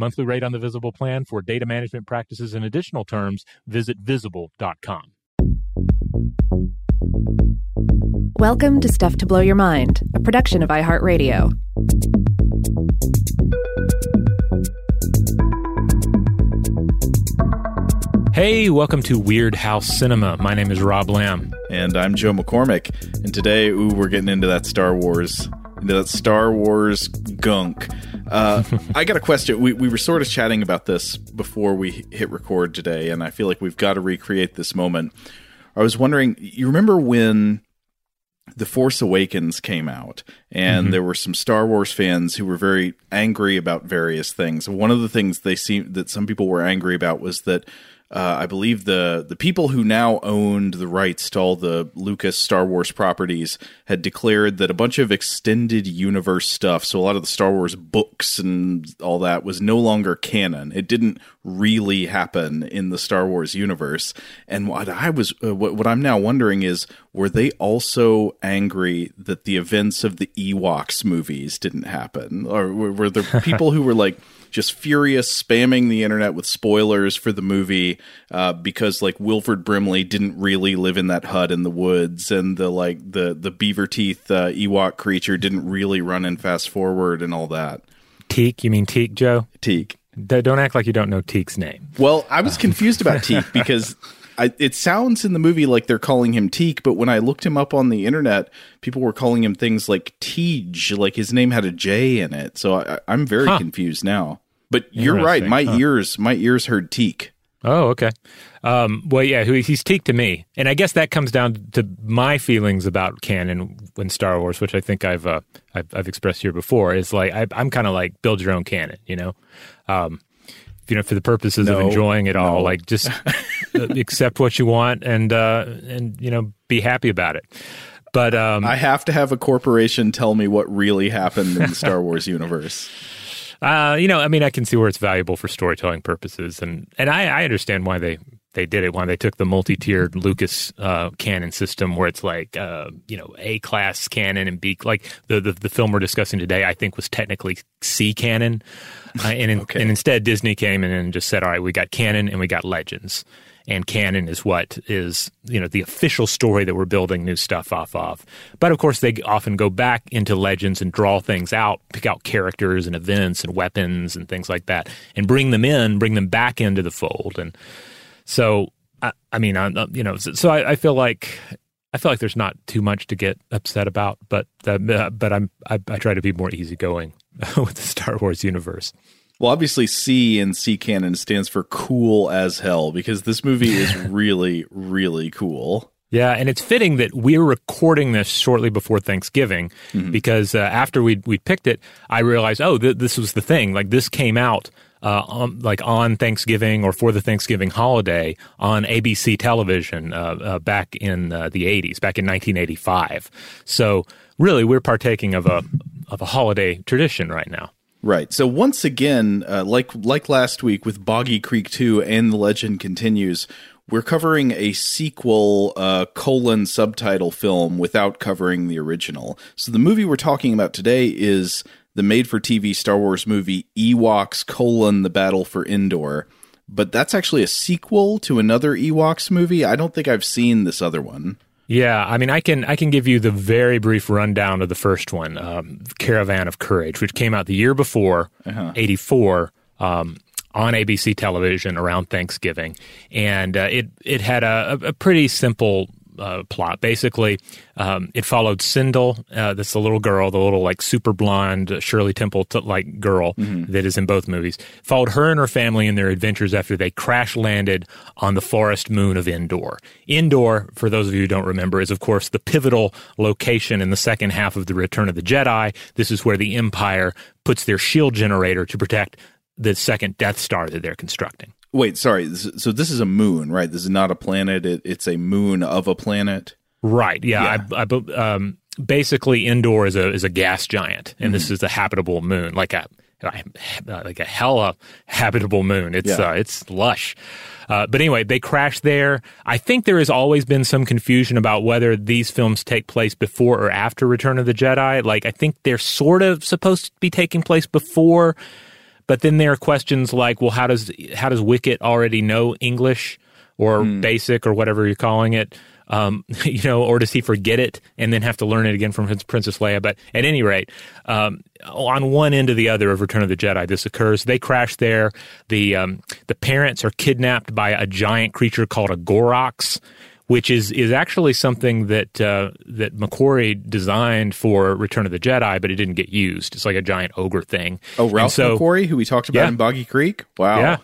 Monthly 0.00 0.24
rate 0.24 0.42
on 0.42 0.52
the 0.52 0.58
Visible 0.58 0.92
plan 0.92 1.26
for 1.26 1.42
data 1.42 1.66
management 1.66 2.06
practices 2.06 2.54
and 2.54 2.64
additional 2.64 3.04
terms, 3.04 3.44
visit 3.66 3.98
visible.com. 3.98 5.12
Welcome 8.38 8.80
to 8.80 8.88
Stuff 8.88 9.16
to 9.18 9.26
Blow 9.26 9.40
Your 9.40 9.56
Mind, 9.56 10.00
a 10.14 10.20
production 10.20 10.62
of 10.62 10.70
iHeartRadio. 10.70 11.52
Hey, 18.32 18.70
welcome 18.70 19.02
to 19.02 19.20
Weirdhouse 19.20 19.84
Cinema. 19.84 20.38
My 20.38 20.54
name 20.54 20.70
is 20.70 20.80
Rob 20.80 21.10
Lamb. 21.10 21.52
And 21.68 21.94
I'm 21.98 22.14
Joe 22.14 22.32
McCormick. 22.32 22.88
And 23.22 23.34
today, 23.34 23.68
ooh, 23.68 23.88
we're 23.88 24.08
getting 24.08 24.30
into 24.30 24.46
that 24.46 24.64
Star 24.64 24.94
Wars, 24.94 25.50
into 25.82 25.92
that 25.92 26.08
Star 26.08 26.50
Wars 26.50 27.08
gunk. 27.08 27.86
Uh, 28.30 28.62
I 28.94 29.04
got 29.04 29.16
a 29.16 29.20
question. 29.20 29.60
We, 29.60 29.72
we 29.72 29.88
were 29.88 29.98
sort 29.98 30.22
of 30.22 30.28
chatting 30.28 30.62
about 30.62 30.86
this 30.86 31.16
before 31.16 31.74
we 31.74 32.06
hit 32.10 32.30
record 32.30 32.74
today, 32.74 33.10
and 33.10 33.24
I 33.24 33.30
feel 33.30 33.48
like 33.48 33.60
we've 33.60 33.76
got 33.76 33.94
to 33.94 34.00
recreate 34.00 34.54
this 34.54 34.74
moment. 34.74 35.12
I 35.74 35.80
was 35.80 35.98
wondering, 35.98 36.36
you 36.38 36.66
remember 36.66 36.96
when 36.96 37.62
The 38.56 38.66
Force 38.66 39.02
Awakens 39.02 39.58
came 39.60 39.88
out, 39.88 40.22
and 40.52 40.84
mm-hmm. 40.84 40.92
there 40.92 41.02
were 41.02 41.14
some 41.14 41.34
Star 41.34 41.66
Wars 41.66 41.92
fans 41.92 42.36
who 42.36 42.46
were 42.46 42.56
very 42.56 42.94
angry 43.10 43.56
about 43.56 43.84
various 43.84 44.32
things. 44.32 44.68
One 44.68 44.92
of 44.92 45.00
the 45.00 45.08
things 45.08 45.40
they 45.40 45.56
seem 45.56 45.92
that 45.92 46.08
some 46.08 46.26
people 46.26 46.46
were 46.46 46.62
angry 46.62 46.94
about 46.94 47.20
was 47.20 47.42
that 47.42 47.64
uh, 48.12 48.38
I 48.40 48.46
believe 48.46 48.86
the 48.86 49.24
the 49.28 49.36
people 49.36 49.68
who 49.68 49.84
now 49.84 50.18
owned 50.24 50.74
the 50.74 50.88
rights 50.88 51.30
to 51.30 51.38
all 51.38 51.54
the 51.54 51.90
Lucas 51.94 52.36
Star 52.36 52.66
Wars 52.66 52.90
properties 52.90 53.56
had 53.84 54.02
declared 54.02 54.58
that 54.58 54.70
a 54.70 54.74
bunch 54.74 54.98
of 54.98 55.12
extended 55.12 55.86
universe 55.86 56.48
stuff, 56.48 56.84
so 56.84 56.98
a 56.98 57.02
lot 57.02 57.14
of 57.14 57.22
the 57.22 57.28
Star 57.28 57.52
Wars 57.52 57.76
books 57.76 58.40
and 58.40 58.84
all 59.00 59.20
that, 59.20 59.44
was 59.44 59.60
no 59.60 59.78
longer 59.78 60.16
canon. 60.16 60.72
It 60.74 60.88
didn't 60.88 61.18
really 61.44 62.06
happen 62.06 62.64
in 62.64 62.90
the 62.90 62.98
Star 62.98 63.26
Wars 63.26 63.54
universe. 63.54 64.12
And 64.48 64.66
what 64.66 64.88
I 64.88 65.10
was, 65.10 65.32
uh, 65.44 65.54
what, 65.54 65.76
what 65.76 65.86
I'm 65.86 66.02
now 66.02 66.18
wondering 66.18 66.64
is, 66.64 66.88
were 67.12 67.28
they 67.28 67.52
also 67.52 68.36
angry 68.42 69.12
that 69.16 69.44
the 69.44 69.56
events 69.56 70.02
of 70.02 70.16
the 70.16 70.30
Ewoks 70.36 71.04
movies 71.04 71.60
didn't 71.60 71.84
happen, 71.84 72.44
or 72.44 72.72
were, 72.72 72.92
were 72.92 73.10
there 73.10 73.40
people 73.40 73.70
who 73.70 73.82
were 73.82 73.94
like? 73.94 74.18
Just 74.50 74.72
furious, 74.72 75.42
spamming 75.42 75.88
the 75.88 76.02
internet 76.02 76.34
with 76.34 76.46
spoilers 76.46 77.16
for 77.16 77.32
the 77.32 77.42
movie 77.42 77.98
uh, 78.30 78.52
because 78.52 79.02
like 79.02 79.18
Wilford 79.18 79.64
Brimley 79.64 80.04
didn't 80.04 80.38
really 80.38 80.76
live 80.76 80.96
in 80.96 81.06
that 81.08 81.26
hut 81.26 81.50
in 81.50 81.62
the 81.62 81.70
woods, 81.70 82.30
and 82.30 82.56
the 82.56 82.68
like 82.68 82.98
the 83.12 83.34
the 83.34 83.50
beaver 83.50 83.86
teeth 83.86 84.30
uh, 84.30 84.48
Ewok 84.48 84.96
creature 84.96 85.36
didn't 85.36 85.68
really 85.68 86.00
run 86.00 86.24
in 86.24 86.36
fast 86.36 86.68
forward 86.68 87.22
and 87.22 87.32
all 87.32 87.46
that. 87.48 87.82
Teek, 88.28 88.62
you 88.62 88.70
mean 88.70 88.86
Teek, 88.86 89.14
Joe? 89.14 89.46
Teek. 89.60 89.96
Don't 90.26 90.58
act 90.58 90.74
like 90.74 90.86
you 90.86 90.92
don't 90.92 91.08
know 91.08 91.20
Teek's 91.20 91.56
name. 91.56 91.88
Well, 91.98 92.26
I 92.28 92.40
was 92.40 92.56
confused 92.56 93.00
about 93.00 93.22
Teek 93.22 93.44
because 93.52 93.96
I, 94.38 94.52
it 94.58 94.74
sounds 94.74 95.24
in 95.24 95.32
the 95.32 95.38
movie 95.38 95.66
like 95.66 95.86
they're 95.86 95.98
calling 95.98 96.32
him 96.32 96.48
Teek, 96.48 96.82
but 96.82 96.94
when 96.94 97.08
I 97.08 97.18
looked 97.18 97.44
him 97.44 97.56
up 97.56 97.74
on 97.74 97.88
the 97.88 98.06
internet, 98.06 98.50
people 98.80 99.02
were 99.02 99.12
calling 99.12 99.44
him 99.44 99.54
things 99.54 99.88
like 99.88 100.14
Tej, 100.20 100.72
like 100.96 101.16
his 101.16 101.32
name 101.32 101.50
had 101.50 101.64
a 101.64 101.72
J 101.72 102.18
in 102.20 102.32
it. 102.32 102.58
So 102.58 102.74
I, 102.74 103.12
am 103.12 103.26
very 103.26 103.46
huh. 103.46 103.58
confused 103.58 104.04
now. 104.04 104.40
But 104.70 104.86
you're 104.92 105.20
right. 105.20 105.44
My 105.44 105.64
huh. 105.64 105.76
ears, 105.78 106.18
my 106.18 106.34
ears 106.34 106.66
heard 106.66 106.90
Teek. 106.90 107.32
Oh, 107.62 107.88
okay. 107.88 108.10
Um, 108.62 109.02
well, 109.06 109.22
yeah, 109.22 109.44
he's 109.44 109.84
Teek 109.84 110.04
to 110.04 110.14
me, 110.14 110.46
and 110.56 110.68
I 110.68 110.74
guess 110.74 110.92
that 110.92 111.10
comes 111.10 111.30
down 111.30 111.66
to 111.72 111.86
my 112.02 112.38
feelings 112.38 112.86
about 112.86 113.20
canon 113.20 113.76
when 113.96 114.08
Star 114.08 114.40
Wars, 114.40 114.60
which 114.60 114.74
I 114.74 114.80
think 114.80 115.04
I've 115.04 115.26
uh, 115.26 115.40
I've, 115.74 115.88
I've, 115.92 116.08
expressed 116.08 116.40
here 116.40 116.52
before. 116.52 116.94
Is 116.94 117.12
like 117.12 117.32
I, 117.34 117.46
am 117.52 117.68
kind 117.68 117.86
of 117.86 117.92
like 117.92 118.20
build 118.22 118.40
your 118.40 118.52
own 118.52 118.64
canon, 118.64 118.98
you 119.06 119.16
know. 119.16 119.34
Um, 119.88 120.20
you 120.90 120.96
know, 120.96 121.02
for 121.02 121.14
the 121.14 121.20
purposes 121.20 121.66
no, 121.66 121.78
of 121.78 121.86
enjoying 121.86 122.26
it 122.26 122.36
all, 122.36 122.62
like 122.62 122.86
just 122.86 123.08
accept 123.74 124.40
what 124.40 124.58
you 124.58 124.66
want 124.66 125.04
and 125.04 125.32
uh, 125.32 125.64
and 125.86 126.20
you 126.20 126.30
know 126.30 126.52
be 126.68 126.80
happy 126.80 127.08
about 127.08 127.36
it. 127.36 127.44
But 128.12 128.34
um, 128.34 128.64
I 128.64 128.76
have 128.76 129.04
to 129.06 129.12
have 129.12 129.30
a 129.30 129.36
corporation 129.36 130.10
tell 130.10 130.34
me 130.34 130.48
what 130.48 130.68
really 130.74 131.10
happened 131.10 131.56
in 131.56 131.68
the 131.68 131.74
Star 131.74 132.02
Wars 132.02 132.26
universe. 132.26 132.90
Uh, 133.62 133.96
you 134.00 134.08
know, 134.08 134.20
I 134.20 134.28
mean, 134.28 134.42
I 134.42 134.50
can 134.50 134.64
see 134.64 134.76
where 134.76 134.88
it's 134.88 134.98
valuable 134.98 135.36
for 135.36 135.46
storytelling 135.46 136.02
purposes, 136.02 136.60
and 136.60 136.88
and 136.98 137.10
I, 137.10 137.26
I 137.26 137.44
understand 137.44 137.86
why 137.86 137.98
they 137.98 138.18
they 138.54 138.66
did 138.66 138.84
it. 138.84 138.92
when 138.92 139.08
they 139.08 139.16
took 139.16 139.36
the 139.36 139.44
multi-tiered 139.44 140.16
Lucas 140.16 140.72
uh, 140.78 141.10
canon 141.18 141.52
system, 141.52 141.96
where 141.96 142.08
it's 142.08 142.24
like 142.24 142.56
uh, 142.56 142.90
you 143.08 143.16
know 143.16 143.34
A 143.38 143.58
class 143.60 144.08
canon 144.08 144.48
and 144.48 144.60
B 144.60 144.76
like 144.84 145.10
the, 145.28 145.40
the, 145.40 145.52
the 145.52 145.68
film 145.68 145.92
we're 145.92 145.98
discussing 145.98 146.38
today. 146.38 146.64
I 146.64 146.74
think 146.74 146.96
was 146.96 147.08
technically 147.08 147.58
C 147.80 148.14
canon, 148.14 148.62
uh, 149.24 149.28
and 149.28 149.50
in, 149.50 149.60
okay. 149.62 149.80
and 149.80 149.90
instead 149.90 150.24
Disney 150.24 150.54
came 150.54 150.84
in 150.84 150.90
and 150.90 151.12
just 151.12 151.28
said, 151.28 151.42
all 151.42 151.50
right, 151.50 151.62
we 151.62 151.72
got 151.72 151.90
canon 151.90 152.28
and 152.28 152.40
we 152.40 152.46
got 152.46 152.64
legends 152.64 153.24
and 153.68 153.86
canon 153.86 154.28
is 154.28 154.44
what 154.44 154.78
is 154.86 155.30
you 155.44 155.60
know 155.60 155.68
the 155.68 155.80
official 155.80 156.26
story 156.26 156.64
that 156.64 156.74
we're 156.74 156.84
building 156.84 157.24
new 157.24 157.36
stuff 157.36 157.72
off 157.72 157.94
of. 157.94 158.26
But 158.58 158.72
of 158.72 158.78
course, 158.78 159.00
they 159.00 159.14
often 159.24 159.56
go 159.56 159.70
back 159.70 160.02
into 160.10 160.34
legends 160.34 160.82
and 160.82 160.92
draw 160.92 161.20
things 161.20 161.52
out, 161.52 161.80
pick 161.92 162.06
out 162.06 162.24
characters 162.24 162.86
and 162.86 162.96
events 162.96 163.44
and 163.44 163.54
weapons 163.54 164.16
and 164.16 164.28
things 164.28 164.48
like 164.48 164.66
that, 164.66 164.88
and 165.16 165.26
bring 165.26 165.50
them 165.50 165.64
in, 165.64 165.98
bring 165.98 166.14
them 166.14 166.26
back 166.26 166.60
into 166.60 166.82
the 166.82 166.90
fold. 166.90 167.38
And 167.38 167.56
so, 168.30 168.68
I, 169.02 169.12
I 169.32 169.38
mean, 169.40 169.56
I, 169.56 169.68
you 169.92 170.04
know, 170.04 170.16
so, 170.16 170.32
so 170.34 170.50
I, 170.50 170.70
I, 170.70 170.76
feel 170.76 170.94
like 170.94 171.40
I 171.92 171.98
feel 171.98 172.12
like 172.12 172.20
there's 172.20 172.36
not 172.36 172.56
too 172.68 172.80
much 172.80 173.08
to 173.08 173.16
get 173.16 173.40
upset 173.50 173.88
about, 173.88 174.18
but 174.28 174.46
uh, 174.66 174.78
but 175.10 175.32
I'm 175.32 175.50
I, 175.68 175.80
I 175.88 175.96
try 175.98 176.14
to 176.14 176.22
be 176.22 176.32
more 176.32 176.48
easygoing 176.50 177.12
with 177.56 177.74
the 177.74 177.82
Star 177.82 178.16
Wars 178.18 178.44
universe. 178.44 178.92
Well, 179.40 179.50
obviously, 179.50 179.88
C 179.88 180.38
in 180.38 180.54
C 180.54 180.78
canon 180.78 181.16
stands 181.16 181.48
for 181.48 181.64
cool 181.64 182.30
as 182.30 182.60
hell 182.60 182.92
because 182.92 183.22
this 183.22 183.42
movie 183.42 183.72
is 183.72 183.96
really, 184.08 184.64
really 184.70 185.30
cool. 185.30 185.90
Yeah, 186.10 186.30
and 186.30 186.48
it's 186.48 186.62
fitting 186.62 186.96
that 186.98 187.12
we're 187.14 187.42
recording 187.42 188.12
this 188.12 188.28
shortly 188.28 188.70
before 188.70 189.00
Thanksgiving 189.00 189.72
mm-hmm. 189.92 190.12
because 190.12 190.54
uh, 190.54 190.58
after 190.58 191.02
we 191.02 191.20
we 191.26 191.38
picked 191.38 191.66
it, 191.66 191.80
I 192.08 192.20
realized, 192.20 192.60
oh, 192.60 192.78
th- 192.78 192.98
this 192.98 193.18
was 193.18 193.32
the 193.32 193.40
thing. 193.40 193.72
Like 193.72 193.90
this 193.90 194.08
came 194.08 194.36
out 194.36 194.70
uh, 195.02 195.22
on, 195.26 195.60
like 195.60 195.80
on 195.84 196.16
Thanksgiving 196.16 196.84
or 196.84 196.92
for 196.92 197.12
the 197.12 197.20
Thanksgiving 197.20 197.70
holiday 197.70 198.36
on 198.58 198.84
ABC 198.84 199.38
television 199.38 200.12
uh, 200.12 200.36
uh, 200.42 200.58
back 200.58 200.96
in 200.96 201.32
uh, 201.32 201.48
the 201.48 201.64
'80s, 201.64 202.00
back 202.00 202.18
in 202.18 202.26
1985. 202.26 203.30
So 203.64 204.06
really, 204.38 204.64
we're 204.64 204.80
partaking 204.80 205.34
of 205.34 205.46
a 205.46 205.62
of 206.08 206.20
a 206.20 206.26
holiday 206.26 206.76
tradition 206.86 207.30
right 207.30 207.50
now. 207.50 207.70
Right. 208.02 208.32
So 208.32 208.46
once 208.46 208.84
again, 208.84 209.44
uh, 209.46 209.64
like 209.64 209.94
like 209.94 210.28
last 210.28 210.62
week 210.62 210.86
with 210.86 211.04
Boggy 211.04 211.38
Creek 211.38 211.68
2 211.68 212.02
and 212.02 212.32
The 212.32 212.36
Legend 212.38 212.80
Continues, 212.80 213.46
we're 213.90 214.02
covering 214.02 214.52
a 214.52 214.72
sequel 214.72 215.74
uh, 215.76 216.06
colon 216.14 216.64
subtitle 216.64 217.30
film 217.30 217.76
without 217.76 218.18
covering 218.18 218.68
the 218.68 218.78
original. 218.78 219.38
So 219.54 219.70
the 219.70 219.78
movie 219.78 220.04
we're 220.04 220.16
talking 220.16 220.54
about 220.54 220.72
today 220.72 221.08
is 221.08 221.62
the 221.94 222.02
made-for-TV 222.02 222.74
Star 222.74 222.98
Wars 222.98 223.26
movie 223.26 223.66
Ewoks 223.76 224.46
colon 224.46 225.02
The 225.02 225.10
Battle 225.10 225.44
for 225.44 225.66
Endor. 225.66 226.26
But 226.68 226.92
that's 226.92 227.14
actually 227.14 227.42
a 227.42 227.48
sequel 227.48 228.18
to 228.20 228.38
another 228.38 228.76
Ewoks 228.76 229.30
movie. 229.30 229.64
I 229.64 229.74
don't 229.74 229.92
think 229.92 230.06
I've 230.06 230.24
seen 230.24 230.64
this 230.64 230.80
other 230.80 231.02
one. 231.02 231.36
Yeah, 231.66 232.04
I 232.04 232.18
mean, 232.18 232.30
I 232.30 232.40
can 232.40 232.64
I 232.64 232.74
can 232.74 232.90
give 232.90 233.06
you 233.06 233.20
the 233.20 233.30
very 233.30 233.78
brief 233.78 234.10
rundown 234.10 234.60
of 234.60 234.68
the 234.68 234.74
first 234.74 235.12
one, 235.12 235.38
um, 235.38 235.80
Caravan 236.00 236.48
of 236.48 236.58
Courage, 236.58 237.00
which 237.00 237.14
came 237.14 237.32
out 237.32 237.46
the 237.46 237.54
year 237.54 237.74
before, 237.74 238.28
uh-huh. 238.44 238.72
eighty 238.74 238.96
four. 238.96 239.52
Um, 239.78 240.16
on 240.52 240.74
ABC 240.74 241.14
television 241.14 241.76
around 241.78 242.10
Thanksgiving, 242.10 242.76
and 243.12 243.56
uh, 243.56 243.68
it 243.70 243.88
it 244.04 244.20
had 244.20 244.42
a, 244.42 244.78
a 244.82 244.92
pretty 244.92 245.28
simple 245.28 245.88
uh, 246.20 246.44
plot. 246.44 246.80
Basically, 246.80 247.38
um, 247.76 248.10
it 248.14 248.24
followed 248.24 248.60
Cindel, 248.60 249.24
uh, 249.34 249.54
that's 249.54 249.72
the 249.72 249.80
little 249.80 249.98
girl, 249.98 250.30
the 250.30 250.38
little 250.38 250.62
like 250.62 250.82
super 250.82 251.12
blonde 251.12 251.76
Shirley 251.80 252.12
Temple 252.12 252.46
like 252.62 253.00
girl 253.00 253.34
mm-hmm. 253.34 253.72
that 253.72 253.84
is 253.84 253.96
in 253.96 254.06
both 254.06 254.28
movies. 254.28 254.58
Followed 254.82 255.10
her 255.10 255.30
and 255.30 255.40
her 255.40 255.48
family 255.48 255.86
in 255.86 255.94
their 255.94 256.08
adventures 256.08 256.54
after 256.54 256.76
they 256.76 256.90
crash 256.90 257.36
landed 257.36 257.86
on 258.18 258.34
the 258.34 258.40
forest 258.40 258.90
moon 258.90 259.16
of 259.16 259.26
Endor. 259.26 259.78
Endor, 260.08 260.68
for 260.74 260.90
those 260.90 261.08
of 261.08 261.14
you 261.14 261.22
who 261.22 261.28
don't 261.28 261.46
remember, 261.46 261.80
is 261.80 261.90
of 261.90 262.00
course 262.00 262.28
the 262.28 262.38
pivotal 262.38 262.94
location 263.18 263.80
in 263.80 263.90
the 263.90 263.96
second 263.96 264.30
half 264.30 264.56
of 264.56 264.66
the 264.66 264.74
Return 264.74 265.08
of 265.08 265.14
the 265.14 265.22
Jedi. 265.22 265.74
This 265.94 266.10
is 266.10 266.24
where 266.24 266.36
the 266.36 266.56
Empire 266.56 267.14
puts 267.44 267.64
their 267.64 267.78
shield 267.78 268.14
generator 268.14 268.66
to 268.66 268.78
protect 268.78 269.16
the 269.56 269.74
second 269.74 270.16
Death 270.16 270.38
Star 270.38 270.68
that 270.68 270.82
they're 270.82 270.94
constructing. 270.94 271.52
Wait, 271.72 271.96
sorry. 271.96 272.34
So 272.34 272.72
this 272.72 272.90
is 272.90 273.00
a 273.00 273.06
moon, 273.06 273.52
right? 273.52 273.70
This 273.70 273.82
is 273.82 273.90
not 273.90 274.10
a 274.10 274.16
planet. 274.16 274.66
It, 274.66 274.82
it's 274.84 275.06
a 275.06 275.16
moon 275.16 275.62
of 275.62 275.86
a 275.86 275.94
planet. 275.94 276.56
Right. 276.82 277.22
Yeah. 277.22 277.42
yeah. 277.70 277.76
I, 277.76 277.86
I, 277.90 278.34
um, 278.34 278.58
basically, 278.84 279.46
Endor 279.46 279.86
is 279.86 279.96
a 279.96 280.12
is 280.12 280.24
a 280.24 280.28
gas 280.28 280.66
giant, 280.66 281.14
and 281.18 281.26
mm-hmm. 281.26 281.32
this 281.34 281.50
is 281.50 281.62
a 281.62 281.68
habitable 281.68 282.22
moon, 282.22 282.54
like 282.54 282.72
a 282.72 282.86
like 283.86 284.20
a 284.20 284.24
hella 284.24 284.76
habitable 285.06 285.62
moon. 285.62 285.94
It's 285.94 286.08
yeah. 286.08 286.30
uh, 286.30 286.32
it's 286.32 286.68
lush. 286.70 287.14
Uh, 287.68 287.86
but 287.86 288.00
anyway, 288.00 288.24
they 288.24 288.40
crash 288.40 288.80
there. 288.80 289.22
I 289.46 289.56
think 289.56 289.84
there 289.84 289.98
has 289.98 290.10
always 290.10 290.44
been 290.44 290.64
some 290.64 290.84
confusion 290.84 291.36
about 291.36 291.62
whether 291.62 291.96
these 291.96 292.28
films 292.28 292.64
take 292.64 292.88
place 292.88 293.14
before 293.14 293.60
or 293.60 293.70
after 293.70 294.08
Return 294.08 294.38
of 294.38 294.46
the 294.46 294.54
Jedi. 294.54 295.04
Like, 295.04 295.24
I 295.24 295.30
think 295.30 295.56
they're 295.62 295.78
sort 295.78 296.22
of 296.22 296.42
supposed 296.44 296.86
to 296.86 296.92
be 296.98 297.10
taking 297.10 297.42
place 297.42 297.66
before 297.66 298.34
but 299.10 299.22
then 299.22 299.38
there 299.38 299.50
are 299.50 299.56
questions 299.56 300.12
like, 300.12 300.40
well, 300.40 300.52
how 300.52 300.68
does 300.68 300.88
how 301.16 301.28
does 301.30 301.40
Wicket 301.40 301.82
already 301.82 302.22
know 302.22 302.54
English 302.60 303.18
or 303.58 303.80
mm. 303.80 304.00
basic 304.00 304.46
or 304.46 304.54
whatever 304.54 304.86
you're 304.86 304.94
calling 304.94 305.32
it? 305.32 305.58
Um, 305.88 306.24
you 306.44 306.62
know, 306.62 306.84
or 306.84 307.00
does 307.00 307.10
he 307.10 307.20
forget 307.20 307.58
it 307.58 307.80
and 307.98 308.12
then 308.12 308.22
have 308.22 308.36
to 308.36 308.46
learn 308.46 308.66
it 308.66 308.74
again 308.76 308.92
from 308.92 309.08
Princess 309.08 309.58
Leia? 309.58 309.82
But 309.82 309.96
at 310.14 310.24
any 310.24 310.44
rate, 310.44 310.70
um, 311.06 311.42
on 311.64 312.12
one 312.12 312.32
end 312.32 312.50
or 312.50 312.54
the 312.54 312.68
other 312.68 312.92
of 312.92 313.00
Return 313.00 313.24
of 313.24 313.28
the 313.28 313.36
Jedi, 313.36 313.66
this 313.66 313.84
occurs. 313.84 314.26
They 314.26 314.38
crash 314.38 314.76
there. 314.76 315.10
The 315.48 315.74
um, 315.74 316.02
the 316.28 316.36
parents 316.36 316.84
are 316.84 316.90
kidnapped 316.90 317.52
by 317.52 317.70
a 317.70 317.88
giant 317.88 318.32
creature 318.32 318.64
called 318.64 318.90
a 318.90 318.96
Gorax, 318.96 319.80
which 320.30 320.48
is 320.48 320.70
is 320.70 320.92
actually 320.92 321.32
something 321.32 321.88
that 321.88 322.20
uh, 322.20 322.52
that 322.64 322.96
McQuarrie 322.96 323.68
designed 323.68 324.32
for 324.32 324.76
Return 324.76 325.04
of 325.04 325.10
the 325.10 325.18
Jedi, 325.18 325.60
but 325.60 325.72
it 325.72 325.74
didn't 325.74 325.94
get 325.94 326.10
used. 326.10 326.54
It's 326.54 326.64
like 326.64 326.76
a 326.76 326.82
giant 326.82 327.10
ogre 327.16 327.42
thing. 327.42 327.80
Oh, 327.98 328.08
Ralph 328.08 328.30
so, 328.30 328.56
McQuarrie, 328.56 328.86
who 328.86 328.96
we 328.96 329.04
talked 329.04 329.28
about 329.28 329.40
yeah. 329.40 329.48
in 329.48 329.56
Boggy 329.56 329.84
Creek. 329.84 330.24
Wow, 330.38 330.60
yeah, 330.60 330.76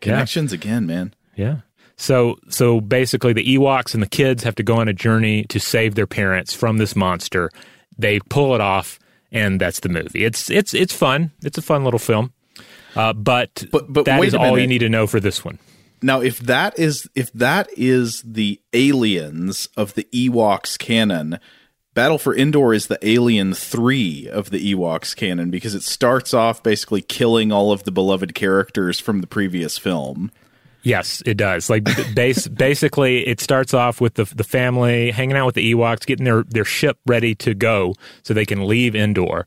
connections 0.00 0.52
yeah. 0.52 0.58
again, 0.58 0.86
man. 0.86 1.12
Yeah. 1.36 1.56
So 1.96 2.38
so 2.48 2.80
basically, 2.80 3.34
the 3.34 3.44
Ewoks 3.44 3.92
and 3.92 4.02
the 4.02 4.08
kids 4.08 4.42
have 4.42 4.54
to 4.54 4.62
go 4.62 4.76
on 4.76 4.88
a 4.88 4.94
journey 4.94 5.44
to 5.50 5.60
save 5.60 5.96
their 5.96 6.06
parents 6.06 6.54
from 6.54 6.78
this 6.78 6.96
monster. 6.96 7.50
They 7.98 8.20
pull 8.20 8.54
it 8.54 8.62
off, 8.62 8.98
and 9.30 9.60
that's 9.60 9.80
the 9.80 9.90
movie. 9.90 10.24
It's 10.24 10.48
it's 10.48 10.72
it's 10.72 10.94
fun. 10.94 11.30
It's 11.42 11.58
a 11.58 11.62
fun 11.62 11.84
little 11.84 12.00
film. 12.00 12.32
Uh, 12.96 13.12
but, 13.12 13.66
but 13.70 13.92
but 13.92 14.06
that 14.06 14.24
is 14.24 14.34
all 14.34 14.58
you 14.58 14.66
need 14.66 14.78
to 14.78 14.88
know 14.88 15.06
for 15.06 15.20
this 15.20 15.44
one. 15.44 15.58
Now, 16.04 16.20
if 16.20 16.38
that 16.40 16.78
is 16.78 17.08
if 17.14 17.32
that 17.32 17.66
is 17.78 18.20
the 18.26 18.60
aliens 18.74 19.70
of 19.74 19.94
the 19.94 20.06
Ewoks 20.12 20.78
canon, 20.78 21.38
Battle 21.94 22.18
for 22.18 22.36
Endor 22.36 22.74
is 22.74 22.88
the 22.88 22.98
Alien 23.00 23.54
3 23.54 24.28
of 24.28 24.50
the 24.50 24.74
Ewoks 24.74 25.16
canon 25.16 25.50
because 25.50 25.74
it 25.74 25.82
starts 25.82 26.34
off 26.34 26.62
basically 26.62 27.00
killing 27.00 27.52
all 27.52 27.72
of 27.72 27.84
the 27.84 27.90
beloved 27.90 28.34
characters 28.34 29.00
from 29.00 29.22
the 29.22 29.26
previous 29.26 29.78
film. 29.78 30.30
Yes, 30.82 31.22
it 31.24 31.38
does. 31.38 31.70
Like 31.70 31.84
base, 32.14 32.48
basically, 32.48 33.26
it 33.26 33.40
starts 33.40 33.72
off 33.72 33.98
with 33.98 34.12
the 34.14 34.24
the 34.26 34.44
family 34.44 35.10
hanging 35.10 35.38
out 35.38 35.46
with 35.46 35.54
the 35.54 35.72
Ewoks, 35.72 36.04
getting 36.04 36.26
their 36.26 36.42
their 36.42 36.66
ship 36.66 36.98
ready 37.06 37.34
to 37.36 37.54
go 37.54 37.94
so 38.24 38.34
they 38.34 38.44
can 38.44 38.66
leave 38.66 38.94
Endor, 38.94 39.46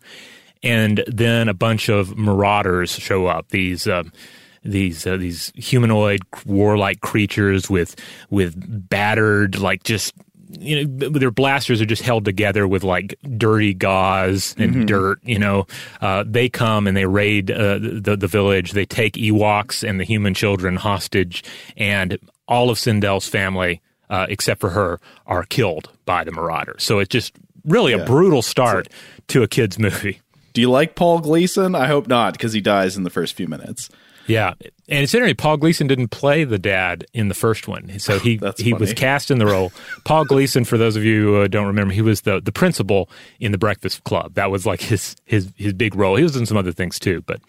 and 0.63 1.03
then 1.05 1.49
a 1.49 1.53
bunch 1.53 1.87
of 1.87 2.17
marauders 2.17 2.89
show 2.89 3.27
up. 3.27 3.49
These. 3.49 3.85
Uh, 3.85 4.05
these 4.67 5.07
uh, 5.07 5.17
these 5.17 5.51
humanoid 5.55 6.21
warlike 6.45 7.01
creatures 7.01 7.69
with 7.69 7.95
with 8.29 8.55
battered 8.89 9.59
like 9.59 9.83
just 9.83 10.13
you 10.49 10.85
know 10.85 11.09
their 11.09 11.31
blasters 11.31 11.81
are 11.81 11.85
just 11.85 12.01
held 12.01 12.25
together 12.25 12.67
with 12.67 12.83
like 12.83 13.17
dirty 13.37 13.73
gauze 13.73 14.55
and 14.57 14.71
mm-hmm. 14.71 14.85
dirt 14.85 15.19
you 15.23 15.39
know. 15.39 15.67
Uh, 16.01 16.23
they 16.25 16.49
come 16.49 16.87
and 16.87 16.95
they 16.95 17.05
raid 17.05 17.51
uh, 17.51 17.79
the, 17.79 18.15
the 18.17 18.27
village. 18.27 18.71
They 18.71 18.85
take 18.85 19.13
ewoks 19.13 19.87
and 19.87 19.99
the 19.99 20.05
human 20.05 20.33
children 20.33 20.75
hostage 20.75 21.43
and 21.75 22.17
all 22.47 22.69
of 22.69 22.77
Cindel's 22.77 23.27
family 23.27 23.81
uh, 24.09 24.25
except 24.29 24.61
for 24.61 24.69
her 24.69 24.99
are 25.25 25.43
killed 25.43 25.89
by 26.05 26.23
the 26.23 26.31
marauders. 26.31 26.83
So 26.83 26.99
it's 26.99 27.09
just 27.09 27.33
really 27.65 27.93
yeah. 27.93 27.99
a 27.99 28.05
brutal 28.05 28.41
start 28.41 28.87
to 29.27 29.43
a 29.43 29.47
kids 29.47 29.77
movie. 29.77 30.21
Do 30.53 30.61
you 30.61 30.71
like 30.71 30.95
paul 30.95 31.19
gleason? 31.19 31.75
I 31.75 31.87
hope 31.87 32.07
not 32.07 32.33
because 32.33 32.53
he 32.53 32.61
dies 32.61 32.97
in 32.97 33.03
the 33.03 33.09
first 33.09 33.35
few 33.35 33.47
minutes 33.47 33.89
yeah, 34.27 34.53
and 34.59 35.03
it's 35.03 35.13
interesting. 35.13 35.35
Paul 35.35 35.57
Gleason 35.57 35.87
didn't 35.87 36.09
play 36.09 36.43
the 36.43 36.59
dad 36.59 37.05
in 37.13 37.27
the 37.27 37.33
first 37.33 37.67
one, 37.67 37.99
so 37.99 38.19
he 38.19 38.39
he 38.57 38.73
was 38.73 38.93
cast 38.93 39.31
in 39.31 39.39
the 39.39 39.45
role. 39.45 39.71
Paul 40.05 40.25
Gleason, 40.25 40.63
for 40.65 40.77
those 40.77 40.95
of 40.95 41.03
you 41.03 41.33
who 41.33 41.47
don't 41.47 41.67
remember, 41.67 41.93
he 41.93 42.01
was 42.01 42.21
the 42.21 42.39
the 42.39 42.51
principal 42.51 43.09
in 43.39 43.51
the 43.51 43.57
Breakfast 43.57 44.03
Club. 44.03 44.35
That 44.35 44.51
was 44.51 44.65
like 44.65 44.81
his 44.81 45.15
his 45.25 45.51
his 45.55 45.73
big 45.73 45.95
role. 45.95 46.15
He 46.15 46.23
was 46.23 46.35
in 46.35 46.45
some 46.45 46.57
other 46.57 46.71
things 46.71 46.99
too, 46.99 47.23
but 47.25 47.41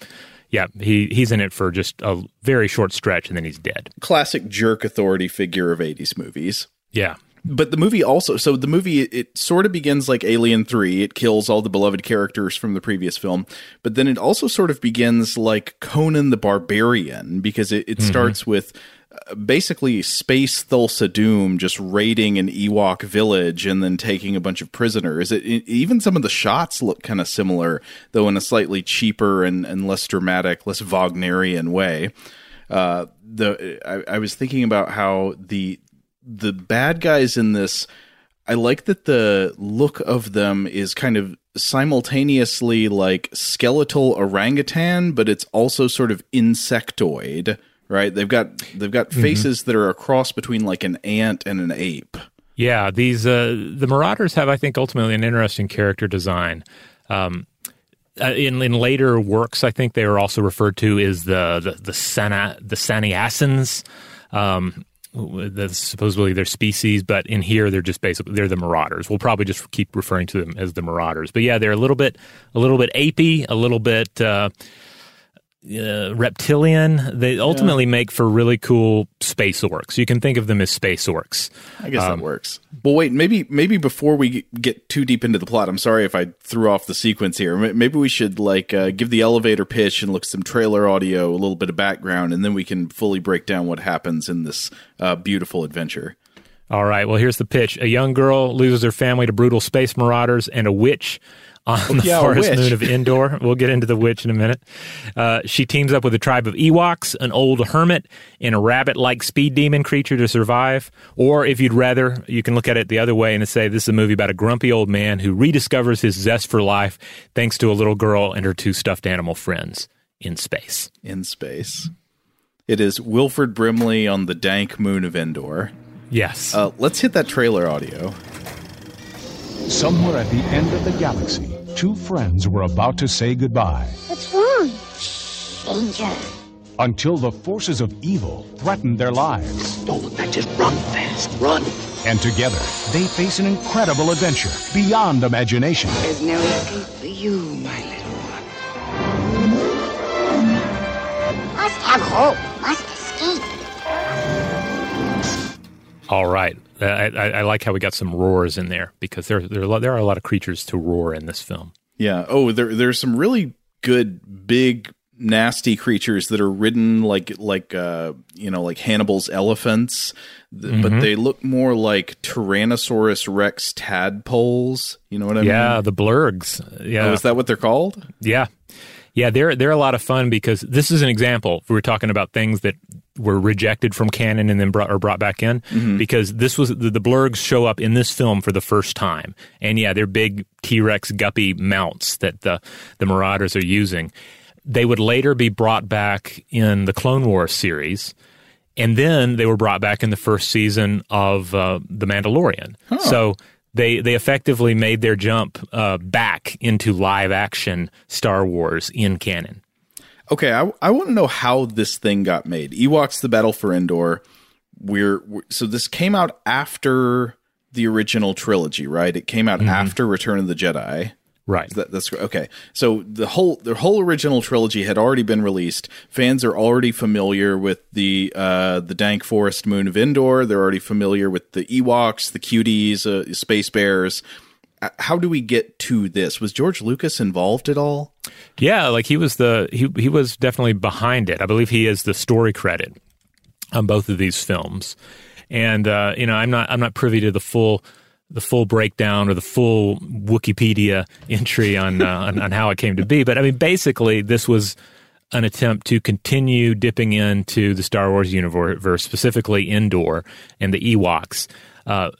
yeah, 0.50 0.66
he 0.80 1.06
he's 1.06 1.32
in 1.32 1.40
it 1.40 1.52
for 1.52 1.70
just 1.70 2.00
a 2.02 2.23
very 2.42 2.68
short 2.68 2.92
stretch, 2.92 3.28
and 3.28 3.37
then 3.37 3.44
he's 3.44 3.58
dead. 3.58 3.90
Classic 4.00 4.49
jerk 4.49 4.85
authority 4.85 5.28
figure 5.28 5.73
of 5.73 5.80
'80s 5.80 6.16
movies. 6.16 6.68
Yeah, 6.90 7.16
but 7.45 7.71
the 7.71 7.76
movie 7.76 8.02
also 8.02 8.37
so 8.37 8.57
the 8.57 8.66
movie 8.66 9.00
it, 9.00 9.14
it, 9.14 9.38
sort 9.38 9.66
of 9.66 9.73
begins 9.73 10.09
like 10.09 10.25
alien 10.25 10.64
3 10.64 11.02
it 11.02 11.14
kills 11.14 11.49
all 11.49 11.62
the 11.62 11.71
beloved 11.71 12.02
characters 12.02 12.57
from 12.57 12.75
the 12.75 12.80
previous 12.80 13.16
film 13.16 13.47
but 13.83 13.95
then 13.95 14.09
it 14.09 14.18
also 14.18 14.47
sort 14.47 14.71
of 14.71 14.80
begins 14.80 15.38
like 15.38 15.78
conan 15.80 16.30
the 16.30 16.37
barbarian 16.37 17.40
because 17.40 17.73
it, 17.73 17.88
it 17.88 17.99
mm-hmm. 17.99 18.09
starts 18.09 18.47
with 18.47 18.73
uh, 19.11 19.35
basically 19.35 20.02
space 20.02 20.62
thulsa 20.62 21.11
doom 21.11 21.57
just 21.57 21.80
raiding 21.80 22.38
an 22.38 22.49
ewok 22.49 23.02
village 23.02 23.64
and 23.64 23.83
then 23.83 23.97
taking 23.97 24.37
a 24.37 24.40
bunch 24.40 24.61
of 24.61 24.71
prisoners. 24.71 25.33
It, 25.33 25.45
it, 25.47 25.66
even 25.66 25.99
some 25.99 26.14
of 26.14 26.21
the 26.21 26.28
shots 26.28 26.83
look 26.83 27.02
kind 27.02 27.18
of 27.18 27.26
similar 27.26 27.80
though 28.12 28.28
in 28.28 28.37
a 28.37 28.40
slightly 28.40 28.83
cheaper 28.83 29.45
and, 29.45 29.64
and 29.64 29.88
less 29.88 30.07
dramatic 30.07 30.66
less 30.66 30.83
wagnerian 30.83 31.73
way. 31.73 32.11
Uh, 32.68 33.07
the 33.25 33.80
I, 33.87 34.16
I 34.16 34.18
was 34.18 34.35
thinking 34.35 34.62
about 34.62 34.90
how 34.90 35.35
the 35.38 35.80
the 36.28 36.52
bad 36.52 37.00
guys 37.00 37.37
in 37.37 37.54
this 37.54 37.87
I 38.47 38.54
like 38.54 38.87
that 38.87 39.04
the 39.04 39.54
look 39.58 40.00
of 40.00 40.32
them 40.32 40.66
is 40.66 40.94
kind 40.94 41.16
of 41.18 41.37
simultaneously 41.54 42.88
like 42.88 43.28
skeletal 43.35 44.12
orangutan, 44.12 45.12
but 45.12 45.28
it's 45.28 45.44
also 45.52 45.87
sort 45.87 46.11
of 46.11 46.23
insectoid, 46.32 47.58
right? 47.88 48.14
They've 48.14 48.28
got 48.28 48.56
they've 48.75 48.90
got 48.90 49.11
mm-hmm. 49.11 49.20
faces 49.20 49.64
that 49.64 49.76
are 49.76 49.90
a 49.90 49.94
cross 49.94 50.32
between 50.32 50.64
like 50.64 50.82
an 50.82 50.97
ant 51.04 51.47
and 51.47 51.61
an 51.61 51.73
ape. 51.73 52.16
Yeah, 52.56 52.90
these 52.90 53.26
uh, 53.26 53.54
the 53.76 53.87
Marauders 53.87 54.35
have, 54.35 54.49
I 54.49 54.56
think, 54.56 54.78
ultimately 54.78 55.14
an 55.14 55.23
interesting 55.23 55.68
character 55.68 56.08
design. 56.08 56.64
Um, 57.08 57.47
uh, 58.20 58.32
in 58.32 58.61
in 58.62 58.73
later 58.73 59.20
works, 59.20 59.62
I 59.62 59.70
think 59.70 59.92
they 59.92 60.06
were 60.06 60.18
also 60.18 60.40
referred 60.40 60.76
to 60.78 60.99
as 60.99 61.25
the 61.25 61.61
the 61.62 61.82
the, 61.82 61.92
Sana, 61.92 62.56
the. 62.61 63.85
Um, 64.32 64.85
that's 65.14 65.78
supposedly 65.78 66.32
their 66.32 66.44
species, 66.44 67.02
but 67.02 67.26
in 67.26 67.42
here 67.42 67.70
they're 67.70 67.82
just 67.82 68.00
basically 68.00 68.34
they're 68.34 68.48
the 68.48 68.56
Marauders. 68.56 69.08
We'll 69.08 69.18
probably 69.18 69.44
just 69.44 69.70
keep 69.70 69.94
referring 69.96 70.26
to 70.28 70.44
them 70.44 70.54
as 70.56 70.74
the 70.74 70.82
Marauders. 70.82 71.30
But 71.30 71.42
yeah, 71.42 71.58
they're 71.58 71.72
a 71.72 71.76
little 71.76 71.96
bit 71.96 72.16
a 72.54 72.58
little 72.58 72.78
bit 72.78 72.90
apey, 72.94 73.46
a 73.48 73.54
little 73.54 73.78
bit. 73.78 74.20
Uh, 74.20 74.50
uh, 75.64 76.14
reptilian. 76.14 77.18
They 77.18 77.38
ultimately 77.38 77.84
yeah. 77.84 77.90
make 77.90 78.10
for 78.10 78.28
really 78.28 78.58
cool 78.58 79.08
space 79.20 79.62
orcs. 79.62 79.98
You 79.98 80.06
can 80.06 80.20
think 80.20 80.38
of 80.38 80.46
them 80.46 80.60
as 80.60 80.70
space 80.70 81.06
orcs. 81.06 81.50
I 81.80 81.90
guess 81.90 82.02
um, 82.02 82.18
that 82.18 82.24
works. 82.24 82.60
Well, 82.84 82.94
wait, 82.94 83.12
maybe 83.12 83.44
maybe 83.50 83.76
before 83.76 84.16
we 84.16 84.46
get 84.60 84.88
too 84.88 85.04
deep 85.04 85.24
into 85.24 85.38
the 85.38 85.46
plot, 85.46 85.68
I'm 85.68 85.78
sorry 85.78 86.04
if 86.04 86.14
I 86.14 86.26
threw 86.42 86.70
off 86.70 86.86
the 86.86 86.94
sequence 86.94 87.38
here. 87.38 87.56
Maybe 87.56 87.98
we 87.98 88.08
should 88.08 88.38
like 88.38 88.72
uh, 88.72 88.90
give 88.90 89.10
the 89.10 89.20
elevator 89.20 89.64
pitch 89.64 90.02
and 90.02 90.12
look 90.12 90.24
some 90.24 90.42
trailer 90.42 90.88
audio, 90.88 91.30
a 91.30 91.32
little 91.32 91.56
bit 91.56 91.70
of 91.70 91.76
background, 91.76 92.32
and 92.32 92.44
then 92.44 92.54
we 92.54 92.64
can 92.64 92.88
fully 92.88 93.18
break 93.18 93.44
down 93.44 93.66
what 93.66 93.80
happens 93.80 94.28
in 94.28 94.44
this 94.44 94.70
uh, 95.00 95.16
beautiful 95.16 95.64
adventure. 95.64 96.16
All 96.70 96.84
right. 96.84 97.08
Well, 97.08 97.16
here's 97.16 97.38
the 97.38 97.46
pitch: 97.46 97.78
a 97.78 97.88
young 97.88 98.12
girl 98.14 98.54
loses 98.54 98.82
her 98.82 98.92
family 98.92 99.26
to 99.26 99.32
brutal 99.32 99.60
space 99.60 99.96
marauders, 99.96 100.48
and 100.48 100.66
a 100.66 100.72
witch 100.72 101.20
on 101.68 101.98
the 101.98 102.04
yeah, 102.04 102.20
forest 102.20 102.50
moon 102.56 102.72
of 102.72 102.82
Endor. 102.82 103.38
We'll 103.40 103.54
get 103.54 103.70
into 103.70 103.87
the 103.87 103.96
witch 103.96 104.25
in 104.25 104.30
a 104.30 104.34
minute. 104.34 104.62
Uh, 105.14 105.40
she 105.44 105.66
teams 105.66 105.92
up 105.92 106.02
with 106.02 106.14
a 106.14 106.18
tribe 106.18 106.46
of 106.46 106.54
Ewoks, 106.54 107.14
an 107.20 107.30
old 107.30 107.66
hermit, 107.68 108.06
and 108.40 108.54
a 108.54 108.58
rabbit 108.58 108.96
like 108.96 109.22
speed 109.22 109.54
demon 109.54 109.82
creature 109.82 110.16
to 110.16 110.26
survive. 110.26 110.90
Or 111.16 111.44
if 111.44 111.60
you'd 111.60 111.75
rather, 111.75 112.25
you 112.26 112.42
can 112.42 112.54
look 112.54 112.66
at 112.68 112.76
it 112.76 112.88
the 112.88 112.98
other 112.98 113.14
way 113.14 113.34
and 113.34 113.46
say 113.46 113.68
this 113.68 113.84
is 113.84 113.88
a 113.90 113.92
movie 113.92 114.14
about 114.14 114.30
a 114.30 114.34
grumpy 114.34 114.72
old 114.72 114.88
man 114.88 115.18
who 115.18 115.37
rediscovers 115.37 116.00
his 116.00 116.16
zest 116.16 116.48
for 116.48 116.62
life 116.62 116.98
thanks 117.34 117.58
to 117.58 117.70
a 117.70 117.75
little 117.75 117.94
girl 117.94 118.32
and 118.32 118.44
her 118.46 118.54
two 118.54 118.72
stuffed 118.72 119.06
animal 119.06 119.34
friends 119.34 119.88
in 120.20 120.37
space. 120.37 120.90
In 121.02 121.22
space. 121.22 121.90
It 122.66 122.80
is 122.80 123.00
Wilford 123.00 123.54
Brimley 123.54 124.06
on 124.06 124.26
the 124.26 124.34
dank 124.34 124.78
moon 124.78 125.04
of 125.04 125.14
Endor. 125.14 125.72
Yes. 126.10 126.54
Uh, 126.54 126.70
let's 126.78 127.00
hit 127.00 127.12
that 127.12 127.28
trailer 127.28 127.68
audio. 127.68 128.12
Somewhere 129.68 130.18
at 130.18 130.30
the 130.30 130.38
end 130.48 130.72
of 130.72 130.84
the 130.84 130.92
galaxy, 130.92 131.57
two 131.78 131.94
friends 131.94 132.49
were 132.49 132.62
about 132.62 132.99
to 132.99 133.06
say 133.06 133.37
goodbye. 133.37 133.87
What's 134.08 134.35
wrong? 134.35 134.68
Danger. 135.64 136.12
Until 136.80 137.16
the 137.16 137.30
forces 137.30 137.80
of 137.80 137.94
evil 138.02 138.42
threatened 138.56 138.99
their 138.99 139.12
lives. 139.12 139.85
Don't 139.85 140.02
look 140.02 140.16
back, 140.16 140.32
just 140.32 140.49
run 140.58 140.75
fast. 140.90 141.30
Run. 141.40 141.62
And 142.04 142.20
together, 142.20 142.58
they 142.90 143.04
face 143.04 143.38
an 143.38 143.47
incredible 143.47 144.11
adventure 144.11 144.50
beyond 144.75 145.23
imagination. 145.23 145.88
There's 146.02 146.20
no 146.20 146.40
escape 146.40 146.87
for 146.99 147.06
you, 147.06 147.38
my 147.62 147.78
little 147.78 148.18
one. 148.26 148.44
Must 151.54 151.76
have 151.76 152.00
hope. 152.00 152.61
Must 152.61 152.85
escape. 152.87 153.57
All 156.08 156.26
right. 156.26 156.56
I, 156.80 156.84
I, 156.86 157.28
I, 157.30 157.42
like 157.42 157.64
how 157.64 157.72
we 157.72 157.80
got 157.80 157.94
some 157.94 158.14
roars 158.14 158.56
in 158.56 158.68
there 158.68 158.92
because 159.00 159.28
there 159.28 159.40
there 159.40 159.64
are, 159.64 159.80
there 159.80 159.92
are 159.92 159.98
a 159.98 160.04
lot 160.04 160.16
of 160.16 160.22
creatures 160.22 160.64
to 160.66 160.78
roar 160.78 161.14
in 161.14 161.26
this 161.26 161.42
film. 161.42 161.72
Yeah. 161.96 162.24
Oh, 162.28 162.52
there 162.52 162.74
there's 162.74 162.98
some 162.98 163.16
really 163.16 163.54
good 163.82 164.46
big 164.46 164.92
nasty 165.18 165.74
creatures 165.74 166.28
that 166.28 166.40
are 166.40 166.50
ridden 166.50 167.02
like 167.02 167.32
like 167.38 167.74
uh 167.74 168.12
you 168.34 168.50
know 168.50 168.62
like 168.62 168.78
Hannibal's 168.78 169.28
elephants, 169.28 170.14
mm-hmm. 170.54 170.80
but 170.80 171.00
they 171.00 171.16
look 171.16 171.42
more 171.42 171.74
like 171.74 172.20
Tyrannosaurus 172.22 173.26
Rex 173.28 173.72
tadpoles. 173.72 174.98
You 175.10 175.18
know 175.18 175.26
what 175.26 175.36
I 175.36 175.42
yeah, 175.42 175.44
mean? 175.44 175.74
Yeah, 175.76 175.80
the 175.80 175.92
blurgs. 175.92 176.86
Yeah, 176.86 177.06
oh, 177.06 177.12
is 177.12 177.22
that 177.22 177.36
what 177.36 177.46
they're 177.46 177.56
called? 177.56 178.06
Yeah, 178.20 178.46
yeah, 179.18 179.30
they're 179.30 179.56
they're 179.56 179.72
a 179.72 179.76
lot 179.76 179.96
of 179.96 180.00
fun 180.00 180.30
because 180.30 180.60
this 180.60 180.92
is 180.92 181.02
an 181.02 181.08
example. 181.08 181.64
We 181.68 181.76
are 181.76 181.80
talking 181.80 182.08
about 182.08 182.32
things 182.32 182.60
that 182.60 182.76
were 183.18 183.40
rejected 183.40 183.92
from 183.92 184.10
canon 184.10 184.48
and 184.48 184.60
then 184.60 184.70
brought 184.70 184.92
or 184.92 185.00
brought 185.00 185.18
back 185.18 185.42
in 185.42 185.60
mm-hmm. 185.62 185.98
because 185.98 186.34
this 186.34 186.56
was 186.56 186.68
the, 186.68 186.88
the 186.88 187.00
blurgs 187.00 187.34
show 187.34 187.66
up 187.66 187.80
in 187.80 187.94
this 187.94 188.12
film 188.12 188.40
for 188.40 188.52
the 188.52 188.60
first 188.60 188.94
time, 188.94 189.34
and 189.60 189.76
yeah, 189.76 189.92
they're 189.92 190.06
big 190.06 190.46
T 190.62 190.80
Rex 190.80 191.10
guppy 191.10 191.52
mounts 191.54 192.18
that 192.18 192.42
the 192.42 192.60
the 192.98 193.06
Marauders 193.06 193.56
are 193.56 193.64
using. 193.64 194.12
They 194.64 194.84
would 194.84 195.00
later 195.00 195.34
be 195.34 195.48
brought 195.48 195.88
back 195.88 196.44
in 196.50 196.84
the 196.84 196.92
Clone 196.92 197.25
Wars 197.25 197.52
series. 197.52 198.14
And 198.76 198.96
then 198.96 199.34
they 199.34 199.46
were 199.46 199.56
brought 199.56 199.80
back 199.80 200.04
in 200.04 200.10
the 200.10 200.16
first 200.16 200.50
season 200.52 201.02
of 201.10 201.52
uh, 201.52 201.80
The 201.90 202.06
Mandalorian. 202.06 202.76
Huh. 202.88 202.98
So 202.98 203.34
they 203.78 204.00
they 204.00 204.14
effectively 204.14 204.75
made 204.75 205.00
their 205.00 205.16
jump 205.16 205.66
uh, 205.73 205.97
back 205.99 206.58
into 206.61 206.92
live 206.92 207.32
action 207.32 207.90
Star 208.08 208.44
Wars 208.44 208.90
in 208.90 209.18
canon. 209.18 209.62
Okay, 210.30 210.52
I, 210.52 210.70
I 210.82 210.90
want 210.90 211.08
to 211.08 211.14
know 211.14 211.26
how 211.26 211.64
this 211.64 211.97
thing 211.97 212.25
got 212.25 212.44
made. 212.44 212.73
Ewoks: 212.73 213.23
The 213.23 213.30
Battle 213.30 213.54
for 213.54 213.73
Endor. 213.73 214.23
We're, 214.80 215.23
we're, 215.26 215.42
so 215.49 215.66
this 215.66 215.88
came 215.88 216.14
out 216.14 216.40
after 216.44 217.37
the 217.73 217.87
original 217.87 218.35
trilogy, 218.35 218.87
right? 218.87 219.16
It 219.16 219.26
came 219.26 219.49
out 219.49 219.61
mm-hmm. 219.61 219.68
after 219.68 220.06
Return 220.06 220.38
of 220.38 220.47
the 220.47 220.54
Jedi. 220.54 221.12
Right. 221.48 221.70
That, 221.70 221.90
that's 221.90 222.12
okay. 222.12 222.50
So 222.74 223.02
the 223.10 223.26
whole 223.26 223.56
the 223.56 223.74
whole 223.74 224.02
original 224.02 224.42
trilogy 224.42 224.84
had 224.84 224.98
already 224.98 225.22
been 225.22 225.40
released. 225.40 225.88
Fans 226.10 226.44
are 226.44 226.54
already 226.54 226.92
familiar 226.92 227.56
with 227.56 227.80
the 227.90 228.30
uh, 228.36 228.80
the 228.80 228.94
dank 228.94 229.24
forest 229.24 229.66
moon 229.66 229.88
of 229.88 229.96
Endor. 229.96 230.44
They're 230.44 230.60
already 230.60 230.78
familiar 230.78 231.30
with 231.30 231.52
the 231.52 231.64
Ewoks, 231.64 232.30
the 232.30 232.38
cuties, 232.38 233.06
uh, 233.06 233.32
space 233.32 233.70
bears. 233.70 234.22
Uh, 234.82 234.90
how 234.98 235.16
do 235.16 235.26
we 235.26 235.40
get 235.40 235.78
to 235.78 236.10
this? 236.10 236.38
Was 236.38 236.52
George 236.52 236.82
Lucas 236.82 237.18
involved 237.18 237.70
at 237.70 237.78
all? 237.78 238.12
Yeah, 238.58 238.88
like 238.88 239.06
he 239.06 239.16
was 239.16 239.36
the 239.36 239.70
he 239.72 239.88
he 239.96 240.10
was 240.10 240.36
definitely 240.36 240.74
behind 240.74 241.30
it. 241.30 241.40
I 241.40 241.46
believe 241.46 241.70
he 241.70 241.86
is 241.86 242.02
the 242.02 242.12
story 242.12 242.52
credit 242.52 242.94
on 243.72 243.86
both 243.86 244.10
of 244.10 244.18
these 244.18 244.44
films. 244.44 244.96
And 245.48 245.88
uh, 245.88 246.12
you 246.14 246.26
know, 246.26 246.34
I'm 246.34 246.50
not 246.50 246.70
I'm 246.70 246.80
not 246.80 246.92
privy 246.92 247.20
to 247.20 247.32
the 247.32 247.40
full 247.40 247.82
the 248.30 248.40
full 248.40 248.66
breakdown 248.66 249.28
or 249.28 249.35
the 249.35 249.40
full 249.40 249.97
Wikipedia 250.00 251.06
entry 251.30 251.76
on, 251.76 252.02
uh, 252.02 252.06
on, 252.06 252.40
on 252.40 252.52
how 252.52 252.70
it 252.70 252.78
came 252.78 252.97
to 252.97 253.06
be. 253.06 253.25
But 253.25 253.38
I 253.38 253.42
mean, 253.42 253.56
basically, 253.56 254.23
this 254.23 254.47
was 254.47 254.76
an 255.32 255.44
attempt 255.44 255.87
to 255.88 256.00
continue 256.00 256.75
dipping 256.75 257.12
into 257.12 257.75
the 257.75 257.82
Star 257.82 258.11
Wars 258.11 258.32
universe, 258.32 259.02
specifically 259.02 259.70
Endor 259.70 260.25
and 260.61 260.73
the 260.73 260.80
Ewoks. 260.80 261.47
Uh, 261.87 262.11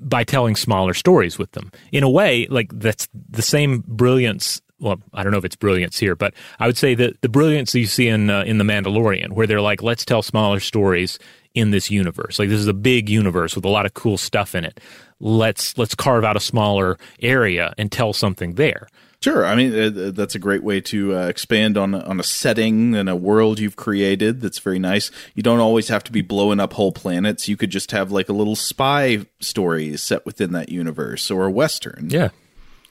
by 0.00 0.22
telling 0.22 0.54
smaller 0.54 0.94
stories 0.94 1.36
with 1.38 1.50
them. 1.52 1.72
In 1.90 2.04
a 2.04 2.10
way, 2.10 2.46
like 2.48 2.70
that's 2.72 3.08
the 3.28 3.42
same 3.42 3.82
brilliance. 3.86 4.60
Well, 4.78 5.00
I 5.14 5.22
don't 5.22 5.32
know 5.32 5.38
if 5.38 5.44
it's 5.44 5.56
brilliance 5.56 5.98
here, 5.98 6.14
but 6.14 6.34
I 6.60 6.66
would 6.66 6.76
say 6.76 6.94
that 6.94 7.20
the 7.22 7.28
brilliance 7.28 7.74
you 7.74 7.86
see 7.86 8.06
in 8.06 8.30
uh, 8.30 8.44
in 8.44 8.58
the 8.58 8.64
Mandalorian, 8.64 9.32
where 9.32 9.46
they're 9.46 9.60
like, 9.60 9.82
let's 9.82 10.04
tell 10.04 10.22
smaller 10.22 10.60
stories 10.60 11.18
in 11.56 11.72
this 11.72 11.90
universe. 11.90 12.38
Like 12.38 12.50
this 12.50 12.60
is 12.60 12.68
a 12.68 12.74
big 12.74 13.08
universe 13.08 13.56
with 13.56 13.64
a 13.64 13.68
lot 13.68 13.86
of 13.86 13.94
cool 13.94 14.16
stuff 14.16 14.54
in 14.54 14.64
it 14.64 14.78
let's 15.20 15.76
let's 15.78 15.94
carve 15.94 16.24
out 16.24 16.36
a 16.36 16.40
smaller 16.40 16.98
area 17.20 17.74
and 17.78 17.90
tell 17.90 18.12
something 18.12 18.54
there. 18.54 18.88
Sure, 19.22 19.46
I 19.46 19.54
mean 19.54 19.74
uh, 19.74 20.10
that's 20.12 20.34
a 20.34 20.38
great 20.38 20.62
way 20.62 20.80
to 20.82 21.16
uh, 21.16 21.26
expand 21.26 21.76
on 21.76 21.94
on 21.94 22.20
a 22.20 22.22
setting 22.22 22.94
and 22.94 23.08
a 23.08 23.16
world 23.16 23.58
you've 23.58 23.76
created. 23.76 24.40
That's 24.40 24.58
very 24.58 24.78
nice. 24.78 25.10
You 25.34 25.42
don't 25.42 25.60
always 25.60 25.88
have 25.88 26.04
to 26.04 26.12
be 26.12 26.20
blowing 26.20 26.60
up 26.60 26.74
whole 26.74 26.92
planets. 26.92 27.48
You 27.48 27.56
could 27.56 27.70
just 27.70 27.90
have 27.92 28.12
like 28.12 28.28
a 28.28 28.34
little 28.34 28.56
spy 28.56 29.26
story 29.40 29.96
set 29.96 30.26
within 30.26 30.52
that 30.52 30.68
universe 30.68 31.30
or 31.30 31.46
a 31.46 31.50
western. 31.50 32.08
Yeah, 32.10 32.28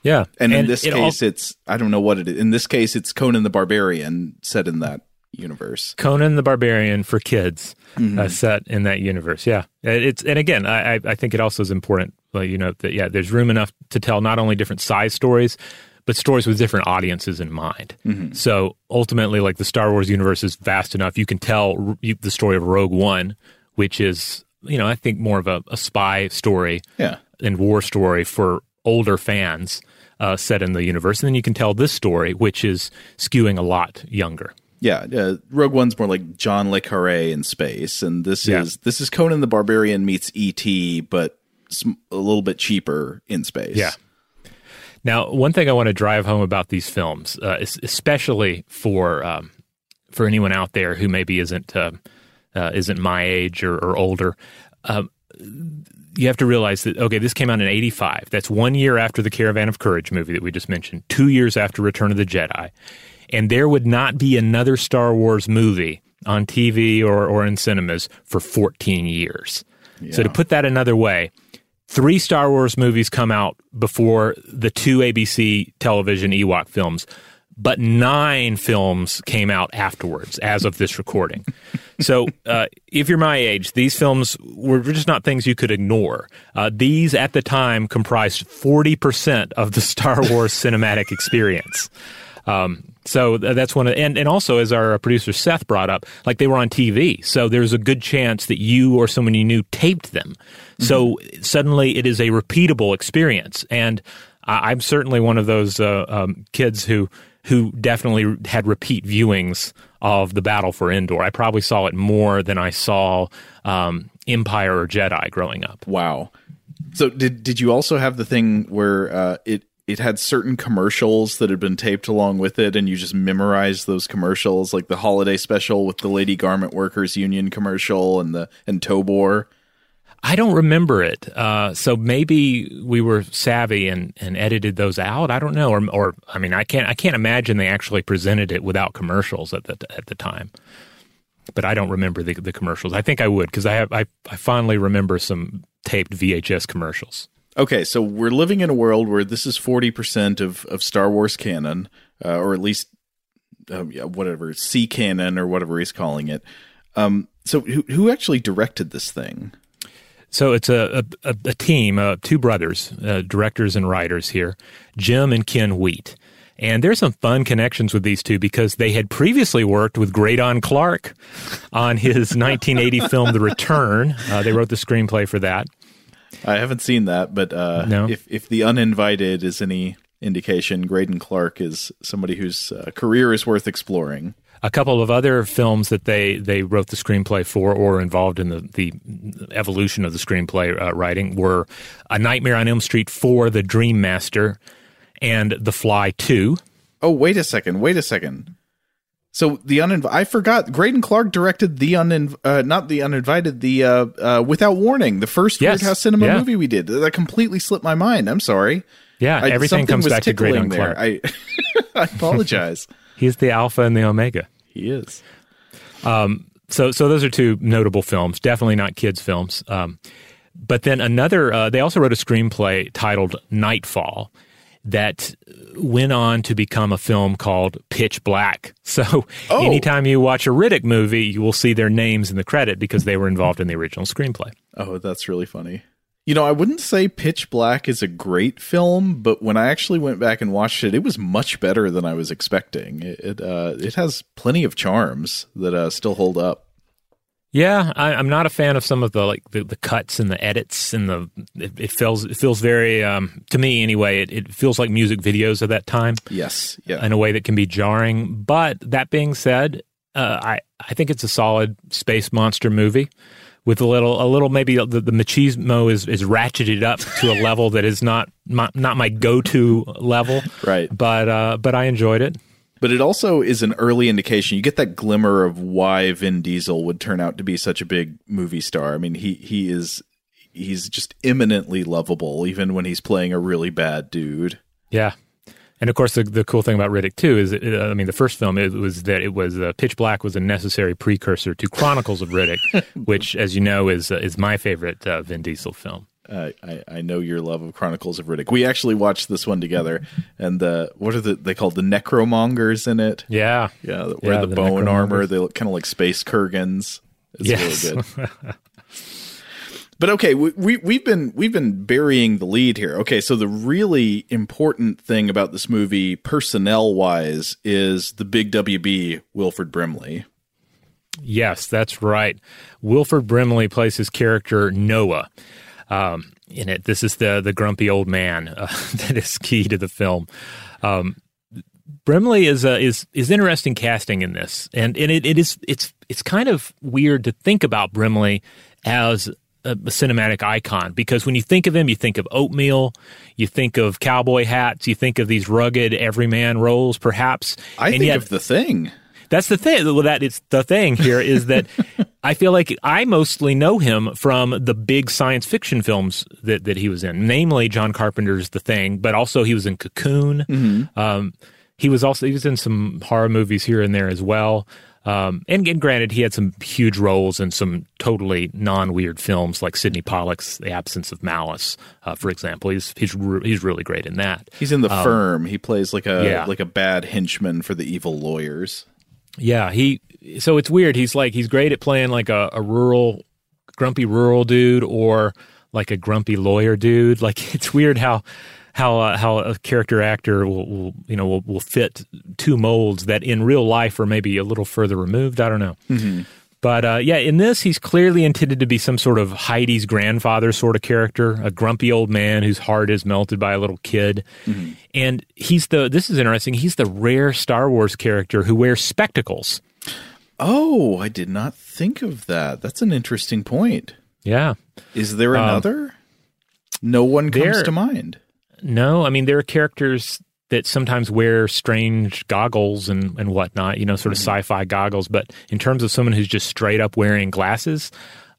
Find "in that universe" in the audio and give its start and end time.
4.68-5.94, 8.68-9.46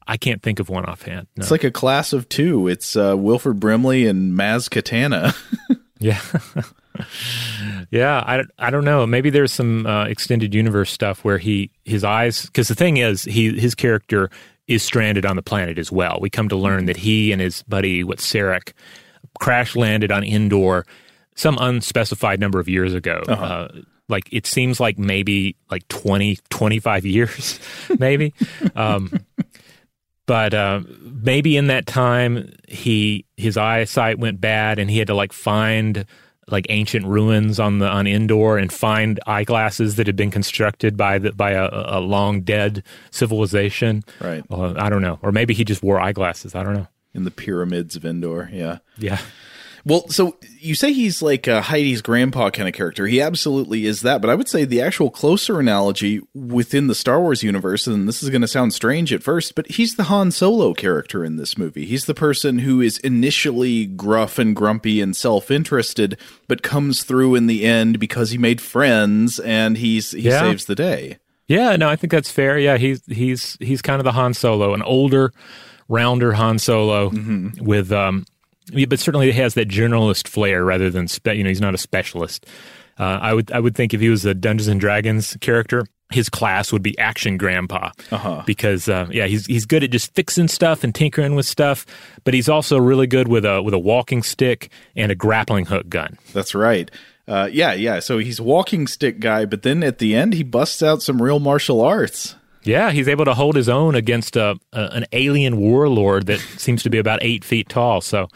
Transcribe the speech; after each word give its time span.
I 0.07 0.17
can't 0.17 0.41
think 0.41 0.59
of 0.59 0.67
one 0.67 0.83
offhand. 0.85 1.27
No. 1.35 1.41
It's 1.43 1.51
like 1.51 1.63
a 1.63 1.69
class 1.69 2.13
of 2.13 2.27
two. 2.27 2.67
It's 2.67 2.95
uh, 2.95 3.15
Wilford 3.15 3.59
Brimley 3.59 4.07
and 4.07 4.37
Maz 4.37 4.67
Kanata. 4.67 5.35
Yeah. 5.99 6.21
yeah, 7.89 8.19
I, 8.19 8.43
I 8.59 8.69
don't 8.69 8.85
know. 8.85 9.07
Maybe 9.07 9.31
there's 9.31 9.51
some 9.51 9.87
uh, 9.87 10.05
extended 10.05 10.53
universe 10.53 10.91
stuff 10.91 11.23
where 11.23 11.39
he 11.39 11.71
his 11.85 12.03
eyes 12.03 12.45
because 12.45 12.67
the 12.67 12.75
thing 12.75 12.97
is 12.97 13.23
he 13.23 13.59
his 13.59 13.73
character 13.73 14.29
is 14.67 14.83
stranded 14.83 15.25
on 15.25 15.37
the 15.37 15.41
planet 15.41 15.79
as 15.79 15.91
well. 15.91 16.19
We 16.21 16.29
come 16.29 16.49
to 16.49 16.55
learn 16.55 16.85
that 16.85 16.97
he 16.97 17.31
and 17.31 17.41
his 17.41 17.63
buddy 17.63 18.03
what 18.03 18.19
Salak 18.19 18.75
crash 19.39 19.75
landed 19.75 20.11
on 20.11 20.23
Endor 20.23 20.85
some 21.37 21.57
unspecified 21.59 22.39
number 22.41 22.59
of 22.59 22.67
years 22.67 22.93
ago. 22.93 23.21
uh 23.27 23.69
like 24.09 24.27
it 24.31 24.45
seems 24.45 24.79
like 24.79 24.97
maybe 24.97 25.55
like 25.71 25.85
20 25.89 26.37
25 26.49 27.05
years 27.05 27.59
maybe 27.99 28.33
um 28.75 29.09
but 30.25 30.53
uh, 30.53 30.81
maybe 31.01 31.55
in 31.55 31.67
that 31.67 31.85
time 31.85 32.53
he 32.67 33.25
his 33.37 33.55
eyesight 33.57 34.19
went 34.19 34.41
bad 34.41 34.77
and 34.79 34.89
he 34.91 34.97
had 34.97 35.07
to 35.07 35.13
like 35.13 35.31
find 35.33 36.05
like 36.49 36.65
ancient 36.69 37.05
ruins 37.05 37.59
on 37.59 37.79
the 37.79 37.87
on 37.87 38.07
Endor 38.07 38.57
and 38.57 38.71
find 38.71 39.19
eyeglasses 39.27 39.95
that 39.97 40.07
had 40.07 40.15
been 40.15 40.31
constructed 40.31 40.95
by 40.97 41.17
the 41.17 41.31
by 41.33 41.51
a, 41.51 41.69
a 41.71 41.99
long 41.99 42.41
dead 42.41 42.83
civilization. 43.11 44.03
Right. 44.21 44.43
Uh, 44.49 44.73
I 44.77 44.89
don't 44.89 45.01
know, 45.01 45.19
or 45.21 45.31
maybe 45.33 45.53
he 45.53 45.63
just 45.65 45.83
wore 45.83 45.99
eyeglasses. 45.99 46.55
I 46.55 46.63
don't 46.63 46.73
know. 46.73 46.87
in 47.13 47.23
the 47.25 47.31
pyramids 47.31 47.95
of 47.95 48.05
Endor. 48.05 48.49
Yeah. 48.53 48.77
Yeah. 48.97 49.19
Well, 49.87 50.05
so 50.09 50.35
you 50.59 50.75
say 50.75 50.91
he's 50.91 51.21
like 51.21 51.47
uh, 51.47 51.61
Heidi's 51.61 52.01
grandpa 52.01 52.49
kind 52.49 52.67
of 52.67 52.75
character. 52.75 53.07
He 53.07 53.21
absolutely 53.21 53.85
is 53.85 54.01
that. 54.01 54.19
But 54.19 54.29
I 54.29 54.35
would 54.35 54.49
say 54.49 54.65
the 54.65 54.81
actual 54.81 55.09
closer 55.09 55.61
analogy 55.61 56.19
within 56.33 56.87
the 56.87 56.93
Star 56.95 57.21
Wars 57.21 57.41
universe, 57.41 57.87
and 57.87 58.05
this 58.05 58.21
is 58.21 58.29
going 58.29 58.41
to 58.41 58.49
sound 58.49 58.73
strange 58.73 59.13
at 59.13 59.23
first, 59.23 59.55
but 59.55 59.65
he's 59.67 59.95
the 59.95 60.03
Han 60.03 60.31
Solo 60.31 60.73
character 60.73 61.23
in 61.23 61.37
this 61.37 61.57
movie. 61.57 61.85
He's 61.85 62.03
the 62.03 62.13
person 62.13 62.59
who 62.59 62.81
is 62.81 62.97
initially 62.97 63.85
gruff 63.85 64.37
and 64.37 64.53
grumpy 64.53 64.99
and 64.99 65.15
self 65.15 65.49
interested, 65.49 66.19
but 66.49 66.63
comes 66.63 67.03
through 67.03 67.35
in 67.35 67.47
the 67.47 67.63
end 67.63 67.97
because 67.97 68.31
he 68.31 68.37
made 68.37 68.59
friends 68.59 69.39
and 69.39 69.77
he's 69.77 70.11
he 70.11 70.23
Yeah. 70.23 70.41
saves 70.41 70.65
the 70.65 70.75
day. 70.75 71.17
Yeah, 71.47 71.77
no, 71.77 71.87
I 71.87 71.95
think 71.95 72.11
that's 72.11 72.29
fair. 72.29 72.59
Yeah, 72.59 72.75
he's 72.77 73.05
he's 73.05 73.55
he's 73.61 73.81
kind 73.81 74.01
of 74.01 74.03
the 74.03 74.11
Han 74.11 74.33
Solo, 74.33 74.73
an 74.73 74.81
older, 74.81 75.31
rounder 75.87 76.33
Han 76.33 76.59
Solo 76.59 77.09
with 77.61 77.93
um, 77.93 78.25
yeah, 78.71 78.85
but 78.85 78.99
certainly 78.99 79.29
it 79.29 79.35
has 79.35 79.53
that 79.55 79.67
journalist 79.67 80.27
flair 80.27 80.63
rather 80.63 80.89
than 80.89 81.07
spe- 81.07 81.27
you 81.35 81.43
know 81.43 81.49
he's 81.49 81.61
not 81.61 81.73
a 81.73 81.77
specialist. 81.77 82.45
Uh, 82.99 83.03
I 83.21 83.33
would 83.33 83.51
I 83.51 83.59
would 83.59 83.75
think 83.75 83.93
if 83.93 84.01
he 84.01 84.09
was 84.09 84.25
a 84.25 84.33
Dungeons 84.33 84.67
and 84.67 84.79
Dragons 84.79 85.37
character, 85.39 85.85
his 86.11 86.29
class 86.29 86.71
would 86.71 86.81
be 86.81 86.97
Action 86.97 87.37
Grandpa 87.37 87.91
Uh-huh. 88.11 88.41
because 88.45 88.89
uh, 88.89 89.07
yeah 89.11 89.27
he's 89.27 89.45
he's 89.45 89.65
good 89.65 89.83
at 89.83 89.91
just 89.91 90.13
fixing 90.15 90.47
stuff 90.47 90.83
and 90.83 90.95
tinkering 90.95 91.35
with 91.35 91.45
stuff, 91.45 91.85
but 92.23 92.33
he's 92.33 92.49
also 92.49 92.77
really 92.79 93.05
good 93.07 93.27
with 93.27 93.45
a 93.45 93.61
with 93.61 93.73
a 93.75 93.79
walking 93.79 94.23
stick 94.23 94.69
and 94.95 95.11
a 95.11 95.15
grappling 95.15 95.65
hook 95.67 95.87
gun. 95.89 96.17
That's 96.33 96.55
right. 96.55 96.89
Uh, 97.27 97.49
yeah, 97.51 97.73
yeah. 97.73 97.99
So 97.99 98.17
he's 98.19 98.39
walking 98.41 98.87
stick 98.87 99.19
guy, 99.19 99.45
but 99.45 99.61
then 99.61 99.83
at 99.83 99.99
the 99.99 100.15
end 100.15 100.33
he 100.33 100.43
busts 100.43 100.81
out 100.81 101.01
some 101.03 101.21
real 101.21 101.39
martial 101.39 101.81
arts. 101.81 102.35
Yeah, 102.63 102.91
he's 102.91 103.07
able 103.07 103.25
to 103.25 103.33
hold 103.33 103.55
his 103.55 103.69
own 103.69 103.95
against 103.95 104.35
a, 104.35 104.59
a 104.73 104.81
an 104.91 105.05
alien 105.13 105.57
warlord 105.57 106.27
that 106.27 106.39
seems 106.57 106.83
to 106.83 106.89
be 106.89 106.97
about 106.97 107.19
eight 107.21 107.43
feet 107.43 107.69
tall. 107.69 108.01
So, 108.01 108.27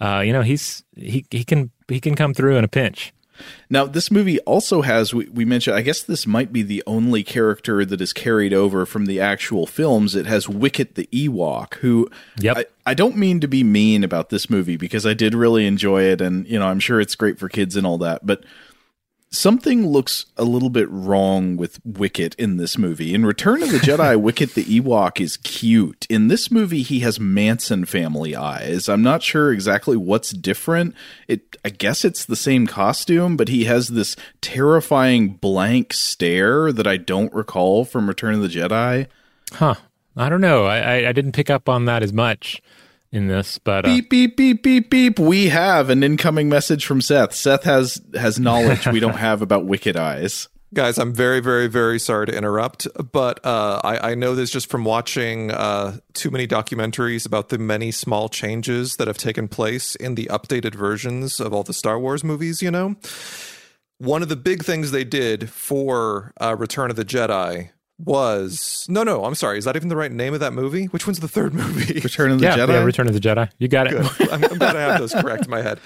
uh, 0.00 0.20
you 0.20 0.32
know, 0.32 0.42
he's 0.42 0.84
he 0.96 1.24
he 1.30 1.44
can 1.44 1.70
he 1.88 2.00
can 2.00 2.14
come 2.14 2.34
through 2.34 2.56
in 2.56 2.64
a 2.64 2.68
pinch. 2.68 3.12
Now, 3.70 3.86
this 3.86 4.10
movie 4.10 4.40
also 4.40 4.82
has, 4.82 5.14
we, 5.14 5.28
we 5.28 5.44
mentioned, 5.44 5.76
I 5.76 5.82
guess 5.82 6.02
this 6.02 6.26
might 6.26 6.52
be 6.52 6.62
the 6.62 6.82
only 6.86 7.22
character 7.22 7.84
that 7.84 8.00
is 8.00 8.12
carried 8.12 8.52
over 8.52 8.86
from 8.86 9.06
the 9.06 9.20
actual 9.20 9.66
films. 9.66 10.14
It 10.14 10.26
has 10.26 10.48
Wicket 10.48 10.94
the 10.94 11.08
Ewok, 11.12 11.74
who 11.74 12.10
Yep. 12.40 12.56
I, 12.58 12.64
I 12.86 12.94
don't 12.94 13.16
mean 13.16 13.40
to 13.40 13.48
be 13.48 13.62
mean 13.62 14.02
about 14.04 14.30
this 14.30 14.48
movie 14.48 14.76
because 14.76 15.06
I 15.06 15.14
did 15.14 15.34
really 15.34 15.66
enjoy 15.66 16.02
it 16.02 16.20
and, 16.20 16.46
you 16.48 16.58
know, 16.58 16.66
I'm 16.66 16.80
sure 16.80 17.00
it's 17.00 17.14
great 17.14 17.38
for 17.38 17.48
kids 17.48 17.76
and 17.76 17.86
all 17.86 17.98
that, 17.98 18.26
but 18.26 18.42
something 19.30 19.86
looks 19.86 20.26
a 20.36 20.44
little 20.44 20.70
bit 20.70 20.88
wrong 20.90 21.56
with 21.56 21.80
Wicket 21.84 22.34
in 22.36 22.56
this 22.56 22.78
movie. 22.78 23.14
In 23.14 23.26
Return 23.26 23.62
of 23.62 23.70
the 23.70 23.78
Jedi, 23.78 24.20
Wicket 24.20 24.54
the 24.54 24.64
Ewok 24.64 25.20
is 25.20 25.36
cute. 25.38 26.06
In 26.08 26.28
this 26.28 26.50
movie, 26.50 26.82
he 26.82 27.00
has 27.00 27.20
Manson 27.20 27.84
family 27.84 28.34
eyes. 28.34 28.88
I'm 28.88 29.02
not 29.02 29.22
sure 29.22 29.52
exactly 29.52 29.96
what's 29.96 30.30
different. 30.30 30.94
It, 31.26 31.56
I 31.64 31.70
guess 31.70 32.04
it's 32.04 32.24
the 32.24 32.36
same 32.36 32.66
costume, 32.66 33.36
but 33.36 33.48
he 33.48 33.64
has 33.64 33.88
this 33.88 34.16
terrifying 34.40 35.34
blank 35.34 35.92
stare 35.92 36.72
that 36.72 36.86
I 36.86 36.96
don't 36.96 37.32
recall 37.32 37.84
from 37.84 38.08
Return 38.08 38.34
of 38.34 38.42
the 38.42 38.48
Jedi. 38.48 39.06
Huh? 39.52 39.74
I 40.16 40.28
don't 40.28 40.40
know. 40.40 40.66
I 40.66 40.78
I, 40.78 41.08
I 41.08 41.12
didn't 41.12 41.32
pick 41.32 41.48
up 41.48 41.68
on 41.68 41.84
that 41.84 42.02
as 42.02 42.12
much 42.12 42.60
in 43.10 43.28
this, 43.28 43.58
but 43.58 43.86
uh, 43.86 43.88
Beep 43.88 44.10
beep 44.10 44.36
beep 44.36 44.62
beep 44.62 44.90
beep. 44.90 45.18
We 45.18 45.48
have 45.48 45.90
an 45.90 46.02
incoming 46.02 46.48
message 46.48 46.84
from 46.84 47.00
Seth. 47.00 47.34
Seth 47.34 47.64
has 47.64 48.00
has 48.14 48.38
knowledge 48.38 48.86
we 48.86 49.00
don't 49.00 49.16
have 49.16 49.42
about 49.42 49.66
Wicket 49.66 49.96
Eyes. 49.96 50.48
Guys, 50.74 50.98
I'm 50.98 51.14
very, 51.14 51.40
very, 51.40 51.66
very 51.66 51.98
sorry 51.98 52.26
to 52.26 52.36
interrupt, 52.36 52.86
but 53.10 53.44
uh, 53.44 53.80
I, 53.82 54.10
I 54.10 54.14
know 54.14 54.34
this 54.34 54.50
just 54.50 54.68
from 54.68 54.84
watching 54.84 55.50
uh, 55.50 55.96
too 56.12 56.30
many 56.30 56.46
documentaries 56.46 57.24
about 57.24 57.48
the 57.48 57.56
many 57.56 57.90
small 57.90 58.28
changes 58.28 58.96
that 58.96 59.08
have 59.08 59.16
taken 59.16 59.48
place 59.48 59.94
in 59.94 60.14
the 60.14 60.26
updated 60.26 60.74
versions 60.74 61.40
of 61.40 61.54
all 61.54 61.62
the 61.62 61.72
Star 61.72 61.98
Wars 61.98 62.22
movies, 62.22 62.60
you 62.60 62.70
know? 62.70 62.96
One 63.96 64.22
of 64.22 64.28
the 64.28 64.36
big 64.36 64.62
things 64.62 64.90
they 64.90 65.04
did 65.04 65.48
for 65.48 66.34
uh, 66.38 66.54
Return 66.58 66.90
of 66.90 66.96
the 66.96 67.04
Jedi 67.04 67.70
was. 67.98 68.86
No, 68.88 69.02
no, 69.02 69.24
I'm 69.24 69.34
sorry. 69.34 69.58
Is 69.58 69.64
that 69.64 69.76
even 69.76 69.88
the 69.88 69.96
right 69.96 70.12
name 70.12 70.34
of 70.34 70.40
that 70.40 70.52
movie? 70.52 70.86
Which 70.86 71.06
one's 71.06 71.20
the 71.20 71.28
third 71.28 71.54
movie? 71.54 72.00
Return 72.00 72.30
of 72.30 72.38
the 72.40 72.46
yeah, 72.46 72.56
Jedi. 72.56 72.68
yeah, 72.68 72.84
Return 72.84 73.08
of 73.08 73.14
the 73.14 73.20
Jedi. 73.20 73.50
You 73.58 73.68
got 73.68 73.86
it. 73.88 73.90
Good. 73.92 74.30
I'm, 74.32 74.44
I'm 74.44 74.58
glad 74.58 74.76
I 74.76 74.80
have 74.80 75.00
those 75.00 75.12
correct 75.12 75.44
in 75.44 75.50
my 75.50 75.62
head. 75.62 75.78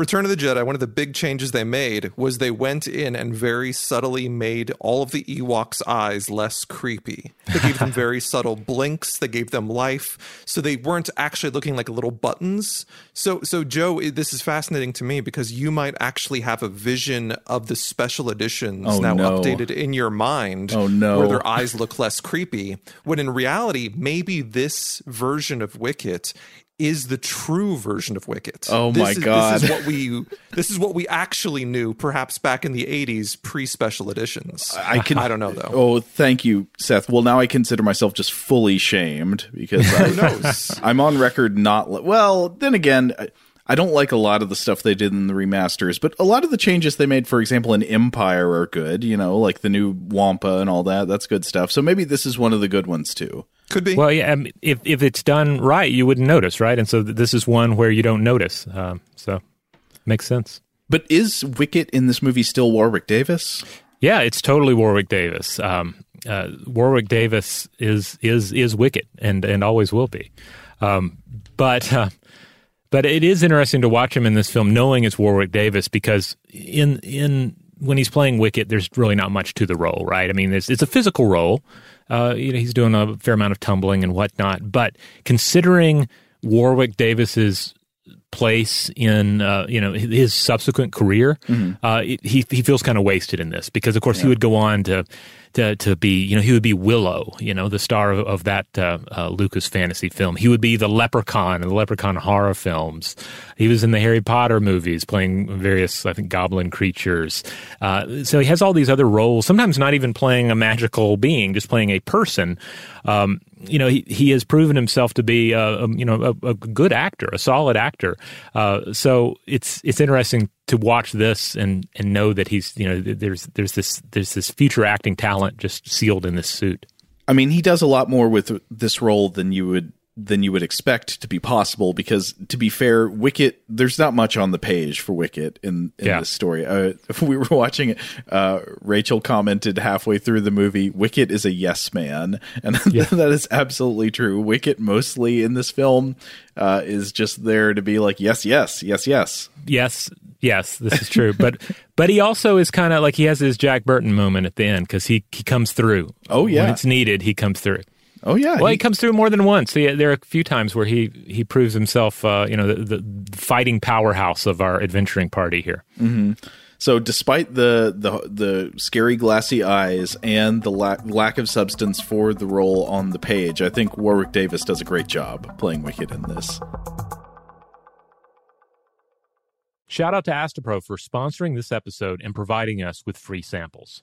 Return 0.00 0.24
of 0.24 0.30
the 0.30 0.36
Jedi, 0.36 0.64
one 0.64 0.74
of 0.74 0.80
the 0.80 0.86
big 0.86 1.12
changes 1.12 1.50
they 1.50 1.62
made 1.62 2.10
was 2.16 2.38
they 2.38 2.50
went 2.50 2.88
in 2.88 3.14
and 3.14 3.34
very 3.34 3.70
subtly 3.70 4.30
made 4.30 4.72
all 4.80 5.02
of 5.02 5.10
the 5.10 5.24
Ewoks' 5.24 5.82
eyes 5.86 6.30
less 6.30 6.64
creepy. 6.64 7.32
They 7.52 7.58
gave 7.60 7.78
them 7.80 7.92
very 8.04 8.18
subtle 8.18 8.56
blinks, 8.56 9.18
they 9.18 9.28
gave 9.28 9.50
them 9.50 9.68
life, 9.68 10.42
so 10.46 10.62
they 10.62 10.76
weren't 10.76 11.10
actually 11.18 11.50
looking 11.50 11.76
like 11.76 11.90
little 11.90 12.10
buttons. 12.10 12.86
So 13.12 13.42
so 13.42 13.62
Joe, 13.62 14.00
this 14.00 14.32
is 14.32 14.40
fascinating 14.40 14.94
to 14.94 15.04
me 15.04 15.20
because 15.20 15.52
you 15.52 15.70
might 15.70 15.94
actually 16.00 16.40
have 16.40 16.62
a 16.62 16.68
vision 16.68 17.32
of 17.46 17.66
the 17.66 17.76
special 17.76 18.30
editions 18.30 18.86
Oh, 18.88 19.00
now 19.00 19.12
no. 19.12 19.38
updated 19.42 19.70
in 19.70 19.92
your 19.92 20.08
mind 20.08 20.72
Oh, 20.72 20.86
no. 20.86 21.18
where 21.18 21.28
their 21.28 21.46
eyes 21.46 21.74
look 21.74 21.98
less 21.98 22.20
creepy, 22.22 22.78
when 23.04 23.18
in 23.18 23.28
reality 23.28 23.90
maybe 23.94 24.40
this 24.40 25.02
version 25.04 25.60
of 25.60 25.78
Wicket 25.78 26.32
is 26.80 27.08
the 27.08 27.16
true 27.18 27.76
version 27.76 28.16
of 28.16 28.26
Wicket. 28.26 28.66
Oh 28.70 28.90
This 28.90 29.02
my 29.02 29.10
is- 29.10 29.18
God. 29.18 29.54
This 29.60 29.62
is 29.64 29.70
what 29.70 29.86
we 29.86 30.24
this 30.52 30.70
is 30.70 30.78
what 30.78 30.94
we 30.94 31.06
actually 31.08 31.64
knew, 31.64 31.94
perhaps 31.94 32.38
back 32.38 32.64
in 32.64 32.72
the 32.72 32.84
'80s, 32.86 33.40
pre-special 33.42 34.10
editions. 34.10 34.74
I 34.76 34.98
can. 35.00 35.18
I 35.18 35.28
don't 35.28 35.38
know 35.40 35.52
though. 35.52 35.70
Oh, 35.72 36.00
thank 36.00 36.44
you, 36.44 36.66
Seth. 36.78 37.08
Well, 37.10 37.22
now 37.22 37.38
I 37.38 37.46
consider 37.46 37.82
myself 37.82 38.14
just 38.14 38.32
fully 38.32 38.78
shamed 38.78 39.48
because 39.52 39.86
I? 40.82 40.88
I'm 40.88 41.00
on 41.00 41.18
record 41.18 41.58
not. 41.58 41.90
Well, 42.04 42.48
then 42.48 42.74
again, 42.74 43.12
I, 43.18 43.28
I 43.70 43.76
don't 43.76 43.92
like 43.92 44.10
a 44.10 44.16
lot 44.16 44.42
of 44.42 44.48
the 44.48 44.56
stuff 44.56 44.82
they 44.82 44.96
did 44.96 45.12
in 45.12 45.28
the 45.28 45.32
remasters, 45.32 46.00
but 46.00 46.12
a 46.18 46.24
lot 46.24 46.42
of 46.42 46.50
the 46.50 46.56
changes 46.56 46.96
they 46.96 47.06
made, 47.06 47.28
for 47.28 47.40
example, 47.40 47.72
in 47.72 47.84
Empire, 47.84 48.50
are 48.50 48.66
good. 48.66 49.04
You 49.04 49.16
know, 49.16 49.38
like 49.38 49.60
the 49.60 49.68
new 49.68 49.92
Wampa 49.92 50.58
and 50.58 50.68
all 50.68 50.82
that. 50.82 51.06
That's 51.06 51.28
good 51.28 51.44
stuff. 51.44 51.70
So 51.70 51.80
maybe 51.80 52.02
this 52.02 52.26
is 52.26 52.36
one 52.36 52.52
of 52.52 52.60
the 52.60 52.66
good 52.66 52.88
ones 52.88 53.14
too. 53.14 53.46
Could 53.70 53.84
be. 53.84 53.94
Well, 53.94 54.10
yeah, 54.10 54.32
um, 54.32 54.48
if 54.60 54.80
if 54.84 55.04
it's 55.04 55.22
done 55.22 55.60
right, 55.60 55.88
you 55.88 56.04
wouldn't 56.04 56.26
notice, 56.26 56.58
right? 56.58 56.80
And 56.80 56.88
so 56.88 57.00
this 57.00 57.32
is 57.32 57.46
one 57.46 57.76
where 57.76 57.92
you 57.92 58.02
don't 58.02 58.24
notice. 58.24 58.66
Um, 58.74 59.02
so 59.14 59.40
makes 60.04 60.26
sense. 60.26 60.60
But 60.88 61.06
is 61.08 61.44
Wicket 61.44 61.90
in 61.90 62.08
this 62.08 62.20
movie 62.20 62.42
still 62.42 62.72
Warwick 62.72 63.06
Davis? 63.06 63.62
Yeah, 64.00 64.18
it's 64.18 64.42
totally 64.42 64.74
Warwick 64.74 65.08
Davis. 65.08 65.60
Um, 65.60 66.04
uh, 66.28 66.48
Warwick 66.66 67.06
Davis 67.06 67.68
is 67.78 68.18
is 68.20 68.52
is 68.52 68.74
Wicket 68.74 69.06
and 69.18 69.44
and 69.44 69.62
always 69.62 69.92
will 69.92 70.08
be. 70.08 70.32
Um, 70.80 71.18
but 71.56 71.92
uh, 71.92 72.08
but 72.90 73.06
it 73.06 73.24
is 73.24 73.42
interesting 73.42 73.80
to 73.82 73.88
watch 73.88 74.16
him 74.16 74.26
in 74.26 74.34
this 74.34 74.50
film, 74.50 74.72
knowing 74.72 75.04
it's 75.04 75.18
Warwick 75.18 75.52
Davis, 75.52 75.88
because 75.88 76.36
in 76.48 76.98
in 77.00 77.56
when 77.78 77.96
he's 77.96 78.10
playing 78.10 78.38
Wicket, 78.38 78.68
there's 78.68 78.88
really 78.96 79.14
not 79.14 79.30
much 79.30 79.54
to 79.54 79.66
the 79.66 79.74
role, 79.74 80.04
right? 80.06 80.28
I 80.28 80.32
mean, 80.34 80.52
it's, 80.52 80.68
it's 80.68 80.82
a 80.82 80.86
physical 80.86 81.26
role. 81.26 81.62
Uh, 82.10 82.34
you 82.36 82.52
know, 82.52 82.58
he's 82.58 82.74
doing 82.74 82.94
a 82.94 83.16
fair 83.16 83.34
amount 83.34 83.52
of 83.52 83.60
tumbling 83.60 84.04
and 84.04 84.14
whatnot. 84.14 84.70
But 84.70 84.96
considering 85.24 86.08
Warwick 86.42 86.96
Davis's 86.96 87.74
place 88.32 88.90
in 88.96 89.40
uh, 89.40 89.66
you 89.68 89.80
know 89.80 89.92
his 89.92 90.34
subsequent 90.34 90.92
career, 90.92 91.38
uh, 91.82 92.02
it, 92.04 92.24
he 92.24 92.44
he 92.50 92.62
feels 92.62 92.82
kind 92.82 92.98
of 92.98 93.04
wasted 93.04 93.40
in 93.40 93.50
this 93.50 93.70
because 93.70 93.96
of 93.96 94.02
course 94.02 94.20
he 94.20 94.28
would 94.28 94.40
go 94.40 94.54
on 94.56 94.82
to 94.84 95.04
to 95.54 95.76
to 95.76 95.96
be 95.96 96.22
you 96.22 96.36
know 96.36 96.42
he 96.42 96.52
would 96.52 96.62
be 96.62 96.72
Willow, 96.72 97.34
you 97.38 97.54
know 97.54 97.68
the 97.68 97.78
star 97.78 98.12
of, 98.12 98.26
of 98.26 98.44
that 98.44 98.66
uh, 98.78 98.98
uh, 99.16 99.28
Lucas 99.28 99.66
fantasy 99.66 100.08
film. 100.08 100.36
He 100.36 100.48
would 100.48 100.60
be 100.60 100.76
the 100.76 100.88
Leprechaun 100.88 101.62
in 101.62 101.68
the 101.68 101.74
Leprechaun 101.74 102.16
horror 102.16 102.54
films. 102.54 103.16
He 103.56 103.68
was 103.68 103.84
in 103.84 103.90
the 103.90 104.00
Harry 104.00 104.20
Potter 104.20 104.60
movies 104.60 105.04
playing 105.04 105.58
various 105.58 106.06
I 106.06 106.12
think 106.12 106.28
goblin 106.28 106.70
creatures. 106.70 107.42
Uh, 107.80 108.24
so 108.24 108.38
he 108.38 108.46
has 108.46 108.62
all 108.62 108.72
these 108.72 108.90
other 108.90 109.08
roles. 109.08 109.46
Sometimes 109.46 109.78
not 109.78 109.94
even 109.94 110.14
playing 110.14 110.50
a 110.50 110.54
magical 110.54 111.16
being, 111.16 111.54
just 111.54 111.68
playing 111.68 111.90
a 111.90 112.00
person. 112.00 112.58
Um, 113.04 113.40
you 113.60 113.78
know, 113.78 113.88
he, 113.88 114.04
he 114.06 114.30
has 114.30 114.44
proven 114.44 114.76
himself 114.76 115.14
to 115.14 115.22
be, 115.22 115.52
a, 115.52 115.84
a, 115.84 115.88
you 115.88 116.04
know, 116.04 116.34
a, 116.42 116.48
a 116.48 116.54
good 116.54 116.92
actor, 116.92 117.28
a 117.32 117.38
solid 117.38 117.76
actor. 117.76 118.16
Uh, 118.54 118.92
so 118.92 119.36
it's 119.46 119.80
it's 119.84 120.00
interesting 120.00 120.50
to 120.66 120.76
watch 120.76 121.12
this 121.12 121.54
and 121.54 121.86
and 121.96 122.12
know 122.12 122.32
that 122.32 122.48
he's, 122.48 122.76
you 122.76 122.88
know, 122.88 123.00
there's 123.00 123.46
there's 123.54 123.72
this 123.72 124.02
there's 124.10 124.34
this 124.34 124.50
future 124.50 124.84
acting 124.84 125.16
talent 125.16 125.58
just 125.58 125.88
sealed 125.88 126.24
in 126.24 126.34
this 126.36 126.48
suit. 126.48 126.86
I 127.28 127.32
mean, 127.32 127.50
he 127.50 127.62
does 127.62 127.82
a 127.82 127.86
lot 127.86 128.08
more 128.08 128.28
with 128.28 128.60
this 128.70 129.00
role 129.00 129.28
than 129.28 129.52
you 129.52 129.68
would 129.68 129.92
than 130.16 130.42
you 130.42 130.52
would 130.52 130.62
expect 130.62 131.20
to 131.22 131.28
be 131.28 131.38
possible. 131.38 131.92
Because 131.94 132.34
to 132.48 132.56
be 132.56 132.68
fair, 132.68 133.08
Wicket, 133.08 133.62
there's 133.68 133.98
not 133.98 134.12
much 134.12 134.36
on 134.36 134.50
the 134.50 134.58
page 134.58 135.00
for 135.00 135.12
Wicket 135.14 135.58
in, 135.62 135.92
in 135.98 136.06
Yeah. 136.06 136.18
this 136.20 136.28
story. 136.28 136.66
Uh, 136.66 136.92
we 137.22 137.36
were 137.36 137.46
watching 137.50 137.90
it. 137.90 137.98
Uh, 138.28 138.60
Rachel 138.82 139.20
commented 139.20 139.78
halfway 139.78 140.18
through 140.18 140.42
the 140.42 140.50
movie, 140.50 140.90
"Wicket 140.90 141.30
is 141.30 141.44
a 141.44 141.52
yes 141.52 141.94
man," 141.94 142.40
and 142.62 142.74
that 142.86 143.30
is 143.30 143.48
absolutely 143.50 144.10
true. 144.10 144.40
Wicket 144.40 144.78
mostly 144.78 145.42
in 145.42 145.54
this 145.54 145.70
film 145.70 146.16
uh, 146.56 146.82
is 146.84 147.12
just 147.12 147.44
there 147.44 147.72
to 147.72 147.80
be 147.80 147.98
like, 147.98 148.20
yes, 148.20 148.44
yes, 148.44 148.82
yes, 148.82 149.06
yes. 149.06 149.48
Yes, 149.66 150.10
yes, 150.40 150.76
this 150.78 151.00
is 151.02 151.08
true. 151.08 151.32
but 151.32 151.62
but 151.96 152.10
he 152.10 152.18
also 152.20 152.56
is 152.56 152.70
kind 152.70 152.92
of 152.92 153.02
like 153.02 153.14
he 153.14 153.24
has 153.24 153.38
his 153.40 153.56
Jack 153.56 153.84
Burton 153.84 154.12
moment 154.14 154.46
at 154.46 154.56
the 154.56 154.64
end 154.64 154.86
because 154.86 155.06
he 155.06 155.24
he 155.32 155.42
comes 155.44 155.72
through. 155.72 156.10
Oh, 156.28 156.46
yeah. 156.46 156.62
when 156.62 156.70
it's 156.72 156.84
needed, 156.84 157.22
he 157.22 157.32
comes 157.34 157.60
through. 157.60 157.82
Oh 158.22 158.34
yeah, 158.34 158.56
Well, 158.56 158.66
he, 158.66 158.72
he- 158.74 158.78
comes 158.78 159.00
through 159.00 159.12
more 159.12 159.30
than 159.30 159.44
once. 159.44 159.72
He, 159.74 159.86
there 159.86 160.10
are 160.10 160.14
a 160.14 160.18
few 160.24 160.44
times 160.44 160.74
where 160.74 160.86
he 160.86 161.10
he 161.26 161.42
proves 161.44 161.72
himself, 161.74 162.24
uh, 162.24 162.46
you 162.48 162.56
know, 162.56 162.66
the, 162.66 162.98
the 162.98 163.36
fighting 163.36 163.80
powerhouse 163.80 164.46
of 164.46 164.60
our 164.60 164.82
adventuring 164.82 165.30
party 165.30 165.62
here. 165.62 165.84
So, 166.78 166.98
despite 166.98 167.54
the 167.54 167.94
the 167.96 168.26
the 168.28 168.72
scary 168.78 169.16
glassy 169.16 169.62
eyes 169.62 170.16
and 170.22 170.62
the 170.62 170.70
lack 170.70 171.00
lack 171.04 171.36
of 171.38 171.48
substance 171.48 172.00
for 172.00 172.32
the 172.32 172.46
role 172.46 172.84
on 172.86 173.10
the 173.10 173.18
page, 173.18 173.60
I 173.62 173.68
think 173.68 173.96
Warwick 173.98 174.32
Davis 174.32 174.64
does 174.64 174.80
a 174.80 174.84
great 174.84 175.06
job 175.06 175.58
playing 175.58 175.82
Wicket 175.82 176.10
in 176.10 176.22
this. 176.22 176.58
Shout 179.86 180.14
out 180.14 180.24
to 180.26 180.30
Astepro 180.30 180.82
for 180.82 180.96
sponsoring 180.96 181.56
this 181.56 181.72
episode 181.72 182.20
and 182.24 182.34
providing 182.34 182.82
us 182.82 183.02
with 183.04 183.16
free 183.18 183.42
samples. 183.42 184.02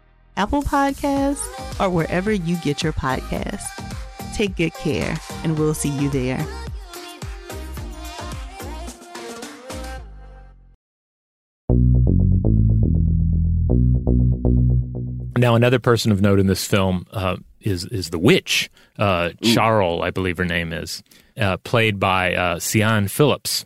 Apple 0.37 0.63
Podcasts, 0.63 1.79
or 1.79 1.89
wherever 1.89 2.31
you 2.31 2.55
get 2.57 2.83
your 2.83 2.93
podcasts. 2.93 3.67
Take 4.33 4.55
good 4.55 4.73
care, 4.73 5.17
and 5.43 5.57
we'll 5.57 5.73
see 5.73 5.89
you 5.89 6.09
there. 6.09 6.45
Now, 15.37 15.55
another 15.55 15.79
person 15.79 16.11
of 16.11 16.21
note 16.21 16.39
in 16.39 16.45
this 16.45 16.65
film 16.67 17.07
uh, 17.11 17.37
is 17.59 17.85
is 17.85 18.11
the 18.11 18.19
witch, 18.19 18.69
uh, 18.99 19.31
Charal, 19.41 20.03
I 20.03 20.11
believe 20.11 20.37
her 20.37 20.45
name 20.45 20.71
is, 20.71 21.01
uh, 21.35 21.57
played 21.57 21.99
by 21.99 22.35
uh, 22.35 22.55
Siân 22.57 23.09
Phillips. 23.09 23.65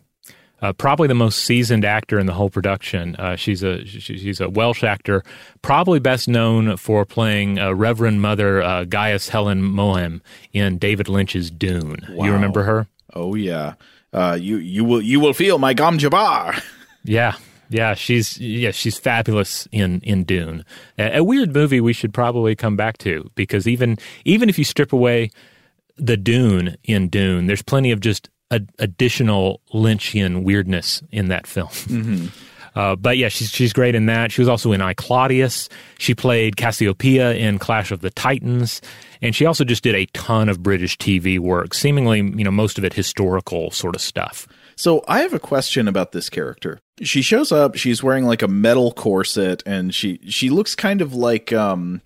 Uh, 0.62 0.72
probably 0.72 1.06
the 1.06 1.14
most 1.14 1.44
seasoned 1.44 1.84
actor 1.84 2.18
in 2.18 2.26
the 2.26 2.32
whole 2.32 2.48
production. 2.48 3.14
Uh, 3.16 3.36
she's 3.36 3.62
a 3.62 3.84
she's 3.84 4.40
a 4.40 4.48
Welsh 4.48 4.82
actor, 4.82 5.22
probably 5.60 5.98
best 5.98 6.28
known 6.28 6.76
for 6.78 7.04
playing 7.04 7.58
uh, 7.58 7.72
Reverend 7.74 8.22
Mother 8.22 8.62
uh, 8.62 8.84
Gaius 8.84 9.28
Helen 9.28 9.62
Mohiam 9.62 10.20
in 10.52 10.78
David 10.78 11.08
Lynch's 11.08 11.50
Dune. 11.50 12.06
Wow. 12.08 12.24
You 12.24 12.32
remember 12.32 12.62
her? 12.62 12.86
Oh 13.12 13.34
yeah. 13.34 13.74
Uh, 14.12 14.38
you 14.40 14.56
you 14.56 14.82
will 14.82 15.02
you 15.02 15.20
will 15.20 15.34
feel 15.34 15.58
my 15.58 15.74
gom 15.74 15.98
jabbar. 15.98 16.60
Yeah, 17.08 17.36
yeah, 17.68 17.94
she's 17.94 18.38
yeah, 18.40 18.72
she's 18.72 18.98
fabulous 18.98 19.68
in 19.70 20.00
in 20.00 20.24
Dune. 20.24 20.64
A, 20.98 21.18
a, 21.18 21.24
weird 21.24 21.54
movie 21.54 21.80
we 21.80 21.92
should 21.92 22.12
probably 22.12 22.56
come 22.56 22.76
back 22.76 22.98
to 22.98 23.30
because 23.36 23.68
even 23.68 23.96
even 24.24 24.48
if 24.48 24.58
you 24.58 24.64
strip 24.64 24.92
away 24.92 25.30
the 25.96 26.16
Dune 26.16 26.76
in 26.82 27.08
Dune, 27.08 27.46
there's 27.46 27.62
plenty 27.62 27.92
of 27.92 28.00
just 28.00 28.28
a, 28.50 28.60
additional 28.78 29.60
Lynchian 29.72 30.42
weirdness 30.42 31.02
in 31.10 31.28
that 31.28 31.46
film. 31.46 31.68
Mm-hmm. 31.68 32.26
Uh, 32.76 32.94
but 32.94 33.16
yeah, 33.16 33.28
she's 33.28 33.48
she's 33.48 33.72
great 33.72 33.94
in 33.94 34.04
that. 34.04 34.30
She 34.30 34.42
was 34.42 34.48
also 34.48 34.70
in 34.72 34.82
I 34.82 34.92
Claudius. 34.92 35.70
She 35.96 36.14
played 36.14 36.58
Cassiopeia 36.58 37.32
in 37.32 37.58
Clash 37.58 37.90
of 37.90 38.02
the 38.02 38.10
Titans, 38.10 38.82
and 39.22 39.34
she 39.34 39.46
also 39.46 39.64
just 39.64 39.82
did 39.82 39.94
a 39.94 40.04
ton 40.12 40.50
of 40.50 40.62
British 40.62 40.98
TV 40.98 41.38
work, 41.38 41.72
seemingly 41.72 42.18
you 42.18 42.44
know 42.44 42.50
most 42.50 42.76
of 42.76 42.84
it 42.84 42.92
historical 42.92 43.70
sort 43.70 43.96
of 43.96 44.02
stuff. 44.02 44.46
So 44.76 45.02
I 45.08 45.20
have 45.20 45.32
a 45.32 45.38
question 45.38 45.88
about 45.88 46.12
this 46.12 46.28
character. 46.28 46.78
She 47.00 47.22
shows 47.22 47.50
up, 47.50 47.76
she's 47.76 48.02
wearing 48.02 48.26
like 48.26 48.42
a 48.42 48.48
metal 48.48 48.92
corset 48.92 49.62
and 49.64 49.94
she 49.94 50.20
she 50.28 50.50
looks 50.50 50.74
kind 50.74 51.00
of 51.00 51.14
like 51.14 51.54
um 51.54 52.02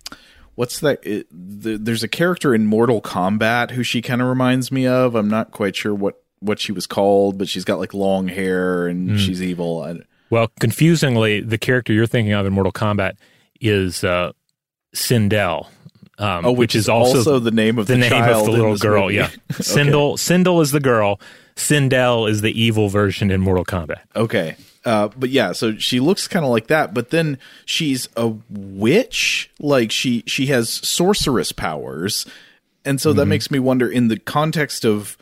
what's 0.55 0.79
that 0.79 0.99
it, 1.05 1.27
the, 1.31 1.77
there's 1.77 2.03
a 2.03 2.07
character 2.07 2.55
in 2.55 2.65
Mortal 2.65 3.01
Kombat 3.01 3.71
who 3.71 3.83
she 3.83 4.01
kind 4.01 4.21
of 4.21 4.29
reminds 4.29 4.71
me 4.71 4.87
of. 4.87 5.15
I'm 5.15 5.27
not 5.27 5.51
quite 5.51 5.75
sure 5.75 5.93
what 5.93 6.20
what 6.41 6.59
she 6.59 6.71
was 6.71 6.85
called, 6.85 7.37
but 7.37 7.47
she's 7.47 7.63
got 7.63 7.79
like 7.79 7.93
long 7.93 8.27
hair 8.27 8.87
and 8.87 9.11
mm. 9.11 9.17
she's 9.17 9.41
evil. 9.41 9.81
I, 9.81 9.99
well, 10.29 10.51
confusingly, 10.59 11.39
the 11.41 11.57
character 11.57 11.93
you're 11.93 12.07
thinking 12.07 12.33
of 12.33 12.45
in 12.45 12.53
Mortal 12.53 12.73
Kombat 12.73 13.13
is 13.59 14.03
uh 14.03 14.33
Sindel. 14.93 15.67
Um, 16.17 16.45
oh, 16.45 16.51
which, 16.51 16.57
which 16.59 16.75
is 16.75 16.89
also, 16.89 17.17
also, 17.17 17.39
the 17.39 17.49
name 17.49 17.79
of 17.79 17.87
the, 17.87 17.93
the 17.93 17.99
name 17.99 18.13
of 18.13 18.45
the 18.45 18.51
little 18.51 18.77
girl. 18.77 19.05
Movie. 19.05 19.15
Yeah, 19.15 19.29
Sindel. 19.53 20.13
okay. 20.13 20.21
Cindel 20.21 20.61
is 20.61 20.71
the 20.71 20.79
girl. 20.79 21.19
Sindel 21.55 22.29
is 22.29 22.41
the 22.41 22.59
evil 22.59 22.89
version 22.89 23.31
in 23.31 23.41
Mortal 23.41 23.65
Kombat. 23.65 24.01
Okay. 24.15 24.55
Uh, 24.83 25.09
but 25.15 25.29
yeah, 25.29 25.51
so 25.51 25.77
she 25.77 25.99
looks 25.99 26.27
kind 26.27 26.43
of 26.43 26.51
like 26.51 26.67
that, 26.67 26.93
but 26.93 27.11
then 27.11 27.37
she's 27.65 28.09
a 28.15 28.33
witch. 28.49 29.51
Like 29.59 29.91
she 29.91 30.23
she 30.25 30.47
has 30.47 30.69
sorceress 30.69 31.51
powers, 31.51 32.25
and 32.83 32.99
so 32.99 33.11
mm-hmm. 33.11 33.19
that 33.19 33.25
makes 33.27 33.51
me 33.51 33.59
wonder. 33.59 33.89
In 33.89 34.07
the 34.07 34.17
context 34.17 34.85
of 34.85 35.17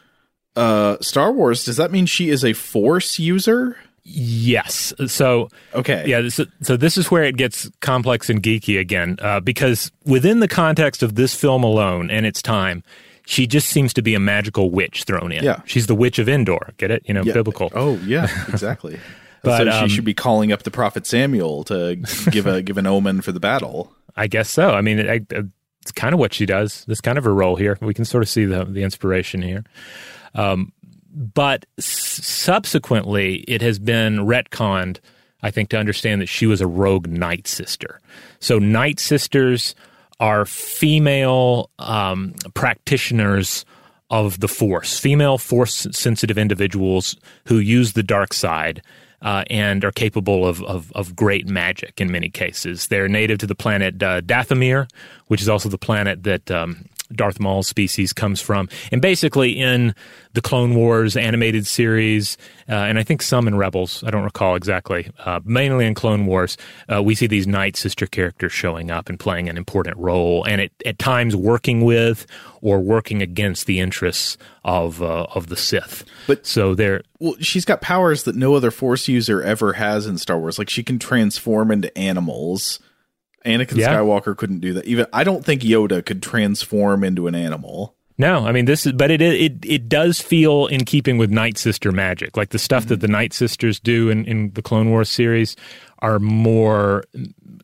uh, 0.56 0.98
Star 1.02 1.32
Wars, 1.32 1.66
does 1.66 1.78
that 1.78 1.92
mean 1.92 2.06
she 2.06 2.30
is 2.30 2.44
a 2.44 2.54
Force 2.54 3.20
user? 3.20 3.78
Yes. 4.04 4.94
So 5.08 5.50
okay, 5.74 6.04
yeah. 6.08 6.22
This, 6.22 6.40
so 6.62 6.76
this 6.76 6.98
is 6.98 7.12
where 7.12 7.24
it 7.24 7.38
gets 7.38 7.70
complex 7.80 8.30
and 8.30 8.42
geeky 8.42 8.80
again, 8.80 9.18
uh, 9.22 9.40
because 9.40 9.92
within 10.06 10.40
the 10.40 10.48
context 10.48 11.04
of 11.04 11.16
this 11.16 11.36
film 11.36 11.64
alone 11.64 12.10
and 12.10 12.26
its 12.26 12.42
time, 12.42 12.84
she 13.26 13.46
just 13.46 13.70
seems 13.70 13.94
to 13.94 14.02
be 14.02 14.16
a 14.16 14.20
magical 14.20 14.72
witch 14.72 15.04
thrown 15.04 15.32
in. 15.32 15.44
Yeah. 15.44 15.62
She's 15.66 15.86
the 15.86 15.94
witch 15.94 16.18
of 16.18 16.28
Endor. 16.28 16.74
Get 16.78 16.90
it? 16.90 17.04
You 17.06 17.14
know, 17.14 17.22
yeah. 17.24 17.34
biblical. 17.34 17.72
Oh, 17.76 17.98
yeah, 17.98 18.28
exactly. 18.48 19.00
but 19.44 19.58
so 19.58 19.64
she 19.66 19.70
um, 19.70 19.90
should 19.90 20.06
be 20.06 20.16
calling 20.16 20.52
up 20.52 20.64
the 20.64 20.72
prophet 20.72 21.06
Samuel 21.06 21.64
to 21.66 21.98
give 22.32 22.48
a 22.48 22.64
give 22.64 22.78
an 22.78 22.88
omen 22.88 23.22
for 23.22 23.32
the 23.32 23.40
battle. 23.40 23.94
I 24.16 24.26
guess 24.26 24.50
so. 24.50 24.72
I 24.72 24.82
mean, 24.82 25.00
it, 25.00 25.32
it's 25.82 25.92
kind 25.92 26.14
of 26.14 26.20
what 26.20 26.34
she 26.34 26.46
does. 26.46 26.84
That's 26.86 27.02
kind 27.02 27.18
of 27.18 27.24
her 27.24 27.34
role 27.34 27.56
here. 27.56 27.78
We 27.82 27.94
can 27.94 28.06
sort 28.06 28.24
of 28.24 28.30
see 28.30 28.46
the 28.46 28.66
the 28.66 28.82
inspiration 28.82 29.42
here. 29.42 29.64
Um, 30.36 30.72
but 31.14 31.66
s- 31.78 31.86
subsequently, 31.86 33.38
it 33.48 33.62
has 33.62 33.80
been 33.80 34.18
retconned. 34.18 35.00
I 35.42 35.52
think 35.52 35.70
to 35.70 35.78
understand 35.78 36.22
that 36.22 36.28
she 36.28 36.46
was 36.46 36.60
a 36.60 36.68
rogue 36.68 37.08
night 37.08 37.48
sister. 37.48 38.02
So 38.40 38.60
night 38.60 39.00
sisters 39.00 39.74
are 40.20 40.46
female 40.46 41.70
um, 41.80 42.34
practitioners 42.54 43.64
of 44.10 44.40
the 44.40 44.48
force, 44.48 45.00
female 45.00 45.38
force 45.38 45.88
sensitive 45.92 46.38
individuals 46.38 47.16
who 47.46 47.60
use 47.60 47.94
the 47.94 48.04
dark 48.04 48.34
side 48.34 48.82
uh, 49.22 49.44
and 49.50 49.84
are 49.86 49.92
capable 49.92 50.48
of, 50.48 50.64
of, 50.64 50.92
of, 50.94 51.16
great 51.16 51.48
magic 51.48 52.00
in 52.00 52.12
many 52.12 52.30
cases. 52.30 52.88
They're 52.88 53.10
native 53.10 53.38
to 53.40 53.48
the 53.48 53.56
planet 53.56 54.02
uh, 54.02 54.22
Dathomir, 54.22 54.90
which 55.28 55.42
is 55.42 55.50
also 55.50 55.68
the 55.68 55.78
planet 55.78 56.24
that 56.24 56.50
um, 56.50 56.86
Darth 57.14 57.40
Maul's 57.40 57.68
species 57.68 58.14
comes 58.14 58.42
from. 58.42 58.70
And 58.92 59.02
basically, 59.02 59.52
in 59.52 59.96
the 60.34 60.42
Clone 60.42 60.76
Wars 60.76 61.18
animated 61.18 61.66
series, 61.66 62.38
uh, 62.68 62.74
and 62.74 63.00
I 63.00 63.04
think 63.04 63.22
some 63.22 63.48
in 63.48 63.56
Rebels, 63.56 64.04
I 64.04 64.12
don't 64.12 64.24
recall 64.24 64.56
exactly, 64.56 65.10
uh, 65.26 65.40
mainly 65.44 65.86
in 65.86 65.96
Clone 65.96 66.26
Wars, 66.26 66.58
uh, 66.92 67.02
we 67.02 67.16
see 67.16 67.28
these 67.28 67.48
Night 67.48 67.76
Sister 67.76 68.06
characters 68.06 68.52
showing 68.52 68.92
up 68.92 69.10
and 69.10 69.20
playing 69.20 69.50
an 69.50 69.58
important 69.58 69.98
role, 69.98 70.44
and 70.44 70.62
at, 70.62 70.72
at 70.86 71.00
times 71.00 71.36
working 71.36 71.82
with 71.82 72.28
or 72.62 72.80
working 72.80 73.22
against 73.22 73.66
the 73.66 73.80
interests 73.80 74.38
of 74.64 75.02
uh, 75.02 75.26
of 75.34 75.48
the 75.48 75.58
Sith. 75.58 76.06
But 76.28 76.46
so 76.46 76.76
they're 76.76 77.02
well, 77.20 77.36
she's 77.40 77.66
got 77.66 77.82
powers 77.82 78.24
that 78.24 78.36
no 78.36 78.56
other 78.56 78.72
Force 78.72 79.08
user 79.08 79.42
ever 79.42 79.74
has 79.74 80.06
in 80.06 80.18
Star 80.18 80.40
Wars. 80.40 80.60
Like 80.60 80.70
she 80.70 80.84
can 80.84 81.00
transform 81.00 81.72
into 81.72 81.96
animals. 81.98 82.80
Anakin 83.46 83.78
yeah. 83.78 83.96
Skywalker 83.96 84.36
couldn't 84.36 84.60
do 84.60 84.74
that. 84.74 84.86
Even 84.86 85.06
I 85.14 85.24
don't 85.24 85.46
think 85.46 85.62
Yoda 85.62 86.06
could 86.06 86.22
transform 86.22 87.04
into 87.04 87.28
an 87.28 87.36
animal. 87.36 87.96
No, 88.18 88.46
I 88.46 88.52
mean 88.52 88.66
this 88.66 88.86
is, 88.86 88.92
but 88.92 89.12
it 89.12 89.22
it 89.22 89.54
it 89.66 89.88
does 89.88 90.20
feel 90.20 90.68
in 90.68 90.84
keeping 90.84 91.18
with 91.18 91.32
Night 91.32 91.58
Sister 91.58 91.92
magic, 91.94 92.36
like 92.36 92.50
the 92.50 92.60
stuff 92.60 92.84
mm-hmm. 92.84 92.90
that 92.90 93.00
the 93.00 93.08
Night 93.08 93.32
Sisters 93.32 93.80
do 93.80 94.10
in, 94.10 94.26
in 94.26 94.52
the 94.52 94.62
Clone 94.62 94.90
Wars 94.90 95.10
series 95.10 95.56
are 96.00 96.20
more 96.20 97.06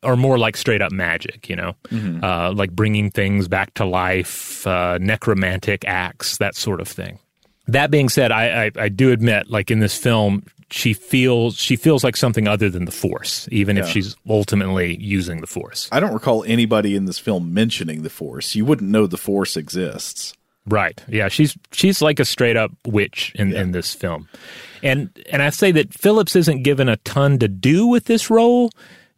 are 0.01 0.15
more 0.15 0.37
like 0.37 0.55
straight 0.55 0.81
up 0.81 0.91
magic, 0.91 1.49
you 1.49 1.55
know, 1.55 1.75
mm-hmm. 1.89 2.23
uh, 2.23 2.53
like 2.53 2.71
bringing 2.71 3.11
things 3.11 3.47
back 3.47 3.73
to 3.73 3.85
life, 3.85 4.65
uh, 4.67 4.97
necromantic 5.01 5.83
acts, 5.85 6.37
that 6.37 6.55
sort 6.55 6.79
of 6.79 6.87
thing. 6.87 7.19
That 7.67 7.89
being 7.89 8.09
said, 8.09 8.31
I, 8.31 8.65
I, 8.65 8.71
I 8.77 8.89
do 8.89 9.11
admit, 9.11 9.49
like 9.49 9.71
in 9.71 9.79
this 9.79 9.97
film, 9.97 10.43
she 10.71 10.93
feels 10.93 11.55
she 11.57 11.75
feels 11.75 12.03
like 12.03 12.17
something 12.17 12.47
other 12.47 12.69
than 12.69 12.85
the 12.85 12.91
force 12.91 13.47
even 13.51 13.75
yeah. 13.75 13.83
if 13.83 13.89
she's 13.89 14.15
ultimately 14.27 14.97
using 14.97 15.41
the 15.41 15.47
force. 15.47 15.87
I 15.91 15.99
don't 15.99 16.13
recall 16.13 16.43
anybody 16.45 16.95
in 16.95 17.05
this 17.05 17.19
film 17.19 17.53
mentioning 17.53 18.03
the 18.03 18.09
force. 18.09 18.55
You 18.55 18.65
wouldn't 18.65 18.89
know 18.89 19.07
the 19.07 19.17
force 19.17 19.55
exists. 19.55 20.33
Right. 20.65 21.03
Yeah 21.07 21.27
she's 21.27 21.57
she's 21.71 22.01
like 22.01 22.19
a 22.19 22.25
straight 22.25 22.57
up 22.57 22.71
witch 22.85 23.31
in, 23.35 23.51
yeah. 23.51 23.61
in 23.61 23.71
this 23.71 23.93
film. 23.93 24.27
And 24.81 25.09
and 25.31 25.41
i 25.41 25.49
say 25.49 25.71
that 25.71 25.93
phillips 25.93 26.35
isn't 26.35 26.63
given 26.63 26.89
a 26.89 26.97
ton 26.97 27.39
to 27.39 27.47
do 27.47 27.87
with 27.87 28.05
this 28.05 28.29
role 28.29 28.71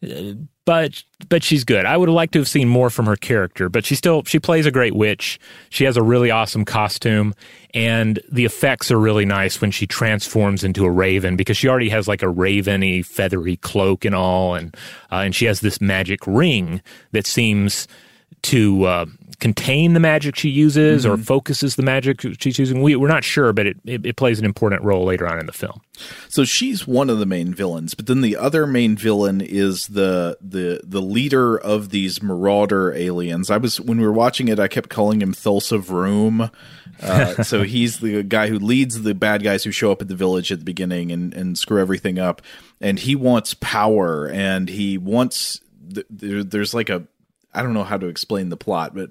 uh, 0.04 0.34
but 0.68 1.02
but 1.30 1.44
she's 1.46 1.64
good. 1.64 1.86
I 1.86 1.96
would 1.96 2.10
have 2.10 2.16
liked 2.16 2.34
to 2.34 2.40
have 2.40 2.48
seen 2.48 2.68
more 2.68 2.90
from 2.90 3.06
her 3.06 3.16
character, 3.16 3.70
but 3.70 3.86
she 3.86 3.96
still 3.96 4.24
she 4.26 4.38
plays 4.38 4.66
a 4.66 4.72
great 4.72 4.94
witch. 4.94 5.40
She 5.70 5.86
has 5.86 5.96
a 5.96 6.04
really 6.04 6.30
awesome 6.30 6.66
costume, 6.66 7.34
and 7.74 8.20
the 8.30 8.44
effects 8.44 8.92
are 8.92 9.00
really 9.00 9.24
nice 9.24 9.62
when 9.62 9.72
she 9.72 9.88
transforms 9.88 10.66
into 10.66 10.84
a 10.84 10.92
raven 10.92 11.38
because 11.38 11.56
she 11.56 11.70
already 11.70 11.88
has 11.88 12.06
like 12.06 12.22
a 12.22 12.28
raveny 12.28 13.02
feathery 13.02 13.56
cloak 13.56 14.04
and 14.04 14.14
all, 14.14 14.56
and 14.56 14.76
uh, 15.10 15.24
and 15.24 15.34
she 15.34 15.46
has 15.46 15.62
this 15.62 15.80
magic 15.80 16.20
ring 16.28 16.82
that 17.14 17.26
seems 17.26 17.88
to 18.44 18.84
uh, 18.86 19.06
contain 19.40 19.94
the 19.94 20.00
magic 20.00 20.36
she 20.36 20.50
uses 20.50 21.04
mm-hmm. 21.04 21.14
or 21.14 21.18
focuses 21.18 21.76
the 21.76 21.84
magic 21.84 22.22
she's 22.40 22.58
using. 22.58 22.82
We, 22.82 22.96
we're 22.96 23.08
not 23.08 23.24
sure, 23.24 23.54
but 23.54 23.68
it, 23.68 23.78
it, 23.86 24.06
it, 24.06 24.16
plays 24.16 24.40
an 24.40 24.46
important 24.46 24.84
role 24.84 25.06
later 25.06 25.28
on 25.28 25.40
in 25.40 25.46
the 25.46 25.54
film. 25.54 25.82
So 26.28 26.44
she's 26.44 26.88
one 26.88 27.10
of 27.10 27.20
the 27.20 27.26
main 27.26 27.54
villains, 27.54 27.94
but 27.94 28.08
then 28.08 28.22
the 28.22 28.36
other 28.36 28.66
main 28.66 28.96
villain 28.96 29.42
is 29.42 29.88
the 29.88 30.38
the 30.42 30.82
the 30.84 31.02
leader 31.02 31.58
of 31.58 31.90
these 31.90 32.22
marauder 32.22 32.94
aliens. 32.94 33.52
I 33.52 33.58
was 33.58 33.80
when 33.80 34.00
we 34.00 34.06
were 34.06 34.14
watching 34.14 34.48
it, 34.48 34.60
I 34.60 34.68
kept 34.68 34.90
calling 34.90 35.22
him 35.22 35.34
Thulsa 35.34 35.80
Vroom. 35.80 36.50
Uh, 37.02 37.44
so 37.44 37.64
he's 37.64 38.00
the 38.00 38.24
guy 38.24 38.48
who 38.48 38.58
leads 38.58 39.04
the 39.04 39.14
bad 39.14 39.44
guys 39.44 39.64
who 39.64 39.72
show 39.72 39.92
up 39.92 40.02
at 40.02 40.08
the 40.08 40.16
village 40.16 40.52
at 40.52 40.60
the 40.60 40.66
beginning 40.66 41.12
and, 41.12 41.34
and 41.34 41.58
screw 41.58 41.80
everything 41.80 42.18
up. 42.18 42.42
And 42.82 42.98
he 42.98 43.16
wants 43.16 43.54
power, 43.56 44.28
and 44.28 44.68
he 44.68 44.98
wants 44.98 45.62
there, 46.10 46.44
there's 46.44 46.74
like 46.74 46.90
a 46.90 47.04
I 47.58 47.64
don't 47.64 47.74
know 47.74 47.84
how 47.84 47.98
to 47.98 48.06
explain 48.06 48.50
the 48.50 48.56
plot, 48.56 48.94
but 48.94 49.10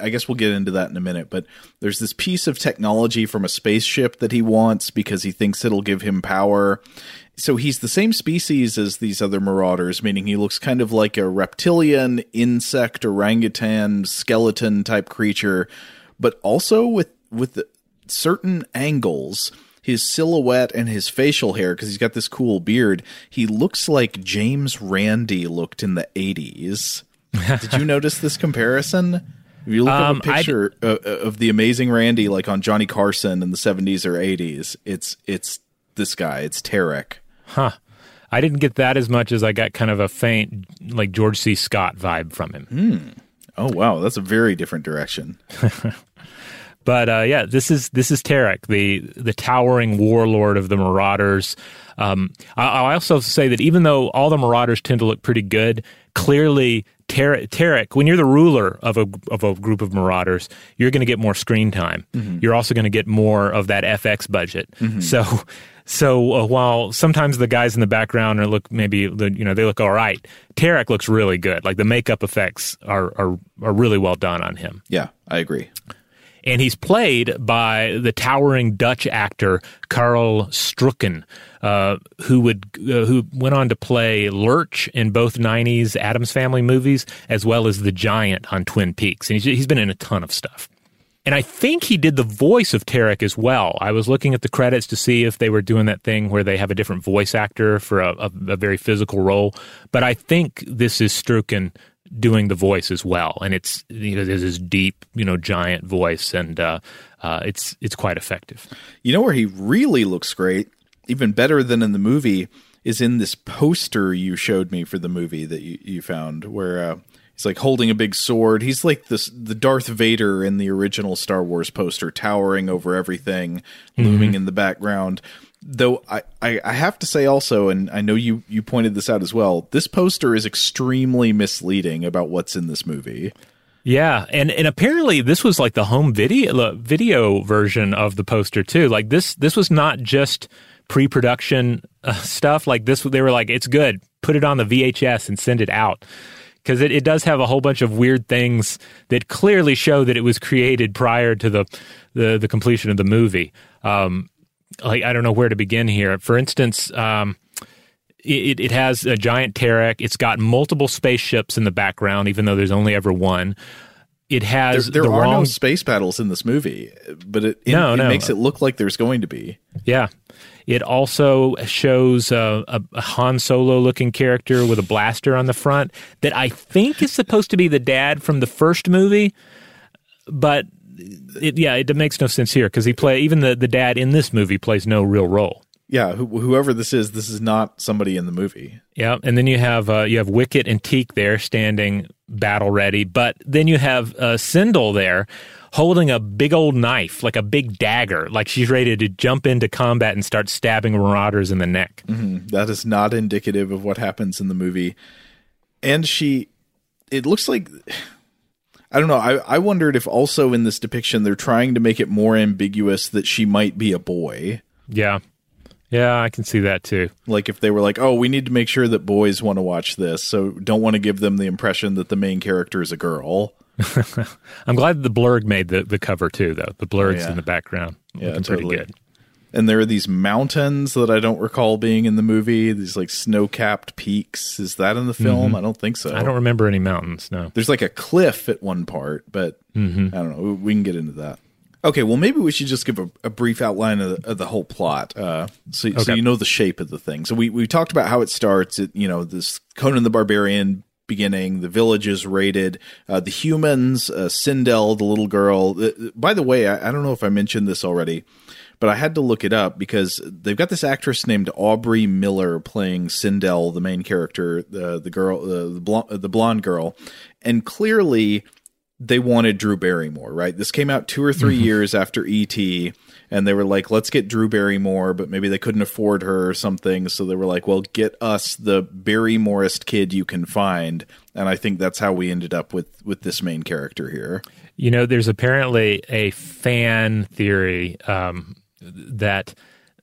I 0.00 0.08
guess 0.08 0.26
we'll 0.26 0.34
get 0.34 0.50
into 0.50 0.72
that 0.72 0.90
in 0.90 0.96
a 0.96 1.00
minute. 1.00 1.30
But 1.30 1.46
there's 1.78 2.00
this 2.00 2.12
piece 2.12 2.48
of 2.48 2.58
technology 2.58 3.24
from 3.24 3.44
a 3.44 3.48
spaceship 3.48 4.18
that 4.18 4.32
he 4.32 4.42
wants 4.42 4.90
because 4.90 5.22
he 5.22 5.30
thinks 5.30 5.64
it'll 5.64 5.80
give 5.80 6.02
him 6.02 6.20
power. 6.20 6.82
So 7.36 7.54
he's 7.54 7.78
the 7.78 7.88
same 7.88 8.12
species 8.12 8.76
as 8.78 8.96
these 8.96 9.22
other 9.22 9.38
marauders, 9.38 10.02
meaning 10.02 10.26
he 10.26 10.34
looks 10.34 10.58
kind 10.58 10.80
of 10.80 10.90
like 10.90 11.16
a 11.16 11.28
reptilian, 11.28 12.18
insect, 12.32 13.04
orangutan, 13.04 14.06
skeleton 14.06 14.82
type 14.82 15.08
creature, 15.08 15.68
but 16.18 16.40
also 16.42 16.86
with 16.88 17.10
with 17.30 17.62
certain 18.08 18.64
angles 18.74 19.52
his 19.82 20.02
silhouette 20.02 20.72
and 20.74 20.88
his 20.88 21.08
facial 21.08 21.54
hair 21.54 21.74
because 21.74 21.88
he's 21.88 21.98
got 21.98 22.12
this 22.12 22.28
cool 22.28 22.60
beard 22.60 23.02
he 23.28 23.46
looks 23.46 23.88
like 23.88 24.22
james 24.22 24.80
randi 24.80 25.46
looked 25.46 25.82
in 25.82 25.94
the 25.94 26.06
80s 26.14 27.02
did 27.60 27.72
you 27.74 27.84
notice 27.84 28.18
this 28.18 28.36
comparison? 28.36 29.14
If 29.66 29.72
you 29.72 29.84
look 29.84 29.94
um, 29.94 30.18
up 30.18 30.26
a 30.26 30.32
picture 30.32 30.68
d- 30.80 30.98
of 31.04 31.38
the 31.38 31.48
amazing 31.48 31.90
Randi, 31.90 32.28
like 32.28 32.48
on 32.48 32.60
Johnny 32.60 32.86
Carson 32.86 33.42
in 33.42 33.50
the 33.50 33.56
seventies 33.56 34.04
or 34.04 34.20
eighties, 34.20 34.76
it's 34.84 35.16
it's 35.26 35.60
this 35.94 36.14
guy. 36.14 36.40
It's 36.40 36.60
Terak. 36.60 37.14
Huh. 37.46 37.72
I 38.30 38.40
didn't 38.40 38.58
get 38.58 38.74
that 38.74 38.96
as 38.96 39.08
much 39.08 39.32
as 39.32 39.42
I 39.44 39.52
got 39.52 39.74
kind 39.74 39.90
of 39.90 40.00
a 40.00 40.08
faint, 40.08 40.66
like 40.92 41.12
George 41.12 41.38
C. 41.38 41.54
Scott 41.54 41.96
vibe 41.96 42.32
from 42.32 42.52
him. 42.52 42.66
Hmm. 42.66 43.20
Oh 43.56 43.72
wow, 43.72 44.00
that's 44.00 44.16
a 44.16 44.20
very 44.20 44.56
different 44.56 44.84
direction. 44.84 45.38
but 46.84 47.08
uh, 47.08 47.20
yeah, 47.20 47.46
this 47.46 47.70
is 47.70 47.88
this 47.90 48.10
is 48.10 48.22
Terak, 48.22 48.66
the 48.66 49.00
the 49.16 49.32
towering 49.32 49.98
warlord 49.98 50.56
of 50.56 50.68
the 50.68 50.76
Marauders. 50.76 51.56
Um, 51.96 52.32
I, 52.56 52.66
I 52.66 52.94
also 52.94 53.20
say 53.20 53.48
that 53.48 53.60
even 53.60 53.84
though 53.84 54.08
all 54.10 54.30
the 54.30 54.36
Marauders 54.36 54.80
tend 54.80 54.98
to 54.98 55.04
look 55.04 55.22
pretty 55.22 55.42
good, 55.42 55.84
clearly 56.14 56.84
Terak, 57.08 57.94
when 57.94 58.06
you're 58.06 58.16
the 58.16 58.24
ruler 58.24 58.78
of 58.82 58.96
a 58.96 59.06
of 59.30 59.44
a 59.44 59.54
group 59.54 59.82
of 59.82 59.92
marauders, 59.92 60.48
you're 60.76 60.90
going 60.90 61.00
to 61.00 61.06
get 61.06 61.18
more 61.18 61.34
screen 61.34 61.70
time. 61.70 62.06
Mm-hmm. 62.12 62.38
You're 62.40 62.54
also 62.54 62.74
going 62.74 62.84
to 62.84 62.90
get 62.90 63.06
more 63.06 63.50
of 63.50 63.66
that 63.68 63.84
FX 63.84 64.30
budget. 64.30 64.70
Mm-hmm. 64.80 65.00
So, 65.00 65.24
so 65.84 66.32
uh, 66.32 66.46
while 66.46 66.92
sometimes 66.92 67.38
the 67.38 67.46
guys 67.46 67.74
in 67.74 67.80
the 67.80 67.86
background 67.86 68.40
are 68.40 68.46
look 68.46 68.70
maybe 68.72 68.98
you 68.98 69.44
know 69.44 69.54
they 69.54 69.64
look 69.64 69.80
all 69.80 69.92
right, 69.92 70.24
Terak 70.56 70.88
looks 70.88 71.08
really 71.08 71.38
good. 71.38 71.64
Like 71.64 71.76
the 71.76 71.84
makeup 71.84 72.22
effects 72.22 72.76
are 72.82 73.12
are 73.16 73.38
are 73.62 73.72
really 73.72 73.98
well 73.98 74.16
done 74.16 74.42
on 74.42 74.56
him. 74.56 74.82
Yeah, 74.88 75.08
I 75.28 75.38
agree 75.38 75.70
and 76.44 76.60
he's 76.60 76.74
played 76.74 77.34
by 77.40 77.98
the 78.02 78.12
towering 78.12 78.76
Dutch 78.76 79.06
actor 79.06 79.60
Carel 79.88 80.46
Struycken, 80.46 81.24
uh, 81.64 81.96
who 82.24 82.40
would 82.40 82.66
uh, 82.78 83.06
who 83.06 83.24
went 83.32 83.54
on 83.54 83.70
to 83.70 83.74
play 83.74 84.28
Lurch 84.28 84.86
in 84.88 85.10
both 85.10 85.38
'90s 85.38 85.96
Addams 85.96 86.30
Family 86.30 86.60
movies, 86.60 87.06
as 87.30 87.46
well 87.46 87.66
as 87.66 87.80
the 87.80 87.90
Giant 87.90 88.52
on 88.52 88.66
Twin 88.66 88.92
Peaks, 88.92 89.30
and 89.30 89.40
he's, 89.40 89.44
he's 89.44 89.66
been 89.66 89.78
in 89.78 89.88
a 89.88 89.94
ton 89.94 90.22
of 90.22 90.30
stuff. 90.30 90.68
And 91.24 91.34
I 91.34 91.40
think 91.40 91.84
he 91.84 91.96
did 91.96 92.16
the 92.16 92.22
voice 92.22 92.74
of 92.74 92.84
Terak 92.84 93.22
as 93.22 93.38
well. 93.38 93.78
I 93.80 93.92
was 93.92 94.10
looking 94.10 94.34
at 94.34 94.42
the 94.42 94.48
credits 94.50 94.86
to 94.88 94.96
see 94.96 95.24
if 95.24 95.38
they 95.38 95.48
were 95.48 95.62
doing 95.62 95.86
that 95.86 96.02
thing 96.02 96.28
where 96.28 96.44
they 96.44 96.58
have 96.58 96.70
a 96.70 96.74
different 96.74 97.02
voice 97.02 97.34
actor 97.34 97.80
for 97.80 98.00
a, 98.00 98.10
a, 98.18 98.30
a 98.48 98.56
very 98.56 98.76
physical 98.76 99.20
role. 99.20 99.54
But 99.90 100.02
I 100.02 100.12
think 100.12 100.64
this 100.66 101.00
is 101.00 101.14
Struycken 101.14 101.72
doing 102.20 102.48
the 102.48 102.54
voice 102.54 102.90
as 102.90 103.06
well, 103.06 103.38
and 103.40 103.54
it's 103.54 103.86
you 103.88 104.16
know 104.16 104.26
there's 104.26 104.42
this 104.42 104.58
deep 104.58 105.06
you 105.14 105.24
know 105.24 105.38
giant 105.38 105.84
voice, 105.84 106.34
and 106.34 106.60
uh, 106.60 106.80
uh, 107.22 107.40
it's 107.42 107.74
it's 107.80 107.96
quite 107.96 108.18
effective. 108.18 108.68
You 109.02 109.14
know 109.14 109.22
where 109.22 109.32
he 109.32 109.46
really 109.46 110.04
looks 110.04 110.34
great, 110.34 110.68
even 111.08 111.32
better 111.32 111.62
than 111.62 111.82
in 111.82 111.92
the 111.92 111.98
movie, 111.98 112.48
is 112.84 113.00
in 113.00 113.18
this 113.18 113.34
poster 113.34 114.12
you 114.12 114.36
showed 114.36 114.70
me 114.70 114.84
for 114.84 114.98
the 114.98 115.08
movie 115.08 115.44
that 115.46 115.62
you, 115.62 115.78
you 115.82 116.02
found, 116.02 116.44
where 116.44 116.92
uh, 116.92 116.96
he's 117.34 117.46
like 117.46 117.58
holding 117.58 117.90
a 117.90 117.94
big 117.94 118.14
sword. 118.14 118.62
He's 118.62 118.84
like 118.84 119.06
this 119.06 119.26
the 119.26 119.54
Darth 119.54 119.86
Vader 119.86 120.44
in 120.44 120.58
the 120.58 120.70
original 120.70 121.16
Star 121.16 121.42
Wars 121.42 121.70
poster, 121.70 122.10
towering 122.10 122.68
over 122.68 122.94
everything, 122.94 123.62
looming 123.96 124.30
mm-hmm. 124.30 124.36
in 124.36 124.44
the 124.46 124.52
background 124.52 125.20
though 125.64 126.02
I, 126.08 126.22
I, 126.42 126.60
I 126.62 126.72
have 126.74 126.98
to 127.00 127.06
say 127.06 127.26
also, 127.26 127.68
and 127.68 127.90
I 127.90 128.02
know 128.02 128.14
you 128.14 128.42
you 128.48 128.62
pointed 128.62 128.94
this 128.94 129.08
out 129.08 129.22
as 129.22 129.32
well. 129.32 129.68
This 129.70 129.86
poster 129.86 130.34
is 130.34 130.46
extremely 130.46 131.32
misleading 131.32 132.04
about 132.04 132.28
what's 132.28 132.54
in 132.54 132.66
this 132.66 132.86
movie. 132.86 133.32
Yeah, 133.82 134.26
and 134.30 134.50
and 134.50 134.66
apparently 134.66 135.20
this 135.20 135.42
was 135.42 135.58
like 135.58 135.74
the 135.74 135.86
home 135.86 136.12
video 136.14 136.74
video 136.74 137.42
version 137.42 137.94
of 137.94 138.16
the 138.16 138.24
poster 138.24 138.62
too. 138.62 138.88
Like 138.88 139.08
this 139.08 139.34
this 139.34 139.56
was 139.56 139.70
not 139.70 139.98
just 140.00 140.48
pre-production 140.88 141.82
uh, 142.02 142.12
stuff. 142.14 142.66
Like 142.66 142.84
this, 142.84 143.02
they 143.02 143.22
were 143.22 143.32
like, 143.32 143.50
it's 143.50 143.66
good. 143.66 144.02
Put 144.22 144.36
it 144.36 144.44
on 144.44 144.56
the 144.56 144.64
VHS 144.64 145.28
and 145.28 145.38
send 145.38 145.60
it 145.60 145.70
out 145.70 146.04
because 146.64 146.80
it, 146.80 146.90
it 146.90 147.04
does 147.04 147.24
have 147.24 147.40
a 147.40 147.46
whole 147.46 147.60
bunch 147.60 147.82
of 147.82 147.92
weird 147.92 148.26
things 148.26 148.78
that 149.08 149.28
clearly 149.28 149.74
show 149.74 150.04
that 150.04 150.16
it 150.16 150.22
was 150.22 150.38
created 150.38 150.94
prior 150.94 151.34
to 151.34 151.50
the 151.50 151.64
the, 152.14 152.38
the 152.38 152.48
completion 152.48 152.90
of 152.90 152.96
the 152.96 153.04
movie. 153.04 153.52
Um, 153.82 154.30
like 154.82 155.02
I 155.02 155.12
don't 155.12 155.22
know 155.22 155.32
where 155.32 155.48
to 155.48 155.56
begin 155.56 155.88
here. 155.88 156.18
For 156.18 156.38
instance, 156.38 156.92
um, 156.92 157.36
it, 158.24 158.58
it 158.58 158.70
has 158.70 159.04
a 159.04 159.16
giant 159.16 159.54
Terak. 159.54 159.96
It's 160.00 160.16
got 160.16 160.38
multiple 160.38 160.88
spaceships 160.88 161.58
in 161.58 161.64
the 161.64 161.70
background, 161.70 162.28
even 162.28 162.44
though 162.44 162.56
there's 162.56 162.70
only 162.70 162.94
ever 162.94 163.12
one. 163.12 163.54
It 164.30 164.42
has 164.42 164.86
there, 164.86 165.02
there 165.02 165.10
the 165.10 165.16
are 165.16 165.22
wrong... 165.22 165.40
no 165.40 165.44
space 165.44 165.82
battles 165.82 166.18
in 166.18 166.28
this 166.28 166.44
movie, 166.44 166.90
but 167.26 167.44
it, 167.44 167.62
it, 167.66 167.72
no, 167.72 167.94
it 167.94 167.98
no. 167.98 168.08
makes 168.08 168.30
it 168.30 168.36
look 168.36 168.62
like 168.62 168.78
there's 168.78 168.96
going 168.96 169.20
to 169.20 169.26
be. 169.26 169.58
Yeah. 169.84 170.08
It 170.66 170.82
also 170.82 171.56
shows 171.66 172.32
a, 172.32 172.64
a, 172.66 173.00
Han 173.00 173.38
Solo 173.38 173.78
looking 173.78 174.12
character 174.12 174.64
with 174.64 174.78
a 174.78 174.82
blaster 174.82 175.36
on 175.36 175.44
the 175.44 175.52
front 175.52 175.92
that 176.22 176.34
I 176.34 176.48
think 176.48 177.02
is 177.02 177.12
supposed 177.12 177.50
to 177.50 177.58
be 177.58 177.68
the 177.68 177.78
dad 177.78 178.22
from 178.22 178.40
the 178.40 178.46
first 178.46 178.88
movie 178.88 179.34
but 180.26 180.66
it, 180.96 181.58
yeah, 181.58 181.74
it 181.74 181.94
makes 181.94 182.20
no 182.20 182.26
sense 182.26 182.52
here 182.52 182.66
because 182.66 182.84
he 182.84 182.92
play 182.92 183.20
even 183.20 183.40
the 183.40 183.56
the 183.56 183.68
dad 183.68 183.98
in 183.98 184.10
this 184.10 184.32
movie 184.32 184.58
plays 184.58 184.86
no 184.86 185.02
real 185.02 185.26
role. 185.26 185.63
Yeah, 185.88 186.14
wh- 186.14 186.40
whoever 186.40 186.72
this 186.72 186.92
is, 186.92 187.12
this 187.12 187.28
is 187.28 187.40
not 187.40 187.80
somebody 187.80 188.16
in 188.16 188.26
the 188.26 188.32
movie. 188.32 188.80
Yeah, 188.94 189.18
and 189.22 189.36
then 189.36 189.46
you 189.46 189.58
have 189.58 189.90
uh, 189.90 190.02
you 190.02 190.18
have 190.18 190.28
Wicket 190.28 190.66
and 190.66 190.82
Teek 190.82 191.14
there 191.14 191.38
standing 191.38 192.06
battle 192.28 192.70
ready, 192.70 193.04
but 193.04 193.36
then 193.44 193.68
you 193.68 193.78
have 193.78 194.14
uh, 194.16 194.36
Cindel 194.36 194.94
there 194.94 195.26
holding 195.74 196.08
a 196.10 196.20
big 196.20 196.54
old 196.54 196.74
knife, 196.74 197.22
like 197.22 197.36
a 197.36 197.42
big 197.42 197.76
dagger, 197.78 198.28
like 198.30 198.48
she's 198.48 198.70
ready 198.70 198.96
to 198.96 199.08
jump 199.08 199.44
into 199.44 199.68
combat 199.68 200.14
and 200.14 200.24
start 200.24 200.48
stabbing 200.48 200.92
marauders 200.92 201.50
in 201.50 201.58
the 201.58 201.66
neck. 201.66 202.04
Mm-hmm. 202.06 202.46
That 202.46 202.70
is 202.70 202.86
not 202.86 203.12
indicative 203.12 203.72
of 203.72 203.84
what 203.84 203.98
happens 203.98 204.40
in 204.40 204.48
the 204.48 204.54
movie. 204.54 204.94
And 205.82 206.08
she, 206.08 206.48
it 207.10 207.26
looks 207.26 207.48
like. 207.48 207.68
I 208.92 209.00
don't 209.00 209.08
know. 209.08 209.16
I, 209.16 209.38
I 209.38 209.58
wondered 209.58 209.96
if 209.96 210.06
also 210.06 210.52
in 210.52 210.62
this 210.62 210.78
depiction 210.78 211.24
they're 211.24 211.34
trying 211.34 211.74
to 211.74 211.80
make 211.80 211.98
it 211.98 212.08
more 212.08 212.36
ambiguous 212.36 213.08
that 213.08 213.26
she 213.26 213.44
might 213.44 213.76
be 213.76 213.90
a 213.90 213.98
boy. 213.98 214.62
Yeah. 214.88 215.18
Yeah, 215.90 216.20
I 216.20 216.28
can 216.30 216.44
see 216.44 216.60
that 216.60 216.82
too. 216.82 217.10
Like 217.26 217.48
if 217.48 217.60
they 217.60 217.70
were 217.70 217.80
like, 217.80 217.98
"Oh, 217.98 218.14
we 218.14 218.28
need 218.28 218.46
to 218.46 218.52
make 218.52 218.68
sure 218.68 218.88
that 218.88 219.06
boys 219.06 219.42
want 219.42 219.58
to 219.58 219.62
watch 219.62 219.96
this, 219.96 220.22
so 220.24 220.50
don't 220.50 220.80
want 220.82 220.94
to 220.94 220.98
give 221.00 221.20
them 221.20 221.36
the 221.36 221.46
impression 221.46 221.94
that 221.94 222.08
the 222.08 222.16
main 222.16 222.40
character 222.40 222.82
is 222.82 222.90
a 222.92 222.96
girl." 222.96 223.52
I'm 224.66 224.76
glad 224.76 225.02
the 225.02 225.10
blurg 225.10 225.44
made 225.44 225.68
the, 225.68 225.82
the 225.82 225.98
cover 225.98 226.28
too, 226.30 226.54
though. 226.54 226.72
The 226.78 226.86
blurg's 226.86 227.22
yeah. 227.24 227.30
in 227.30 227.36
the 227.36 227.42
background. 227.42 227.96
Yeah, 228.14 228.28
Looking 228.28 228.42
totally. 228.42 228.76
pretty 228.76 228.84
good. 228.92 228.94
And 229.52 229.68
there 229.68 229.78
are 229.78 229.86
these 229.86 230.08
mountains 230.08 230.94
that 230.94 231.10
I 231.10 231.20
don't 231.20 231.38
recall 231.38 231.76
being 231.76 232.06
in 232.06 232.16
the 232.16 232.22
movie. 232.22 232.72
These 232.72 232.96
like 232.96 233.08
snow-capped 233.10 233.94
peaks. 233.94 234.58
Is 234.58 234.74
that 234.76 234.96
in 234.96 235.06
the 235.06 235.14
film? 235.14 235.52
Mhm. 235.52 235.58
I 235.58 235.60
don't 235.60 235.76
think 235.76 235.96
so. 235.96 236.12
I 236.14 236.24
don't 236.24 236.34
remember 236.34 236.66
any 236.66 236.80
mountains. 236.80 237.30
No. 237.30 237.52
There's 237.54 237.68
like 237.68 237.82
a 237.82 237.88
cliff 237.88 238.48
at 238.48 238.62
one 238.64 238.84
part, 238.84 239.24
but 239.30 239.60
Mhm. 239.76 240.12
I 240.12 240.16
don't 240.18 240.30
know. 240.30 240.42
We- 240.42 240.52
We 240.54 240.72
can 240.74 240.82
get 240.82 240.96
into 240.96 241.12
that. 241.12 241.38
Okay, 241.84 242.02
well, 242.02 242.16
maybe 242.16 242.40
we 242.40 242.50
should 242.50 242.66
just 242.66 242.86
give 242.86 242.98
a, 242.98 243.10
a 243.22 243.30
brief 243.30 243.60
outline 243.60 244.00
of 244.00 244.22
the, 244.22 244.30
of 244.30 244.38
the 244.38 244.46
whole 244.46 244.64
plot, 244.64 245.14
uh, 245.18 245.48
so, 245.70 245.90
so 245.92 246.14
you 246.14 246.22
know 246.22 246.34
the 246.34 246.46
shape 246.46 246.80
of 246.80 246.88
the 246.88 246.98
thing. 246.98 247.26
So 247.26 247.34
we 247.34 247.50
we 247.50 247.66
talked 247.66 247.92
about 247.92 248.08
how 248.08 248.22
it 248.22 248.30
starts. 248.30 248.78
It 248.78 248.90
you 248.94 249.06
know 249.06 249.22
this 249.22 249.60
Conan 249.76 250.02
the 250.02 250.10
Barbarian 250.10 250.82
beginning. 251.06 251.60
The 251.60 251.68
village 251.68 252.06
is 252.06 252.26
raided. 252.26 252.78
Uh, 253.06 253.20
the 253.20 253.30
humans, 253.30 254.08
uh, 254.08 254.28
Cindel, 254.30 254.96
the 254.96 255.04
little 255.04 255.26
girl. 255.26 255.78
Uh, 255.78 255.90
by 256.14 256.32
the 256.32 256.42
way, 256.42 256.66
I, 256.66 256.88
I 256.88 256.92
don't 256.92 257.02
know 257.02 257.12
if 257.12 257.22
I 257.22 257.28
mentioned 257.28 257.68
this 257.68 257.84
already, 257.84 258.24
but 258.80 258.88
I 258.88 258.94
had 258.94 259.14
to 259.16 259.20
look 259.20 259.44
it 259.44 259.52
up 259.52 259.78
because 259.78 260.22
they've 260.24 260.56
got 260.56 260.70
this 260.70 260.84
actress 260.84 261.26
named 261.26 261.50
Aubrey 261.54 262.06
Miller 262.06 262.60
playing 262.60 263.08
Cindel, 263.08 263.74
the 263.74 263.82
main 263.82 264.02
character, 264.02 264.62
the 264.62 264.98
the 264.98 265.10
girl, 265.10 265.42
uh, 265.42 265.68
the 265.74 265.80
blonde, 265.80 266.08
the 266.10 266.28
blonde 266.30 266.62
girl, 266.62 266.96
and 267.42 267.64
clearly 267.64 268.44
they 269.00 269.18
wanted 269.18 269.58
Drew 269.58 269.76
Barrymore, 269.76 270.32
right? 270.32 270.56
This 270.56 270.70
came 270.70 270.88
out 270.88 271.08
two 271.08 271.22
or 271.22 271.32
3 271.32 271.56
years 271.56 271.94
after 271.94 272.24
E.T., 272.24 272.92
and 273.30 273.46
they 273.46 273.54
were 273.54 273.64
like, 273.64 273.90
let's 273.90 274.10
get 274.10 274.28
Drew 274.28 274.48
Barrymore, 274.48 275.12
but 275.14 275.28
maybe 275.28 275.48
they 275.48 275.58
couldn't 275.58 275.82
afford 275.82 276.22
her 276.22 276.48
or 276.48 276.54
something. 276.54 277.08
So 277.08 277.24
they 277.24 277.34
were 277.34 277.46
like, 277.46 277.66
well, 277.66 277.80
get 277.80 278.14
us 278.20 278.54
the 278.54 278.84
Barrymorest 278.84 279.86
kid 279.86 280.12
you 280.12 280.24
can 280.24 280.44
find. 280.44 281.04
And 281.34 281.48
I 281.48 281.56
think 281.56 281.78
that's 281.78 281.98
how 281.98 282.12
we 282.12 282.30
ended 282.30 282.54
up 282.54 282.72
with, 282.72 283.04
with 283.04 283.22
this 283.22 283.42
main 283.42 283.64
character 283.64 284.10
here. 284.10 284.42
You 284.76 284.90
know, 284.90 285.06
there's 285.06 285.26
apparently 285.26 286.02
a 286.08 286.30
fan 286.30 287.24
theory 287.24 288.00
um, 288.02 288.54
that 288.80 289.54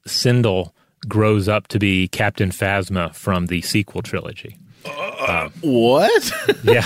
Cindel 0.08 0.72
grows 1.08 1.48
up 1.48 1.68
to 1.70 1.80
be 1.80 2.08
Captain 2.08 2.50
Phasma 2.50 3.14
from 3.16 3.46
the 3.46 3.62
sequel 3.62 4.02
trilogy. 4.02 4.58
What? 5.62 6.32
yeah. 6.64 6.86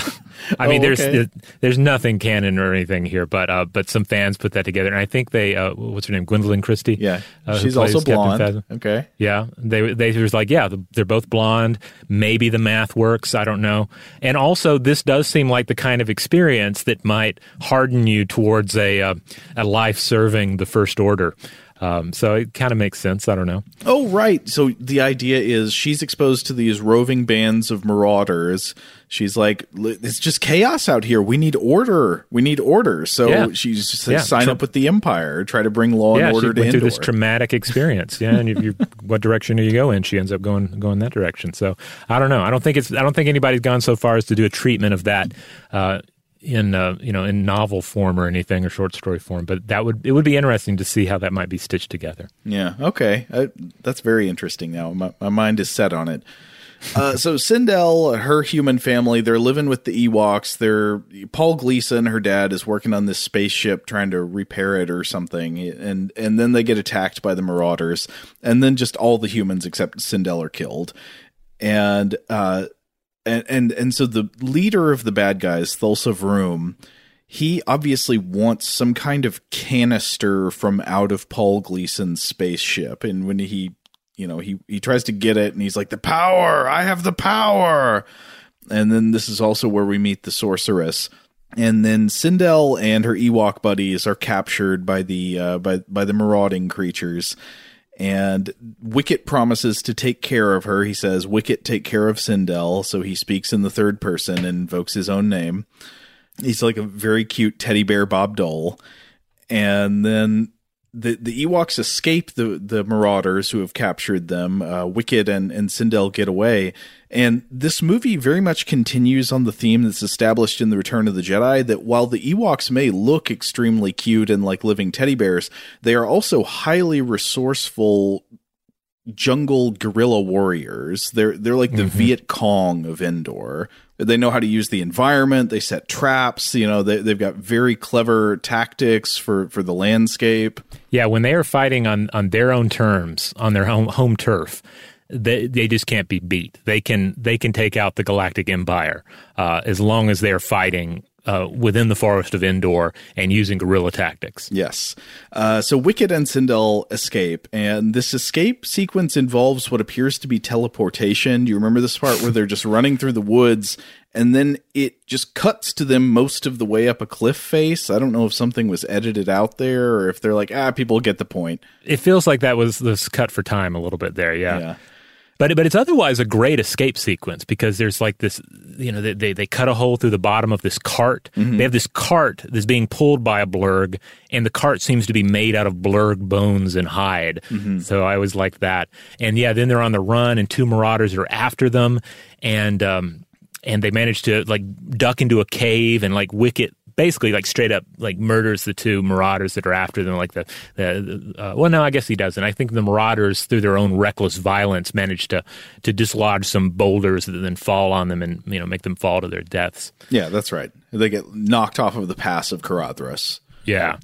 I 0.58 0.68
mean, 0.68 0.76
Oh, 0.80 0.82
there's 0.82 1.00
okay. 1.00 1.28
there's 1.60 1.78
nothing 1.78 2.18
canon 2.18 2.58
or 2.58 2.72
anything 2.74 3.06
here, 3.06 3.26
but 3.26 3.48
uh, 3.50 3.64
but 3.64 3.88
some 3.88 4.04
fans 4.04 4.36
put 4.36 4.52
that 4.52 4.64
together, 4.64 4.88
and 4.88 4.96
I 4.96 5.06
think 5.06 5.30
they 5.30 5.56
uh, 5.56 5.74
what's 5.74 6.06
her 6.06 6.12
name, 6.12 6.26
Gwendoline 6.26 6.62
Christie. 6.62 6.96
Yeah, 7.00 7.22
uh, 7.46 7.58
she's 7.58 7.76
also 7.76 8.00
blonde. 8.00 8.62
Okay. 8.70 9.08
Yeah, 9.16 9.46
they 9.56 9.94
they 9.94 10.12
was 10.20 10.34
like, 10.34 10.50
yeah, 10.50 10.68
they're 10.92 11.04
both 11.04 11.30
blonde. 11.30 11.78
Maybe 12.08 12.48
the 12.48 12.58
math 12.58 12.94
works. 12.94 13.34
I 13.34 13.44
don't 13.44 13.62
know. 13.62 13.88
And 14.22 14.36
also, 14.36 14.78
this 14.78 15.02
does 15.02 15.26
seem 15.26 15.48
like 15.48 15.66
the 15.66 15.74
kind 15.74 16.02
of 16.02 16.10
experience 16.10 16.84
that 16.84 17.04
might 17.04 17.40
harden 17.62 18.06
you 18.06 18.24
towards 18.24 18.76
a 18.76 19.00
uh, 19.02 19.14
a 19.56 19.64
life 19.64 19.98
serving 19.98 20.58
the 20.58 20.66
First 20.66 21.00
Order. 21.00 21.34
Um, 21.80 22.12
so 22.14 22.34
it 22.36 22.54
kind 22.54 22.72
of 22.72 22.78
makes 22.78 22.98
sense. 22.98 23.28
I 23.28 23.34
don't 23.34 23.46
know. 23.46 23.62
Oh, 23.84 24.08
right. 24.08 24.48
So 24.48 24.70
the 24.80 25.00
idea 25.02 25.38
is 25.40 25.74
she's 25.74 26.00
exposed 26.00 26.46
to 26.46 26.52
these 26.54 26.80
roving 26.80 27.26
bands 27.26 27.70
of 27.70 27.84
marauders. 27.84 28.74
She's 29.08 29.36
like, 29.36 29.66
it's 29.76 30.18
just 30.18 30.40
chaos 30.40 30.88
out 30.88 31.04
here. 31.04 31.20
We 31.20 31.36
need 31.36 31.54
order. 31.56 32.24
We 32.30 32.40
need 32.42 32.60
order. 32.60 33.04
So 33.06 33.28
Yeah. 33.28 33.48
she's 33.52 33.90
just 33.90 34.08
Yeah. 34.08 34.18
sign 34.20 34.44
Tra- 34.44 34.52
up 34.54 34.62
with 34.62 34.72
the 34.72 34.88
Empire, 34.88 35.44
try 35.44 35.62
to 35.62 35.70
bring 35.70 35.92
law 35.92 36.16
yeah, 36.18 36.28
and 36.28 36.32
she 36.32 36.36
order 36.36 36.54
to 36.54 36.60
went 36.62 36.70
through 36.72 36.80
this 36.80 36.98
traumatic 36.98 37.52
experience. 37.52 38.20
Yeah, 38.20 38.36
and 38.36 38.48
you, 38.48 38.56
you, 38.60 38.74
what 39.02 39.20
direction 39.20 39.56
do 39.58 39.62
you 39.62 39.72
go 39.72 39.90
in? 39.90 40.02
She 40.02 40.18
ends 40.18 40.32
up 40.32 40.40
going 40.40 40.80
going 40.80 40.98
that 41.00 41.12
direction. 41.12 41.52
So 41.52 41.76
I 42.08 42.18
don't 42.18 42.30
know. 42.30 42.40
I 42.42 42.50
don't 42.50 42.62
think 42.64 42.76
it's. 42.78 42.90
I 42.90 43.02
don't 43.02 43.14
think 43.14 43.28
anybody's 43.28 43.60
gone 43.60 43.80
so 43.82 43.96
far 43.96 44.16
as 44.16 44.24
to 44.26 44.34
do 44.34 44.44
a 44.44 44.48
treatment 44.48 44.94
of 44.94 45.04
that. 45.04 45.32
Uh, 45.72 46.00
in 46.46 46.74
uh, 46.74 46.96
you 47.00 47.12
know 47.12 47.24
in 47.24 47.44
novel 47.44 47.82
form 47.82 48.18
or 48.18 48.26
anything 48.26 48.64
or 48.64 48.70
short 48.70 48.94
story 48.94 49.18
form, 49.18 49.44
but 49.44 49.66
that 49.66 49.84
would 49.84 50.06
it 50.06 50.12
would 50.12 50.24
be 50.24 50.36
interesting 50.36 50.76
to 50.76 50.84
see 50.84 51.06
how 51.06 51.18
that 51.18 51.32
might 51.32 51.48
be 51.48 51.58
stitched 51.58 51.90
together. 51.90 52.28
Yeah. 52.44 52.74
Okay. 52.80 53.26
I, 53.32 53.48
that's 53.82 54.00
very 54.00 54.28
interesting. 54.28 54.72
Now 54.72 54.92
my, 54.92 55.12
my 55.20 55.28
mind 55.28 55.60
is 55.60 55.68
set 55.68 55.92
on 55.92 56.08
it. 56.08 56.22
Uh, 56.94 57.16
so 57.16 57.34
Cindel, 57.34 58.20
her 58.20 58.42
human 58.42 58.78
family, 58.78 59.20
they're 59.20 59.38
living 59.38 59.68
with 59.68 59.84
the 59.84 60.06
Ewoks. 60.08 60.56
They're 60.56 60.98
Paul 61.28 61.56
Gleason, 61.56 62.06
her 62.06 62.20
dad, 62.20 62.52
is 62.52 62.66
working 62.66 62.94
on 62.94 63.06
this 63.06 63.18
spaceship 63.18 63.86
trying 63.86 64.10
to 64.12 64.22
repair 64.22 64.76
it 64.76 64.88
or 64.88 65.02
something, 65.02 65.58
and 65.58 66.12
and 66.16 66.38
then 66.38 66.52
they 66.52 66.62
get 66.62 66.78
attacked 66.78 67.22
by 67.22 67.34
the 67.34 67.42
Marauders, 67.42 68.06
and 68.42 68.62
then 68.62 68.76
just 68.76 68.96
all 68.96 69.18
the 69.18 69.28
humans 69.28 69.66
except 69.66 69.98
Cindel 69.98 70.44
are 70.44 70.48
killed, 70.48 70.92
and 71.58 72.16
uh, 72.28 72.66
and 73.26 73.44
and 73.48 73.72
and 73.72 73.94
so 73.94 74.06
the 74.06 74.30
leader 74.40 74.92
of 74.92 75.04
the 75.04 75.12
bad 75.12 75.40
guys, 75.40 75.76
Thulsa 75.76 76.14
Vroom, 76.14 76.76
he 77.26 77.62
obviously 77.66 78.16
wants 78.16 78.68
some 78.68 78.94
kind 78.94 79.24
of 79.24 79.48
canister 79.50 80.50
from 80.50 80.80
out 80.86 81.12
of 81.12 81.28
Paul 81.28 81.60
Gleason's 81.60 82.22
spaceship, 82.22 83.02
and 83.04 83.26
when 83.26 83.40
he, 83.40 83.74
you 84.16 84.26
know, 84.28 84.38
he 84.38 84.60
he 84.68 84.80
tries 84.80 85.04
to 85.04 85.12
get 85.12 85.36
it, 85.36 85.52
and 85.52 85.60
he's 85.60 85.76
like, 85.76 85.90
"The 85.90 85.98
power! 85.98 86.68
I 86.68 86.84
have 86.84 87.02
the 87.02 87.12
power!" 87.12 88.04
And 88.70 88.90
then 88.90 89.10
this 89.10 89.28
is 89.28 89.40
also 89.40 89.68
where 89.68 89.84
we 89.84 89.98
meet 89.98 90.22
the 90.22 90.30
sorceress. 90.30 91.10
And 91.56 91.84
then 91.84 92.08
Cindel 92.08 92.80
and 92.80 93.04
her 93.04 93.14
Ewok 93.14 93.62
buddies 93.62 94.06
are 94.06 94.16
captured 94.16 94.84
by 94.84 95.02
the 95.02 95.38
uh, 95.38 95.58
by 95.58 95.78
by 95.88 96.04
the 96.04 96.12
marauding 96.12 96.68
creatures, 96.68 97.36
and 97.98 98.52
Wicket 98.82 99.26
promises 99.26 99.82
to 99.82 99.94
take 99.94 100.22
care 100.22 100.54
of 100.54 100.64
her. 100.64 100.84
He 100.84 100.94
says, 100.94 101.26
"Wicket, 101.26 101.64
take 101.64 101.84
care 101.84 102.08
of 102.08 102.16
Cindel." 102.16 102.84
So 102.84 103.02
he 103.02 103.14
speaks 103.14 103.52
in 103.52 103.62
the 103.62 103.70
third 103.70 104.00
person 104.00 104.38
and 104.38 104.46
invokes 104.46 104.94
his 104.94 105.08
own 105.08 105.28
name. 105.28 105.66
He's 106.40 106.62
like 106.62 106.76
a 106.76 106.82
very 106.82 107.24
cute 107.24 107.58
teddy 107.58 107.82
bear 107.82 108.06
Bob 108.06 108.36
Dole. 108.36 108.78
And 109.48 110.04
then 110.04 110.52
the 110.98 111.18
the 111.20 111.44
Ewoks 111.44 111.78
escape 111.78 112.32
the 112.32 112.58
the 112.58 112.82
marauders 112.82 113.50
who 113.50 113.60
have 113.60 113.74
captured 113.74 114.28
them. 114.28 114.62
Uh, 114.62 114.86
Wicket 114.86 115.28
and 115.28 115.52
and 115.52 115.68
Cindel 115.68 116.12
get 116.12 116.26
away, 116.26 116.72
and 117.10 117.42
this 117.50 117.82
movie 117.82 118.16
very 118.16 118.40
much 118.40 118.64
continues 118.64 119.30
on 119.30 119.44
the 119.44 119.52
theme 119.52 119.82
that's 119.82 120.02
established 120.02 120.60
in 120.60 120.70
the 120.70 120.78
Return 120.78 121.06
of 121.06 121.14
the 121.14 121.20
Jedi. 121.20 121.66
That 121.66 121.82
while 121.82 122.06
the 122.06 122.20
Ewoks 122.20 122.70
may 122.70 122.90
look 122.90 123.30
extremely 123.30 123.92
cute 123.92 124.30
and 124.30 124.42
like 124.42 124.64
living 124.64 124.90
teddy 124.90 125.14
bears, 125.14 125.50
they 125.82 125.94
are 125.94 126.06
also 126.06 126.42
highly 126.42 127.02
resourceful 127.02 128.24
jungle 129.14 129.72
guerrilla 129.72 130.22
warriors. 130.22 131.10
They're 131.10 131.36
they're 131.36 131.56
like 131.56 131.76
the 131.76 131.84
Viet 131.84 132.26
Cong 132.26 132.86
of 132.86 133.02
Endor. 133.02 133.68
They 133.98 134.16
know 134.16 134.30
how 134.30 134.40
to 134.40 134.46
use 134.46 134.68
the 134.68 134.82
environment. 134.82 135.50
They 135.50 135.60
set 135.60 135.88
traps. 135.88 136.54
You 136.54 136.66
know, 136.66 136.82
they, 136.82 136.98
they've 136.98 137.18
got 137.18 137.36
very 137.36 137.74
clever 137.74 138.36
tactics 138.38 139.16
for 139.16 139.48
for 139.48 139.62
the 139.62 139.72
landscape. 139.74 140.60
Yeah, 140.90 141.06
when 141.06 141.22
they 141.22 141.34
are 141.34 141.44
fighting 141.44 141.86
on 141.86 142.10
on 142.12 142.30
their 142.30 142.52
own 142.52 142.68
terms, 142.68 143.32
on 143.36 143.52
their 143.54 143.64
home 143.64 143.88
home 143.88 144.16
turf, 144.16 144.62
they 145.08 145.46
they 145.46 145.68
just 145.68 145.86
can't 145.86 146.08
be 146.08 146.18
beat. 146.18 146.58
They 146.64 146.80
can 146.80 147.14
they 147.16 147.38
can 147.38 147.52
take 147.52 147.76
out 147.76 147.96
the 147.96 148.04
Galactic 148.04 148.50
Empire 148.50 149.04
uh, 149.36 149.62
as 149.64 149.80
long 149.80 150.10
as 150.10 150.20
they 150.20 150.32
are 150.32 150.40
fighting 150.40 151.04
uh, 151.26 151.48
within 151.54 151.88
the 151.88 151.94
forest 151.94 152.34
of 152.34 152.42
Endor 152.42 152.94
and 153.16 153.32
using 153.32 153.58
guerrilla 153.58 153.90
tactics. 153.90 154.48
Yes. 154.52 154.94
Uh, 155.32 155.60
so 155.60 155.76
Wicket 155.76 156.10
and 156.10 156.26
Cindel 156.26 156.90
escape, 156.92 157.48
and 157.52 157.94
this 157.94 158.14
escape 158.14 158.64
sequence 158.64 159.16
involves 159.16 159.70
what 159.70 159.80
appears 159.80 160.18
to 160.20 160.28
be 160.28 160.38
teleportation. 160.38 161.44
Do 161.44 161.50
you 161.50 161.56
remember 161.56 161.80
this 161.80 161.98
part 161.98 162.22
where 162.22 162.30
they're 162.30 162.46
just 162.46 162.64
running 162.76 162.96
through 162.96 163.12
the 163.12 163.20
woods, 163.20 163.76
and 164.14 164.34
then 164.34 164.58
it 164.72 165.06
just 165.06 165.34
cuts 165.34 165.72
to 165.74 165.84
them 165.84 166.08
most 166.08 166.46
of 166.46 166.58
the 166.58 166.64
way 166.64 166.88
up 166.88 167.02
a 167.02 167.06
cliff 167.06 167.36
face? 167.36 167.90
I 167.90 167.98
don't 167.98 168.12
know 168.12 168.26
if 168.26 168.32
something 168.32 168.68
was 168.68 168.84
edited 168.88 169.28
out 169.28 169.58
there, 169.58 169.94
or 169.96 170.08
if 170.08 170.20
they're 170.20 170.34
like, 170.34 170.52
ah, 170.54 170.70
people 170.70 171.00
get 171.00 171.18
the 171.18 171.24
point. 171.24 171.62
It 171.84 171.98
feels 171.98 172.26
like 172.26 172.40
that 172.40 172.56
was 172.56 172.78
this 172.78 173.08
cut 173.08 173.30
for 173.30 173.42
time 173.42 173.74
a 173.74 173.80
little 173.80 173.98
bit 173.98 174.14
there. 174.14 174.34
Yeah. 174.34 174.58
Yeah. 174.58 174.76
But 175.38 175.54
but 175.56 175.66
it's 175.66 175.74
otherwise 175.74 176.18
a 176.18 176.24
great 176.24 176.60
escape 176.60 176.96
sequence 176.96 177.44
because 177.44 177.78
there's 177.78 178.00
like 178.00 178.18
this, 178.18 178.40
you 178.78 178.90
know, 178.90 179.00
they 179.00 179.32
they, 179.32 179.46
cut 179.46 179.68
a 179.68 179.74
hole 179.74 179.96
through 179.96 180.10
the 180.10 180.18
bottom 180.18 180.52
of 180.52 180.62
this 180.62 180.78
cart. 180.78 181.30
Mm-hmm. 181.36 181.56
They 181.56 181.62
have 181.62 181.72
this 181.72 181.86
cart 181.86 182.44
that's 182.48 182.66
being 182.66 182.86
pulled 182.86 183.22
by 183.22 183.40
a 183.40 183.46
blurg, 183.46 183.98
and 184.30 184.46
the 184.46 184.50
cart 184.50 184.82
seems 184.82 185.06
to 185.06 185.12
be 185.12 185.22
made 185.22 185.54
out 185.54 185.66
of 185.66 185.74
blurg 185.74 186.18
bones 186.18 186.74
and 186.74 186.88
hide. 186.88 187.40
Mm-hmm. 187.48 187.80
So 187.80 188.04
I 188.04 188.16
was 188.16 188.34
like 188.34 188.60
that. 188.60 188.88
And 189.20 189.38
yeah, 189.38 189.52
then 189.52 189.68
they're 189.68 189.82
on 189.82 189.92
the 189.92 190.00
run, 190.00 190.38
and 190.38 190.48
two 190.48 190.66
marauders 190.66 191.14
are 191.14 191.26
after 191.30 191.68
them, 191.68 192.00
and 192.42 192.82
um, 192.82 193.24
and 193.62 193.82
they 193.82 193.90
manage 193.90 194.22
to 194.22 194.44
like 194.44 194.62
duck 194.90 195.20
into 195.20 195.40
a 195.40 195.44
cave, 195.44 196.02
and 196.02 196.14
like 196.14 196.32
Wicket 196.32 196.74
basically 196.96 197.30
like 197.32 197.46
straight 197.46 197.70
up 197.70 197.84
like 197.98 198.18
murders 198.18 198.64
the 198.64 198.74
two 198.74 199.02
marauders 199.02 199.54
that 199.54 199.66
are 199.66 199.72
after 199.72 200.02
them 200.02 200.16
like 200.16 200.32
the, 200.32 200.44
the 200.76 201.34
uh, 201.38 201.54
well 201.54 201.70
no 201.70 201.82
i 201.82 201.90
guess 201.90 202.08
he 202.08 202.16
doesn't 202.16 202.42
i 202.42 202.50
think 202.50 202.72
the 202.72 202.82
marauders 202.82 203.44
through 203.44 203.60
their 203.60 203.76
own 203.78 203.96
reckless 203.96 204.36
violence 204.38 204.94
manage 204.94 205.28
to 205.28 205.44
to 205.82 205.92
dislodge 205.92 206.44
some 206.46 206.70
boulders 206.70 207.26
that 207.26 207.32
then 207.32 207.54
fall 207.54 207.92
on 207.92 208.08
them 208.08 208.22
and 208.22 208.42
you 208.46 208.58
know 208.58 208.66
make 208.66 208.82
them 208.82 208.96
fall 208.96 209.20
to 209.20 209.28
their 209.28 209.42
deaths 209.42 209.92
Yeah, 210.10 210.28
that's 210.30 210.52
right. 210.52 210.70
They 210.92 211.08
get 211.08 211.34
knocked 211.34 211.78
off 211.78 211.96
of 211.96 212.08
the 212.08 212.14
pass 212.14 212.50
of 212.52 212.62
Caradhras. 212.62 213.40
yeah 213.64 213.98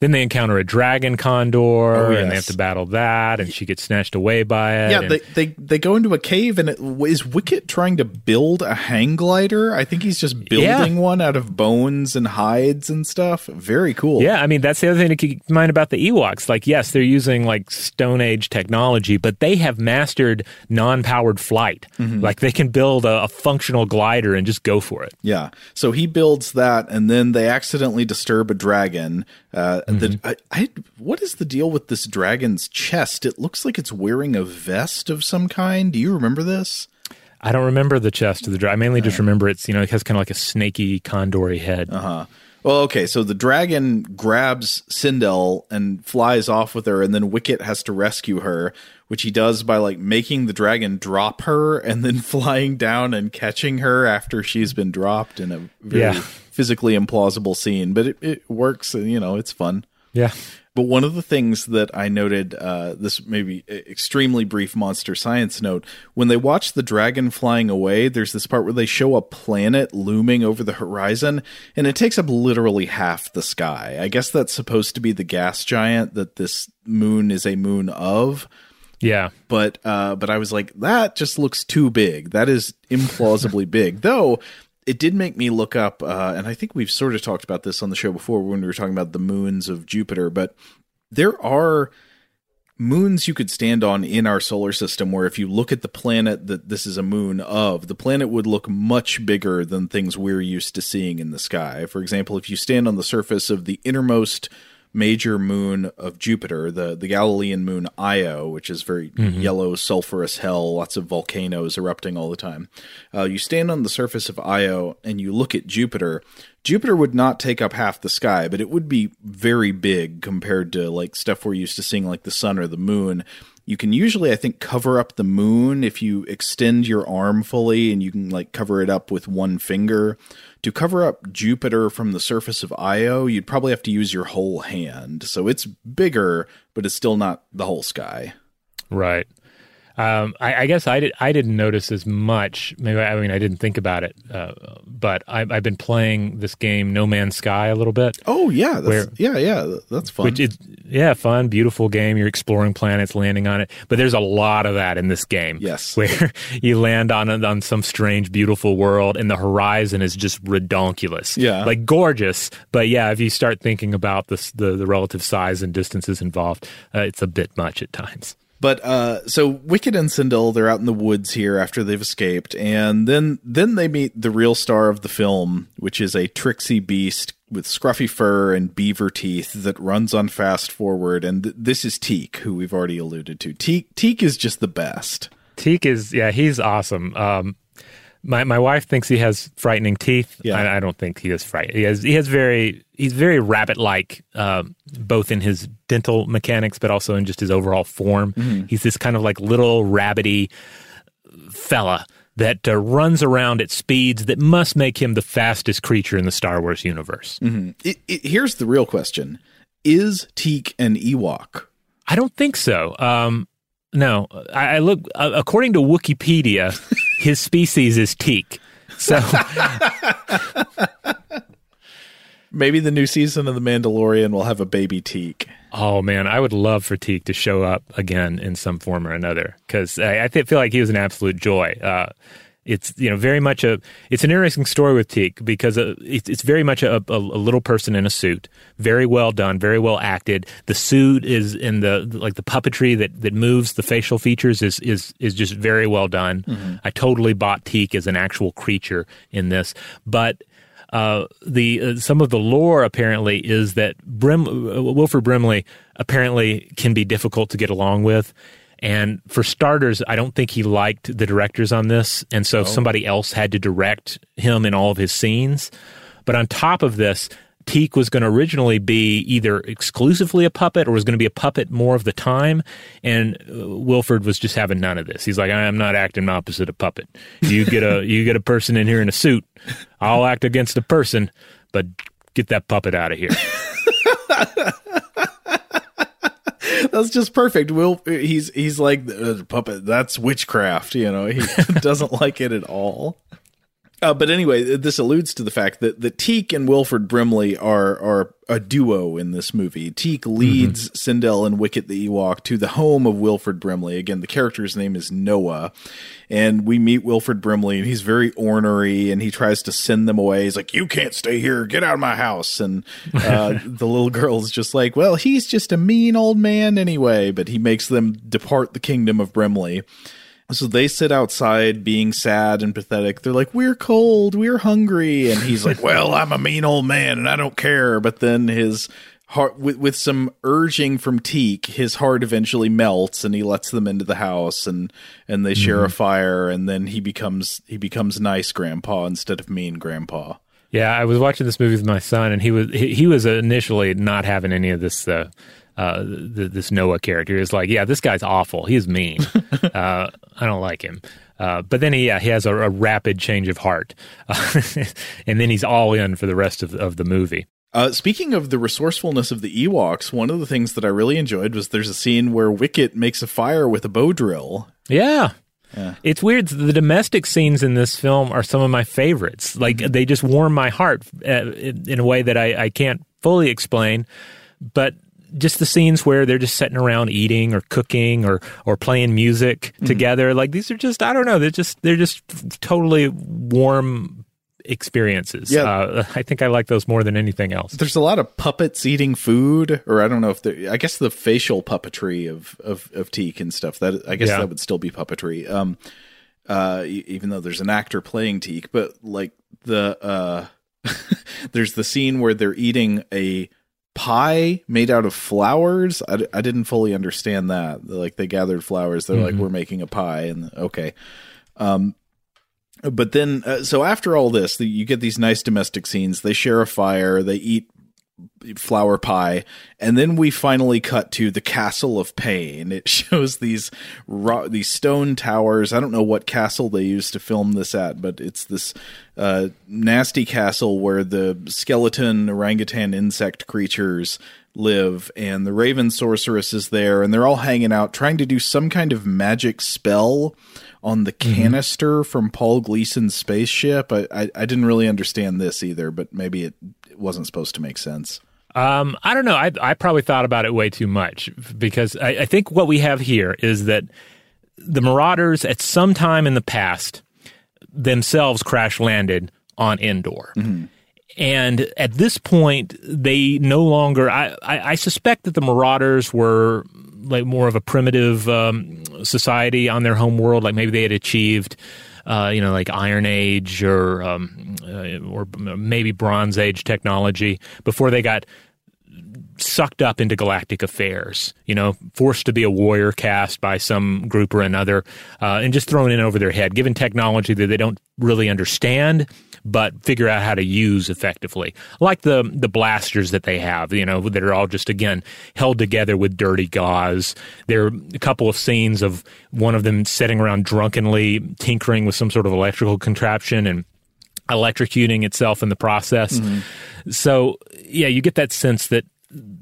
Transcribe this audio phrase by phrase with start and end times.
[0.00, 3.64] then they encounter a dragon condor Oh, and they have to battle that and she
[3.64, 6.68] gets snatched away by it Yeah, and- they, they they go into a cave and
[6.68, 9.74] it, is Wicket trying to build a hang glider?
[9.74, 13.46] I think he's just building one out of bones and hides and stuff.
[13.46, 14.22] Very cool.
[14.22, 16.48] Yeah, I mean that's the other thing to keep in mind about the Ewoks.
[16.48, 21.86] Like, yes, they're using like Stone Age technology, but they have mastered non-powered flight.
[21.98, 22.22] Mhm.
[22.22, 25.14] Like they can build a, a functional glider and just go for it.
[25.22, 25.50] Yeah.
[25.74, 29.24] So he builds that, and then they accidentally disturb a dragon.
[29.56, 33.24] Uh, the, I, I, what is the deal with this dragon's chest?
[33.24, 35.92] It looks like it's wearing a vest of some kind.
[35.92, 36.88] Do you remember this?
[37.40, 38.78] I don't remember the chest of the dragon.
[38.78, 41.58] I mainly just remember it's you know it has kind of like a snaky condory
[41.58, 41.88] head.
[41.90, 42.26] Uh huh.
[42.62, 43.06] Well, okay.
[43.06, 47.92] So the dragon grabs Cindel and flies off with her, and then Wicket has to
[47.92, 48.74] rescue her,
[49.08, 53.32] which he does by like making the dragon drop her and then flying down and
[53.32, 56.22] catching her after she's been dropped in a very Yeah.
[56.56, 57.92] Physically implausible scene.
[57.92, 59.84] But it, it works, and you know, it's fun.
[60.12, 60.32] Yeah.
[60.74, 65.62] But one of the things that I noted, uh, this maybe extremely brief monster science
[65.62, 69.22] note, when they watch the dragon flying away, there's this part where they show a
[69.22, 71.42] planet looming over the horizon,
[71.76, 73.96] and it takes up literally half the sky.
[73.98, 77.88] I guess that's supposed to be the gas giant that this moon is a moon
[77.88, 78.46] of.
[79.00, 79.30] Yeah.
[79.48, 82.30] But uh, but I was like, that just looks too big.
[82.30, 84.02] That is implausibly big.
[84.02, 84.40] Though
[84.86, 87.64] it did make me look up, uh, and I think we've sort of talked about
[87.64, 90.54] this on the show before when we were talking about the moons of Jupiter, but
[91.10, 91.90] there are
[92.78, 95.88] moons you could stand on in our solar system where if you look at the
[95.88, 100.18] planet that this is a moon of, the planet would look much bigger than things
[100.18, 101.86] we're used to seeing in the sky.
[101.86, 104.48] For example, if you stand on the surface of the innermost
[104.96, 109.42] major moon of Jupiter, the, the Galilean moon Io, which is very Mhm.
[109.42, 112.68] yellow, sulfurous hell, lots of volcanoes erupting all the time.
[113.14, 116.22] Uh, you stand on the surface of Io and you look at Jupiter.
[116.64, 120.72] Jupiter would not take up half the sky, but it would be very big compared
[120.72, 123.22] to like stuff we're used to seeing, like the sun or the moon.
[123.68, 127.92] You can usually, I think, cover up the moon if you extend your arm fully
[127.92, 130.16] and you can like cover it up with one finger.
[130.66, 134.24] To cover up Jupiter from the surface of Io, you'd probably have to use your
[134.24, 135.22] whole hand.
[135.22, 138.34] So it's bigger, but it's still not the whole sky.
[138.90, 139.28] Right.
[139.96, 141.12] Um, I, I guess I did.
[141.20, 142.74] I didn't notice as much.
[142.78, 144.14] Maybe I mean I didn't think about it.
[144.30, 144.52] Uh,
[144.86, 148.18] but I, I've been playing this game No Man's Sky a little bit.
[148.26, 150.24] Oh yeah, that's, Where- yeah, yeah, that's fun.
[150.24, 152.16] Which is yeah, fun, beautiful game.
[152.16, 153.70] You're exploring planets, landing on it.
[153.88, 155.58] But there's a lot of that in this game.
[155.60, 156.32] Yes, where
[156.62, 161.36] you land on on some strange, beautiful world, and the horizon is just redonkulous.
[161.36, 161.64] Yeah.
[161.64, 162.50] like gorgeous.
[162.72, 166.68] But yeah, if you start thinking about this, the the relative size and distances involved,
[166.94, 168.36] uh, it's a bit much at times.
[168.60, 172.54] But uh, so Wicket and Cindel, they're out in the woods here after they've escaped,
[172.56, 176.80] and then then they meet the real star of the film, which is a tricksy
[176.80, 181.24] beast with scruffy fur and beaver teeth that runs on fast forward.
[181.24, 183.52] And th- this is Teek, who we've already alluded to.
[183.52, 185.28] Teek Teek is just the best.
[185.56, 187.14] Teek is yeah, he's awesome.
[187.14, 187.56] Um,
[188.26, 190.40] my my wife thinks he has frightening teeth.
[190.44, 190.56] Yeah.
[190.58, 191.74] I, I don't think he has fright.
[191.74, 196.78] He has he has very he's very rabbit like, um, both in his dental mechanics,
[196.78, 198.32] but also in just his overall form.
[198.34, 198.68] Mhm.
[198.68, 200.50] He's this kind of like little rabbity
[201.50, 202.06] fella
[202.36, 206.30] that uh, runs around at speeds that must make him the fastest creature in the
[206.32, 207.38] Star Wars universe.
[207.40, 207.74] Mhm.
[207.84, 209.38] It, it, here's the real question:
[209.84, 211.66] Is Teek an Ewok?
[212.08, 212.94] I don't think so.
[212.98, 213.48] Um,
[213.92, 216.72] no, I, I look uh, according to Wikipedia,
[217.18, 218.58] his species is Teek.
[218.98, 219.20] So
[222.52, 225.46] Maybe the new season of The Mandalorian will have a baby Teek.
[225.72, 229.12] Oh man, I would love for Teek to show up again in some form or
[229.12, 231.76] another because I, I feel like he was an absolute joy.
[231.82, 232.06] Uh,
[232.66, 236.28] it's you know very much a it's an interesting story with Teek because uh, it's,
[236.28, 238.48] it's very much a, a, a little person in a suit,
[238.78, 240.46] very well done, very well acted.
[240.66, 244.78] The suit is in the like the puppetry that that moves the facial features is
[244.80, 246.44] is is just very well done.
[246.46, 246.80] Mhm.
[246.84, 249.72] I totally bought Teek as an actual creature in this,
[250.06, 250.42] but
[250.92, 255.64] uh, the uh, some of the lore apparently is that Brim, uh, Wilford Brimley
[255.96, 258.32] apparently can be difficult to get along with.
[258.80, 262.24] And for starters, I don't think he liked the directors on this.
[262.30, 262.64] And so Oh.
[262.64, 265.70] somebody else had to direct him in all of his scenes.
[266.26, 267.28] But on top of this,
[267.64, 271.26] Teek was going to originally be either exclusively a puppet or was going to be
[271.26, 272.62] a puppet more of the time.
[273.02, 275.24] And uh, Wilford was just having none of this.
[275.24, 277.08] He's like, I'm not acting opposite a puppet.
[277.40, 279.44] You get a you get a person in here in a suit.
[280.00, 281.28] I'll act against a person,
[281.72, 281.86] but
[282.34, 283.30] get that puppet out of here.
[286.90, 287.70] That's just perfect.
[287.70, 289.84] Will he's he's like uh, puppet.
[289.86, 290.94] That's witchcraft.
[290.94, 291.40] You know, he
[291.80, 293.18] doesn't like it at all.
[294.02, 297.98] Uh, but anyway, this alludes to the fact that the Teek and Wilford Brimley are
[297.98, 299.90] are a duo in this movie.
[299.90, 303.96] Teek leads Cindel and Wicket the Ewok to the home of Wilford Brimley.
[303.96, 305.72] Again, the character's name is Noa,
[306.28, 310.18] and we meet Wilford Brimley, and he's very ornery, and he tries to send them
[310.18, 310.44] away.
[310.44, 311.64] He's like, "You can't stay here.
[311.64, 312.84] Get out of my house." And
[313.14, 317.48] uh, the little girl's just like, "Well, he's just a mean old man anyway." But
[317.48, 319.84] he makes them depart the kingdom of Brimley.
[320.52, 323.22] So they sit outside being sad and pathetic.
[323.22, 325.30] They're like, We're cold, we're hungry.
[325.30, 327.98] And he's like, Well, I'm a mean old man and I don't care.
[328.00, 328.88] But then his
[329.28, 333.88] heart, with, with some urging from Teek, his heart eventually melts and he lets them
[333.88, 334.92] into the house and,
[335.26, 336.48] and they share a fire.
[336.48, 340.34] And then he becomes, he becomes nice grandpa instead of mean grandpa.
[340.70, 343.24] Yeah, I was watching this movie with my son, and he was he, he was
[343.24, 345.06] initially not having any of this.
[345.06, 345.30] Uh,
[345.76, 348.64] uh, th- this Noa character is like, yeah, this guy's awful.
[348.66, 349.18] He's mean.
[349.74, 351.00] uh, I don't like him.
[351.38, 353.94] Uh, but then he, yeah, he has a, a rapid change of heart,
[355.26, 357.46] and then he's all in for the rest of, of the movie.
[357.74, 361.18] Uh, speaking of the resourcefulness of the Ewoks, one of the things that I really
[361.18, 364.68] enjoyed was there's a scene where Wicket makes a fire with a bow drill.
[364.88, 365.32] Yeah.
[365.76, 365.96] Yeah.
[366.02, 366.48] It's weird.
[366.48, 369.56] The domestic scenes in this film are some of my favorites.
[369.56, 369.92] Like Mm-hmm.
[369.92, 373.50] they just warm my heart uh, in, in a way that I, I can't fully
[373.50, 374.06] explain.
[374.72, 374.94] But
[375.38, 379.72] just the scenes where they're just sitting around eating or cooking or or playing music
[379.76, 379.86] Mm-hmm.
[379.86, 381.38] together, like these are just I don't know.
[381.38, 382.22] They're just they're just
[382.60, 384.24] totally warm
[384.64, 385.50] experiences.
[385.52, 385.62] Yeah.
[385.62, 387.72] Uh, I think I like those more than anything else.
[387.72, 390.98] There's a lot of puppets eating food, or I don't know if they I guess
[390.98, 393.78] the facial puppetry of of of Teek and stuff.
[393.78, 394.38] That I guess Yeah.
[394.38, 395.48] that would still be puppetry.
[395.48, 395.78] Um,
[396.48, 399.32] uh, even though there's an actor playing Teek, but like
[399.64, 400.46] the uh,
[401.52, 403.48] there's the scene where they're eating a
[403.96, 406.02] pie made out of flowers.
[406.08, 407.86] I, I didn't fully understand that.
[407.88, 409.06] Like they gathered flowers.
[409.06, 409.38] They're like, Mhm.
[409.38, 410.94] we're making a pie, and okay.
[411.56, 411.94] Um,
[412.82, 416.34] but then uh, so after all this the, you get these nice domestic scenes they
[416.34, 417.70] share a fire they eat
[418.56, 419.44] flower pie
[419.78, 422.72] and then we finally cut to the castle of pain.
[422.72, 423.70] It shows these
[424.06, 425.72] ro- these stone towers.
[425.72, 428.72] I don't know what castle they used to film this at but it's this
[429.16, 434.18] uh, nasty castle where the skeleton orangutan insect creatures
[434.54, 438.38] live and the raven sorceress is there and they're all hanging out trying to do
[438.38, 440.34] some kind of magic spell
[440.82, 443.92] on the canister from Paul Gleason's spaceship.
[443.92, 446.54] I, I I didn't really understand this either, but maybe it
[446.98, 448.20] wasn't supposed to make sense.
[448.54, 449.34] Um, I don't know.
[449.36, 452.78] I, I probably thought about it way too much because I, I think what we
[452.78, 453.84] have here is that
[454.56, 457.02] the Marauders, at some time in the past,
[457.70, 460.32] themselves crash landed on Endor.
[461.18, 464.10] And at this point, they no longer.
[464.10, 466.64] I, I, I suspect that the Marauders were
[467.02, 470.44] like more of a primitive um, society on their home world.
[470.44, 471.56] Like maybe they had achieved,
[472.06, 477.90] uh, you know, like Iron Age or um, uh, or maybe Bronze Age technology before
[477.90, 478.26] they got
[479.38, 484.06] sucked up into galactic affairs, you know, forced to be a warrior caste by some
[484.08, 484.84] group or another,
[485.20, 489.06] uh, and just thrown in over their head, given technology that they don't really understand,
[489.44, 491.54] but figure out how to use effectively.
[491.80, 495.02] Like the the blasters that they have, you know, that are all just again
[495.34, 497.14] held together with dirty gauze.
[497.46, 501.94] There are a couple of scenes of one of them sitting around drunkenly tinkering with
[501.94, 503.64] some sort of electrical contraption and
[504.28, 506.20] electrocuting itself in the process.
[506.90, 508.84] So yeah, you get that sense that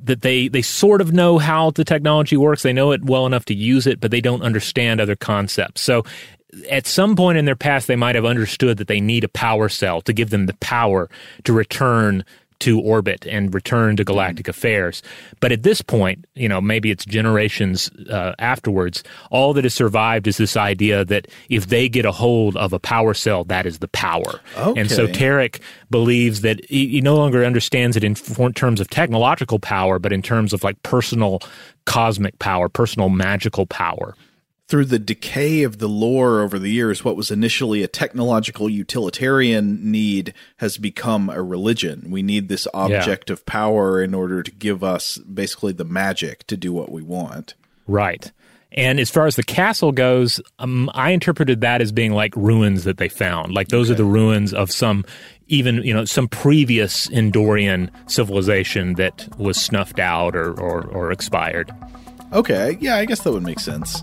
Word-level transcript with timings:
that 0.05 0.23
they 0.23 0.49
they 0.49 0.63
sort 0.63 1.01
of 1.01 1.13
know 1.13 1.39
how 1.39 1.71
the 1.71 1.85
technology 1.85 2.37
works. 2.37 2.63
They 2.63 2.73
know 2.73 2.93
it 2.93 3.05
well 3.05 3.27
enough 3.27 3.45
to 3.47 3.55
use 3.55 3.87
it, 3.87 4.01
but 4.01 4.11
they 4.11 4.21
don't 4.21 4.43
understand 4.43 5.01
other 5.01 5.17
concepts. 5.17 5.81
So 5.81 6.05
at 6.71 6.87
some 6.87 7.17
point 7.17 7.39
in 7.39 7.45
their 7.45 7.57
past, 7.57 7.87
they 7.87 7.97
might 7.97 8.15
have 8.15 8.25
understood 8.25 8.77
that 8.79 8.89
they 8.89 9.01
need 9.01 9.25
a 9.25 9.29
power 9.29 9.69
cell 9.69 10.01
to 10.03 10.13
give 10.13 10.31
them 10.31 10.47
the 10.47 10.55
power 10.55 11.11
to 11.45 11.53
return 11.53 12.25
to 12.61 12.81
orbit 12.81 13.27
and 13.27 13.53
return 13.53 13.97
to 13.97 14.05
galactic 14.05 14.49
affairs. 14.49 15.03
But 15.41 15.53
at 15.53 15.63
this 15.63 15.83
point, 15.83 16.25
you 16.35 16.49
know, 16.49 16.61
maybe 16.61 16.91
it's 16.91 17.05
generations 17.05 17.91
uh, 18.11 18.35
afterwards, 18.39 19.03
all 19.31 19.53
that 19.55 19.65
has 19.65 19.75
survived 19.75 20.27
is 20.27 20.37
this 20.37 20.57
idea 20.57 21.05
that 21.05 21.29
if 21.51 21.67
they 21.69 21.89
get 21.89 22.05
a 22.05 22.13
hold 22.13 22.57
of 22.57 22.73
a 22.73 22.79
power 22.79 23.15
cell, 23.15 23.45
that 23.45 23.67
is 23.67 23.81
the 23.81 23.89
power. 23.89 24.41
And 24.77 24.91
so 24.91 25.07
Tarek 25.13 25.61
believes 25.91 26.41
that 26.43 26.65
he, 26.71 26.89
he 26.89 27.01
no 27.01 27.17
longer 27.17 27.45
understands 27.45 27.97
it 27.97 28.05
in 28.05 28.15
terms 28.15 28.81
of 28.81 28.89
technological 28.89 29.59
power, 29.59 29.99
but 29.99 30.13
in 30.13 30.23
terms 30.23 30.53
of 30.53 30.65
like 30.65 30.83
personal 30.83 31.41
cosmic 31.87 32.39
power, 32.39 32.69
personal 32.69 33.09
magical 33.11 33.67
power. 33.67 34.15
Through 34.67 34.87
the 34.87 34.99
decay 34.99 35.63
of 35.63 35.79
the 35.79 35.89
lore 35.89 36.41
over 36.41 36.59
the 36.59 36.71
years, 36.71 37.05
what 37.05 37.17
was 37.17 37.31
initially 37.31 37.83
a 37.83 37.89
technological 37.89 38.71
utilitarian 38.71 39.91
need 39.91 40.33
has 40.57 40.79
become 40.79 41.29
a 41.29 41.43
religion. 41.43 42.11
We 42.11 42.23
need 42.23 42.49
this 42.49 42.67
object 42.73 43.29
of 43.29 43.45
power 43.45 44.03
in 44.03 44.15
order 44.15 44.43
to 44.43 44.51
give 44.51 44.83
us 44.83 45.19
basically 45.19 45.73
the 45.75 45.85
magic 45.85 46.47
to 46.47 46.57
do 46.57 46.73
what 46.73 46.91
we 46.91 47.03
want. 47.03 47.55
Right. 47.87 48.33
And 48.73 48.99
as 48.99 49.09
far 49.09 49.27
as 49.27 49.37
the 49.37 49.45
castle 49.45 49.93
goes, 49.93 50.41
um, 50.59 50.91
I 50.95 51.11
interpreted 51.11 51.61
that 51.61 51.81
as 51.81 51.93
being 51.93 52.13
like 52.13 52.35
ruins 52.35 52.85
that 52.85 52.97
they 52.97 53.09
found. 53.09 53.55
Like 53.55 53.69
those 53.69 53.89
okay. 53.89 53.95
are 53.95 53.99
the 53.99 54.05
ruins 54.05 54.53
of 54.53 54.71
some 54.73 55.05
even 55.47 55.77
you 55.83 55.95
know 55.95 56.05
some 56.05 56.27
previous 56.27 57.07
Endorian 57.09 57.91
civilization 58.11 58.95
that 58.95 59.29
was 59.39 59.61
snuffed 59.61 59.99
out 59.99 60.35
or, 60.35 60.59
or, 60.59 60.87
or 60.87 61.13
expired. 61.13 61.71
Okay, 62.33 62.77
yeah, 62.81 62.97
I 62.97 63.05
guess 63.05 63.23
that 63.23 63.33
would 63.33 63.45
make 63.45 63.61
sense. 63.61 64.03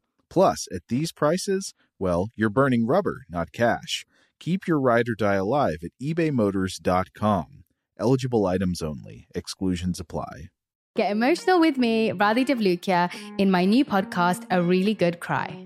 Plus, 0.31 0.65
at 0.73 0.83
these 0.87 1.11
prices, 1.11 1.73
well, 1.99 2.29
you're 2.37 2.49
burning 2.49 2.87
rubber, 2.87 3.25
not 3.29 3.51
cash. 3.51 4.05
Keep 4.39 4.65
your 4.65 4.79
ride 4.79 5.09
or 5.09 5.15
die 5.15 5.35
alive 5.35 5.79
at 5.83 5.91
ebaymotors.com. 6.01 7.65
Eligible 7.99 8.45
items 8.45 8.81
only, 8.81 9.27
exclusions 9.35 9.99
apply. 9.99 10.47
Get 10.95 11.11
emotional 11.11 11.59
with 11.59 11.77
me, 11.77 12.11
Radhi 12.11 12.45
Devlukia, 12.45 13.13
in 13.37 13.51
my 13.51 13.65
new 13.65 13.83
podcast, 13.83 14.45
A 14.49 14.61
Really 14.61 14.93
Good 14.93 15.19
Cry. 15.19 15.65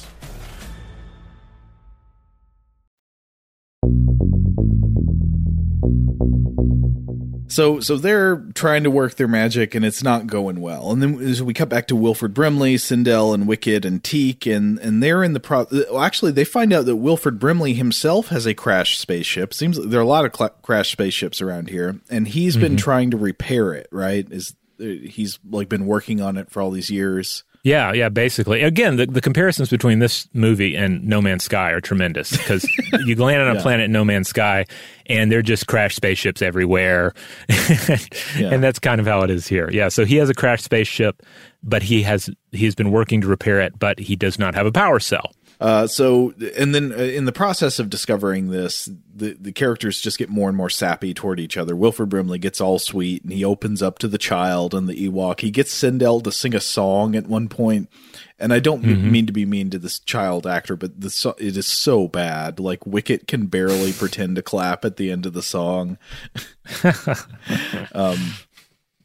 So 7.51 7.81
so 7.81 7.97
they're 7.97 8.37
trying 8.53 8.83
to 8.83 8.89
work 8.89 9.15
their 9.15 9.27
magic 9.27 9.75
and 9.75 9.83
it's 9.83 10.01
not 10.01 10.25
going 10.25 10.61
well. 10.61 10.91
And 10.91 11.03
then 11.03 11.19
as 11.19 11.43
we 11.43 11.53
cut 11.53 11.67
back 11.67 11.87
to 11.87 11.97
Wilford 11.97 12.33
Brimley, 12.33 12.75
Cindel 12.75 13.33
and 13.33 13.45
Wicket 13.45 13.83
and 13.83 14.01
Teek 14.01 14.45
and 14.45 14.79
and 14.79 15.03
they're 15.03 15.21
in 15.21 15.33
the 15.33 15.41
pro 15.41 15.67
well, 15.69 15.99
actually 15.99 16.31
they 16.31 16.45
find 16.45 16.71
out 16.71 16.85
that 16.85 16.95
Wilford 16.95 17.39
Brimley 17.39 17.73
himself 17.73 18.29
has 18.29 18.45
a 18.45 18.53
crashed 18.53 19.01
spaceship. 19.01 19.53
Seems 19.53 19.77
like 19.77 19.89
there 19.89 19.99
are 19.99 20.03
a 20.03 20.07
lot 20.07 20.23
of 20.23 20.33
cl- 20.33 20.55
crashed 20.61 20.93
spaceships 20.93 21.41
around 21.41 21.69
here 21.69 21.99
and 22.09 22.29
he's 22.29 22.53
mm-hmm. 22.53 22.61
been 22.61 22.77
trying 22.77 23.11
to 23.11 23.17
repair 23.17 23.73
it, 23.73 23.89
right? 23.91 24.25
Is 24.31 24.55
uh, 24.79 24.85
he's 24.85 25.37
like 25.49 25.67
been 25.67 25.85
working 25.85 26.21
on 26.21 26.37
it 26.37 26.49
for 26.49 26.61
all 26.61 26.71
these 26.71 26.89
years. 26.89 27.43
Yeah, 27.63 27.93
yeah, 27.93 28.09
basically. 28.09 28.63
Again, 28.63 28.95
the, 28.95 29.05
the 29.05 29.21
comparisons 29.21 29.69
between 29.69 29.99
this 29.99 30.27
movie 30.33 30.75
and 30.75 31.03
No 31.03 31.21
Man's 31.21 31.43
Sky 31.43 31.71
are 31.71 31.81
tremendous 31.81 32.31
because 32.31 32.67
you 33.05 33.15
land 33.15 33.41
on 33.41 33.49
a 33.49 33.53
yeah. 33.55 33.61
planet 33.61 33.85
in 33.85 33.91
No 33.91 34.03
Man's 34.03 34.29
Sky 34.29 34.65
and 35.05 35.31
they're 35.31 35.43
just 35.43 35.67
crashed 35.67 35.95
spaceships 35.95 36.41
everywhere. 36.41 37.13
yeah. 37.49 38.49
And 38.51 38.63
that's 38.63 38.79
kind 38.79 38.99
of 38.99 39.05
how 39.05 39.21
it 39.21 39.29
is 39.29 39.47
here. 39.47 39.69
Yeah, 39.71 39.89
so 39.89 40.05
he 40.05 40.15
has 40.15 40.29
a 40.29 40.33
crashed 40.33 40.63
spaceship, 40.63 41.21
but 41.61 41.83
he 41.83 42.01
has 42.01 42.29
he's 42.51 42.73
been 42.73 42.91
working 42.91 43.21
to 43.21 43.27
repair 43.27 43.61
it, 43.61 43.77
but 43.77 43.99
he 43.99 44.15
does 44.15 44.39
not 44.39 44.55
have 44.55 44.65
a 44.65 44.71
power 44.71 44.99
cell. 44.99 45.31
Uh, 45.61 45.85
so, 45.85 46.33
and 46.57 46.73
then 46.73 46.91
uh, 46.91 46.95
in 46.95 47.25
the 47.25 47.31
process 47.31 47.77
of 47.77 47.87
discovering 47.87 48.49
this, 48.49 48.89
the, 49.13 49.37
the 49.39 49.51
characters 49.51 50.01
just 50.01 50.17
get 50.17 50.27
more 50.27 50.49
and 50.49 50.57
more 50.57 50.71
sappy 50.71 51.13
toward 51.13 51.39
each 51.39 51.55
other. 51.55 51.75
Wilford 51.75 52.09
Brimley 52.09 52.39
gets 52.39 52.59
all 52.59 52.79
sweet 52.79 53.23
and 53.23 53.31
he 53.31 53.45
opens 53.45 53.83
up 53.83 53.99
to 53.99 54.07
the 54.07 54.17
child 54.17 54.73
and 54.73 54.89
the 54.89 55.07
Ewok. 55.07 55.41
He 55.41 55.51
gets 55.51 55.71
Cindel 55.71 56.23
to 56.23 56.31
sing 56.31 56.55
a 56.55 56.59
song 56.59 57.15
at 57.15 57.27
one 57.27 57.47
point, 57.47 57.89
and 58.39 58.51
I 58.51 58.59
don't 58.59 58.81
mm-hmm. 58.81 59.11
mean 59.11 59.27
to 59.27 59.31
be 59.31 59.45
mean 59.45 59.69
to 59.69 59.77
this 59.77 59.99
child 59.99 60.47
actor, 60.47 60.75
but 60.75 60.99
the 60.99 61.11
so- 61.11 61.35
it 61.37 61.55
is 61.55 61.67
so 61.67 62.07
bad. 62.07 62.59
Like 62.59 62.87
Wicket 62.87 63.27
can 63.27 63.45
barely 63.45 63.93
pretend 63.93 64.37
to 64.37 64.41
clap 64.41 64.83
at 64.83 64.97
the 64.97 65.11
end 65.11 65.27
of 65.27 65.33
the 65.33 65.43
song. 65.43 65.99
um, 67.93 68.33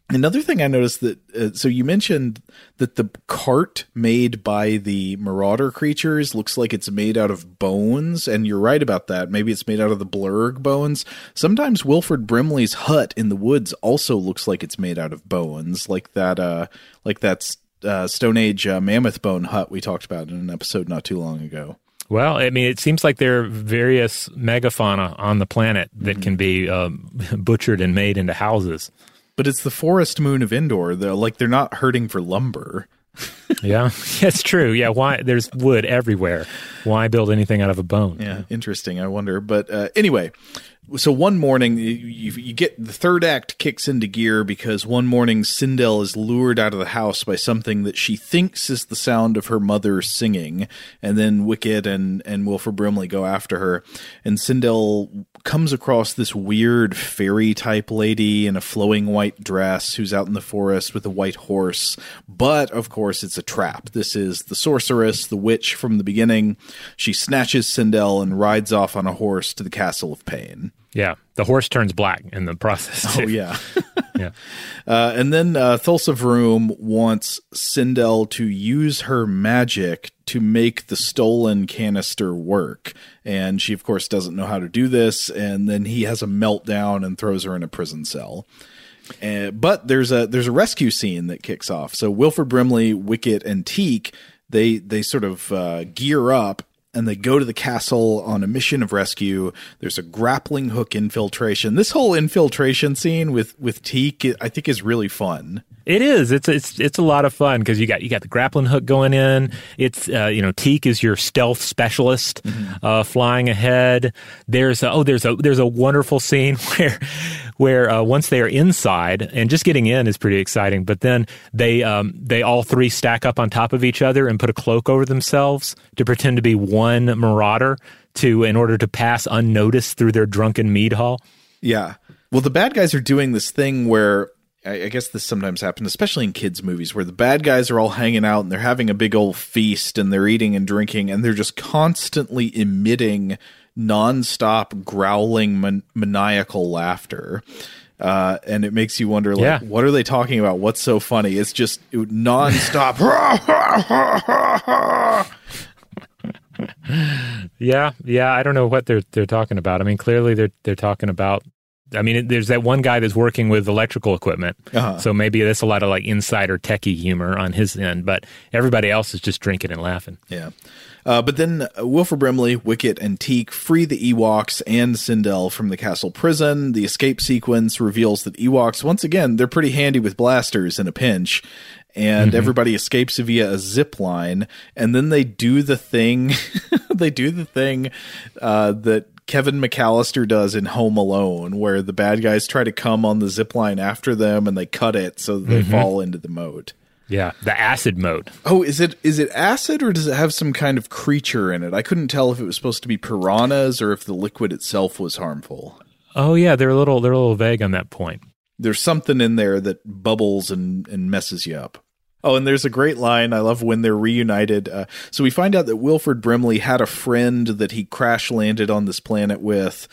Another 0.08 0.40
thing 0.40 0.62
I 0.62 0.68
noticed 0.68 1.00
that 1.00 1.18
uh, 1.34 1.52
so 1.52 1.66
you 1.66 1.82
mentioned 1.82 2.40
that 2.76 2.94
the 2.94 3.10
cart 3.26 3.86
made 3.92 4.44
by 4.44 4.76
the 4.76 5.16
Marauder 5.16 5.72
creatures 5.72 6.32
looks 6.32 6.56
like 6.56 6.72
it's 6.72 6.88
made 6.90 7.18
out 7.18 7.32
of 7.32 7.58
bones, 7.58 8.28
and 8.28 8.46
you're 8.46 8.60
right 8.60 8.82
about 8.82 9.08
that. 9.08 9.30
Maybe 9.32 9.50
it's 9.50 9.66
made 9.66 9.80
out 9.80 9.90
of 9.90 9.98
the 9.98 10.06
blurg 10.06 10.62
bones. 10.62 11.04
Sometimes 11.34 11.84
Wilford 11.84 12.24
Brimley's 12.24 12.74
hut 12.74 13.14
in 13.16 13.30
the 13.30 13.36
woods 13.36 13.72
also 13.74 14.16
looks 14.16 14.46
like 14.46 14.62
it's 14.62 14.78
made 14.78 14.96
out 14.96 15.12
of 15.12 15.28
bones, 15.28 15.88
like 15.88 16.12
that. 16.12 16.38
Uh, 16.38 16.68
like 17.04 17.18
that 17.20 17.56
uh, 17.82 18.06
Stone 18.06 18.36
Age 18.36 18.64
uh, 18.66 18.80
mammoth 18.80 19.22
bone 19.22 19.44
hut 19.44 19.72
we 19.72 19.80
talked 19.80 20.04
about 20.04 20.28
in 20.28 20.36
an 20.36 20.50
episode 20.50 20.88
not 20.88 21.02
too 21.02 21.18
long 21.18 21.40
ago. 21.40 21.78
Well, 22.08 22.36
I 22.36 22.50
mean, 22.50 22.70
it 22.70 22.78
seems 22.78 23.02
like 23.02 23.16
there 23.16 23.40
are 23.40 23.48
various 23.48 24.28
megafauna 24.30 25.18
on 25.18 25.40
the 25.40 25.46
planet 25.46 25.90
that 25.94 26.12
mm-hmm. 26.12 26.22
can 26.22 26.36
be 26.36 26.68
um, 26.68 27.10
butchered 27.36 27.80
and 27.80 27.94
made 27.94 28.16
into 28.16 28.32
houses. 28.32 28.90
But 29.36 29.46
it's 29.46 29.62
the 29.62 29.70
forest 29.70 30.18
moon 30.20 30.42
of 30.42 30.52
Endor. 30.52 30.96
Though, 30.96 31.14
like 31.14 31.36
they're 31.36 31.48
not 31.48 31.74
hurting 31.74 32.08
for 32.08 32.20
lumber. 32.20 32.88
yeah, 33.62 33.90
that's 34.20 34.42
true. 34.42 34.72
Yeah, 34.72 34.90
why 34.90 35.22
there's 35.22 35.50
wood 35.52 35.84
everywhere. 35.84 36.46
Why 36.84 37.08
build 37.08 37.30
anything 37.30 37.62
out 37.62 37.70
of 37.70 37.78
a 37.78 37.82
bone? 37.82 38.18
Yeah, 38.20 38.42
interesting. 38.50 39.00
I 39.00 39.06
wonder. 39.08 39.40
But 39.40 39.70
uh, 39.70 39.88
anyway, 39.96 40.32
so 40.94 41.10
one 41.10 41.36
morning 41.36 41.78
you, 41.78 41.94
you, 41.94 42.52
get 42.52 42.82
the 42.82 42.92
third 42.92 43.24
act 43.24 43.58
kicks 43.58 43.88
into 43.88 44.06
gear 44.06 44.44
because 44.44 44.86
one 44.86 45.06
morning 45.06 45.42
Cindel 45.42 46.00
is 46.00 46.16
lured 46.16 46.60
out 46.60 46.72
of 46.72 46.78
the 46.78 46.86
house 46.86 47.24
by 47.24 47.34
something 47.34 47.82
that 47.82 47.96
she 47.96 48.16
thinks 48.16 48.70
is 48.70 48.84
the 48.84 48.94
sound 48.94 49.36
of 49.36 49.46
her 49.46 49.58
mother 49.58 50.00
singing, 50.00 50.68
and 51.02 51.18
then 51.18 51.44
Wicket 51.44 51.86
and 51.86 52.22
and 52.24 52.46
Wilford 52.46 52.76
Brimley 52.76 53.08
go 53.08 53.26
after 53.26 53.58
her, 53.58 53.82
and 54.24 54.38
Cindel 54.38 55.26
comes 55.42 55.72
across 55.72 56.12
this 56.12 56.34
weird 56.34 56.96
fairy 56.96 57.52
type 57.52 57.90
lady 57.90 58.46
in 58.46 58.56
a 58.56 58.60
flowing 58.60 59.06
white 59.06 59.42
dress 59.42 59.94
who's 59.94 60.14
out 60.14 60.28
in 60.28 60.34
the 60.34 60.40
forest 60.40 60.94
with 60.94 61.04
a 61.04 61.10
white 61.10 61.36
horse, 61.36 61.96
but 62.28 62.70
of 62.70 62.88
course 62.88 63.24
it's 63.24 63.38
a 63.38 63.42
trap. 63.42 63.90
This 63.90 64.14
is 64.14 64.44
the 64.44 64.54
sorceress, 64.54 65.26
the 65.26 65.36
witch 65.36 65.74
from 65.74 65.98
the 65.98 66.04
beginning. 66.04 66.56
She 66.96 67.12
snatches 67.12 67.66
Cindel 67.66 68.22
and 68.22 68.38
rides 68.38 68.72
off 68.72 68.94
on 68.94 69.06
a 69.06 69.14
horse 69.14 69.52
to 69.54 69.64
the 69.64 69.70
castle 69.70 70.12
of 70.12 70.24
pain. 70.24 70.72
Yeah, 70.96 71.16
the 71.34 71.44
horse 71.44 71.68
turns 71.68 71.92
black 71.92 72.24
in 72.32 72.46
the 72.46 72.54
process. 72.54 73.14
Too. 73.14 73.24
Oh 73.24 73.26
yeah, 73.26 73.58
yeah. 74.18 74.30
Uh, 74.86 75.12
and 75.14 75.30
then 75.30 75.54
uh, 75.54 75.76
Thulsa 75.76 76.14
Vroom 76.14 76.74
wants 76.78 77.38
Cindel 77.52 78.30
to 78.30 78.46
use 78.46 79.02
her 79.02 79.26
magic 79.26 80.10
to 80.24 80.40
make 80.40 80.86
the 80.86 80.96
stolen 80.96 81.66
canister 81.66 82.34
work, 82.34 82.94
and 83.26 83.60
she 83.60 83.74
of 83.74 83.84
course 83.84 84.08
doesn't 84.08 84.34
know 84.34 84.46
how 84.46 84.58
to 84.58 84.70
do 84.70 84.88
this. 84.88 85.28
And 85.28 85.68
then 85.68 85.84
he 85.84 86.04
has 86.04 86.22
a 86.22 86.26
meltdown 86.26 87.04
and 87.04 87.18
throws 87.18 87.44
her 87.44 87.54
in 87.54 87.62
a 87.62 87.68
prison 87.68 88.06
cell. 88.06 88.46
Uh, 89.22 89.50
but 89.50 89.88
there's 89.88 90.10
a 90.10 90.26
there's 90.26 90.48
a 90.48 90.52
rescue 90.52 90.90
scene 90.90 91.26
that 91.26 91.42
kicks 91.42 91.68
off. 91.68 91.94
So 91.94 92.10
Wilford 92.10 92.48
Brimley, 92.48 92.94
Wicket, 92.94 93.42
and 93.42 93.66
Teek 93.66 94.14
they 94.48 94.78
they 94.78 95.02
sort 95.02 95.24
of 95.24 95.52
uh, 95.52 95.84
gear 95.84 96.32
up 96.32 96.62
and 96.96 97.06
they 97.06 97.14
go 97.14 97.38
to 97.38 97.44
the 97.44 97.52
castle 97.52 98.22
on 98.22 98.42
a 98.42 98.46
mission 98.46 98.82
of 98.82 98.92
rescue. 98.92 99.52
There's 99.80 99.98
a 99.98 100.02
grappling 100.02 100.70
hook 100.70 100.96
infiltration. 100.96 101.74
This 101.74 101.90
whole 101.90 102.14
infiltration 102.14 102.94
scene 102.96 103.32
with 103.32 103.58
with 103.60 103.82
Teek, 103.82 104.24
I 104.40 104.48
think, 104.48 104.68
is 104.68 104.82
really 104.82 105.08
fun. 105.08 105.62
It 105.84 106.02
is. 106.02 106.32
It's 106.32 106.48
it's 106.48 106.80
it's 106.80 106.98
a 106.98 107.02
lot 107.02 107.24
of 107.24 107.34
fun 107.34 107.60
because 107.60 107.78
you 107.78 107.86
got 107.86 108.02
you 108.02 108.08
got 108.08 108.22
the 108.22 108.28
grappling 108.28 108.66
hook 108.66 108.86
going 108.86 109.14
in. 109.14 109.52
It's 109.78 110.08
uh, 110.08 110.26
you 110.26 110.42
know 110.42 110.52
Teek 110.52 110.86
is 110.86 111.02
your 111.02 111.14
stealth 111.14 111.60
specialist, 111.60 112.42
mm-hmm. 112.42 112.84
uh, 112.84 113.02
flying 113.04 113.48
ahead. 113.48 114.12
There's 114.48 114.82
a, 114.82 114.90
oh 114.90 115.04
there's 115.04 115.24
a 115.24 115.36
there's 115.36 115.60
a 115.60 115.66
wonderful 115.66 116.18
scene 116.18 116.56
where 116.76 116.98
where 117.56 117.90
uh, 117.90 118.02
once 118.02 118.28
they 118.28 118.40
are 118.40 118.48
inside 118.48 119.22
and 119.22 119.50
just 119.50 119.64
getting 119.64 119.86
in 119.86 120.06
is 120.06 120.16
pretty 120.16 120.38
exciting. 120.38 120.84
But 120.84 121.00
then 121.00 121.26
they 121.52 121.82
um, 121.82 122.14
they 122.16 122.42
all 122.42 122.62
three 122.62 122.88
stack 122.88 123.24
up 123.24 123.38
on 123.38 123.50
top 123.50 123.72
of 123.72 123.84
each 123.84 124.02
other 124.02 124.28
and 124.28 124.38
put 124.38 124.50
a 124.50 124.54
cloak 124.54 124.88
over 124.88 125.04
themselves 125.04 125.76
to 125.96 126.04
pretend 126.04 126.36
to 126.36 126.42
be 126.42 126.54
one 126.54 127.18
marauder 127.18 127.78
to 128.14 128.44
in 128.44 128.56
order 128.56 128.78
to 128.78 128.88
pass 128.88 129.26
unnoticed 129.30 129.96
through 129.96 130.12
their 130.12 130.26
drunken 130.26 130.72
mead 130.72 130.94
hall. 130.94 131.20
Yeah. 131.60 131.94
Well, 132.32 132.40
the 132.40 132.50
bad 132.50 132.74
guys 132.74 132.94
are 132.94 133.00
doing 133.00 133.32
this 133.32 133.50
thing 133.50 133.88
where 133.88 134.30
I 134.66 134.88
guess 134.88 135.08
this 135.08 135.22
sometimes 135.22 135.60
happens, 135.60 135.86
especially 135.86 136.24
in 136.24 136.32
kids' 136.32 136.62
movies, 136.62 136.92
where 136.92 137.04
the 137.04 137.12
bad 137.12 137.44
guys 137.44 137.70
are 137.70 137.78
all 137.78 137.90
hanging 137.90 138.24
out 138.24 138.40
and 138.40 138.50
they're 138.50 138.58
having 138.58 138.90
a 138.90 138.94
big 138.94 139.14
old 139.14 139.36
feast 139.36 139.96
and 139.96 140.12
they're 140.12 140.26
eating 140.26 140.56
and 140.56 140.66
drinking 140.66 141.08
and 141.10 141.24
they're 141.24 141.34
just 141.34 141.56
constantly 141.56 142.56
emitting 142.58 143.38
nonstop 143.76 144.84
growling 144.84 145.60
man- 145.60 145.82
maniacal 145.94 146.70
laughter. 146.70 147.42
Uh, 147.98 148.38
and 148.46 148.64
it 148.64 148.74
makes 148.74 149.00
you 149.00 149.08
wonder, 149.08 149.34
like, 149.34 149.42
yeah. 149.42 149.58
what 149.60 149.82
are 149.82 149.90
they 149.90 150.02
talking 150.02 150.38
about? 150.38 150.58
What's 150.58 150.82
so 150.82 151.00
funny? 151.00 151.38
It's 151.38 151.52
just 151.52 151.80
nonstop. 151.92 152.98
yeah, 157.58 157.92
yeah. 158.04 158.32
I 158.32 158.42
don't 158.42 158.54
know 158.54 158.66
what 158.66 158.84
they're 158.84 159.02
they're 159.12 159.24
talking 159.24 159.56
about. 159.56 159.80
I 159.80 159.84
mean, 159.84 159.96
clearly 159.96 160.34
they're 160.34 160.52
they're 160.62 160.76
talking 160.76 161.08
about 161.08 161.42
I 161.94 162.02
mean, 162.02 162.26
there's 162.26 162.48
that 162.48 162.62
one 162.62 162.82
guy 162.82 162.98
that's 162.98 163.14
working 163.14 163.48
with 163.48 163.68
electrical 163.68 164.14
equipment, 164.14 164.56
uh-huh. 164.72 164.98
so 164.98 165.14
maybe 165.14 165.42
that's 165.42 165.60
a 165.60 165.66
lot 165.66 165.82
of 165.82 165.88
like 165.88 166.04
insider 166.04 166.58
techie 166.58 166.96
humor 166.96 167.38
on 167.38 167.52
his 167.52 167.76
end. 167.76 168.04
But 168.04 168.26
everybody 168.52 168.90
else 168.90 169.14
is 169.14 169.20
just 169.20 169.40
drinking 169.40 169.70
and 169.70 169.80
laughing. 169.80 170.18
Yeah, 170.28 170.50
uh, 171.06 171.22
but 171.22 171.36
then 171.36 171.68
Wilford 171.78 172.18
Brimley, 172.18 172.56
Wicket, 172.56 172.98
and 172.98 173.20
Teek 173.20 173.52
free 173.52 173.84
the 173.84 174.12
Ewoks 174.12 174.60
and 174.66 174.96
Cindel 174.96 175.52
from 175.52 175.68
the 175.68 175.76
castle 175.76 176.10
prison. 176.10 176.72
The 176.72 176.84
escape 176.84 177.20
sequence 177.20 177.80
reveals 177.80 178.24
that 178.24 178.36
Ewoks, 178.36 178.82
once 178.82 179.04
again, 179.04 179.36
they're 179.36 179.46
pretty 179.46 179.70
handy 179.70 180.00
with 180.00 180.16
blasters 180.16 180.80
in 180.80 180.88
a 180.88 180.92
pinch. 180.92 181.44
And 181.94 182.32
mm-hmm. 182.32 182.36
everybody 182.36 182.74
escapes 182.74 183.18
via 183.18 183.52
a 183.52 183.58
zip 183.58 184.00
line, 184.00 184.48
and 184.74 184.94
then 184.94 185.08
they 185.08 185.24
do 185.24 185.62
the 185.62 185.78
thing. 185.78 186.32
they 186.94 187.08
do 187.08 187.30
the 187.30 187.46
thing 187.46 187.90
uh, 188.42 188.72
that 188.72 189.06
Kevin 189.26 189.60
McAllister 189.60 190.26
does 190.26 190.54
in 190.54 190.66
Home 190.66 190.96
Alone, 190.96 191.58
where 191.58 191.82
the 191.82 191.92
bad 191.92 192.20
guys 192.20 192.46
try 192.46 192.64
to 192.64 192.72
come 192.72 193.04
on 193.04 193.20
the 193.20 193.28
zip 193.28 193.54
line 193.54 193.78
after 193.78 194.14
them 194.14 194.46
and 194.46 194.58
they 194.58 194.66
cut 194.66 194.96
it 194.96 195.20
so 195.20 195.38
they 195.38 195.62
mm-hmm. 195.62 195.70
fall 195.70 196.00
into 196.00 196.18
the 196.18 196.28
moat. 196.28 196.72
Yeah, 197.08 197.32
the 197.42 197.58
acid 197.58 197.98
mode. 197.98 198.30
Oh, 198.44 198.62
is 198.62 198.80
it 198.80 198.96
is 199.02 199.18
it 199.18 199.30
acid 199.32 199.82
or 199.82 199.92
does 199.92 200.06
it 200.06 200.16
have 200.16 200.34
some 200.34 200.52
kind 200.52 200.76
of 200.76 200.88
creature 200.88 201.52
in 201.52 201.62
it? 201.62 201.72
I 201.72 201.82
couldn't 201.82 202.08
tell 202.08 202.32
if 202.32 202.40
it 202.40 202.44
was 202.44 202.56
supposed 202.56 202.82
to 202.82 202.88
be 202.88 202.96
piranhas 202.96 203.80
or 203.80 203.92
if 203.92 204.04
the 204.04 204.14
liquid 204.14 204.52
itself 204.52 204.98
was 204.98 205.16
harmful. 205.16 205.80
Oh 206.16 206.34
yeah, 206.34 206.56
they're 206.56 206.70
a 206.70 206.76
little 206.76 207.00
they're 207.00 207.12
a 207.12 207.18
little 207.18 207.36
vague 207.36 207.62
on 207.62 207.70
that 207.72 207.90
point. 207.90 208.22
There's 208.58 208.80
something 208.80 209.20
in 209.20 209.36
there 209.36 209.60
that 209.60 209.80
bubbles 209.84 210.50
and 210.50 210.88
and 210.88 211.10
messes 211.10 211.46
you 211.46 211.56
up. 211.56 211.78
Oh, 212.24 212.34
and 212.34 212.44
there's 212.44 212.64
a 212.64 212.70
great 212.70 212.96
line. 212.96 213.32
I 213.32 213.38
love 213.38 213.62
when 213.62 213.82
they're 213.82 213.96
reunited. 213.96 214.68
Uh, 214.68 214.86
so 215.12 215.22
we 215.22 215.30
find 215.30 215.54
out 215.54 215.66
that 215.66 215.76
Wilford 215.76 216.20
Brimley 216.20 216.58
had 216.58 216.80
a 216.80 216.86
friend 216.86 217.46
that 217.46 217.70
he 217.70 217.84
crash 217.84 218.32
landed 218.32 218.68
on 218.68 218.86
this 218.86 218.98
planet 218.98 219.40
with, 219.40 219.86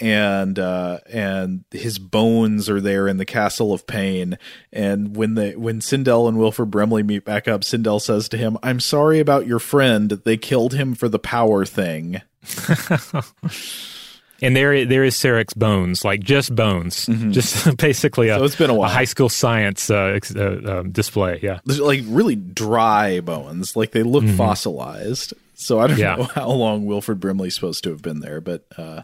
and 0.00 0.58
uh, 0.58 0.98
and 1.10 1.64
his 1.70 1.98
bones 1.98 2.68
are 2.68 2.80
there 2.80 3.06
in 3.06 3.16
the 3.16 3.24
Castle 3.24 3.72
of 3.72 3.86
Pain. 3.86 4.38
And 4.72 5.16
when 5.16 5.34
they 5.34 5.54
when 5.56 5.80
Cindel 5.80 6.28
and 6.28 6.38
Wilford 6.38 6.70
Brimley 6.70 7.02
meet 7.02 7.24
back 7.24 7.48
up, 7.48 7.62
Cindel 7.62 8.00
says 8.00 8.28
to 8.30 8.36
him, 8.36 8.58
"I'm 8.62 8.80
sorry 8.80 9.20
about 9.20 9.46
your 9.46 9.58
friend. 9.58 10.10
They 10.10 10.36
killed 10.36 10.74
him 10.74 10.94
for 10.94 11.08
the 11.08 11.18
power 11.18 11.64
thing." 11.64 12.20
and 14.42 14.56
there 14.56 14.84
there 14.84 15.04
is 15.04 15.16
Salak's 15.16 15.54
bones, 15.54 16.04
like 16.04 16.20
just 16.20 16.54
bones, 16.54 17.06
mm-hmm. 17.06 17.30
just 17.30 17.76
basically 17.78 18.28
a, 18.28 18.36
so 18.36 18.44
it's 18.44 18.56
been 18.56 18.70
a, 18.70 18.74
while. 18.74 18.90
a 18.90 18.92
high 18.92 19.04
school 19.04 19.28
science 19.28 19.90
uh, 19.90 20.18
uh, 20.36 20.80
um, 20.80 20.90
display. 20.90 21.40
Yeah, 21.42 21.60
like 21.64 22.02
really 22.06 22.36
dry 22.36 23.20
bones, 23.20 23.76
like 23.76 23.92
they 23.92 24.02
look 24.02 24.24
mm-hmm. 24.24 24.36
fossilized. 24.36 25.34
So 25.54 25.78
I 25.78 25.86
don't 25.86 25.98
yeah. 25.98 26.16
know 26.16 26.24
how 26.34 26.50
long 26.50 26.84
Wilford 26.84 27.20
Brimley's 27.20 27.54
supposed 27.54 27.84
to 27.84 27.90
have 27.90 28.02
been 28.02 28.20
there, 28.20 28.40
but 28.40 28.66
uh, 28.76 29.02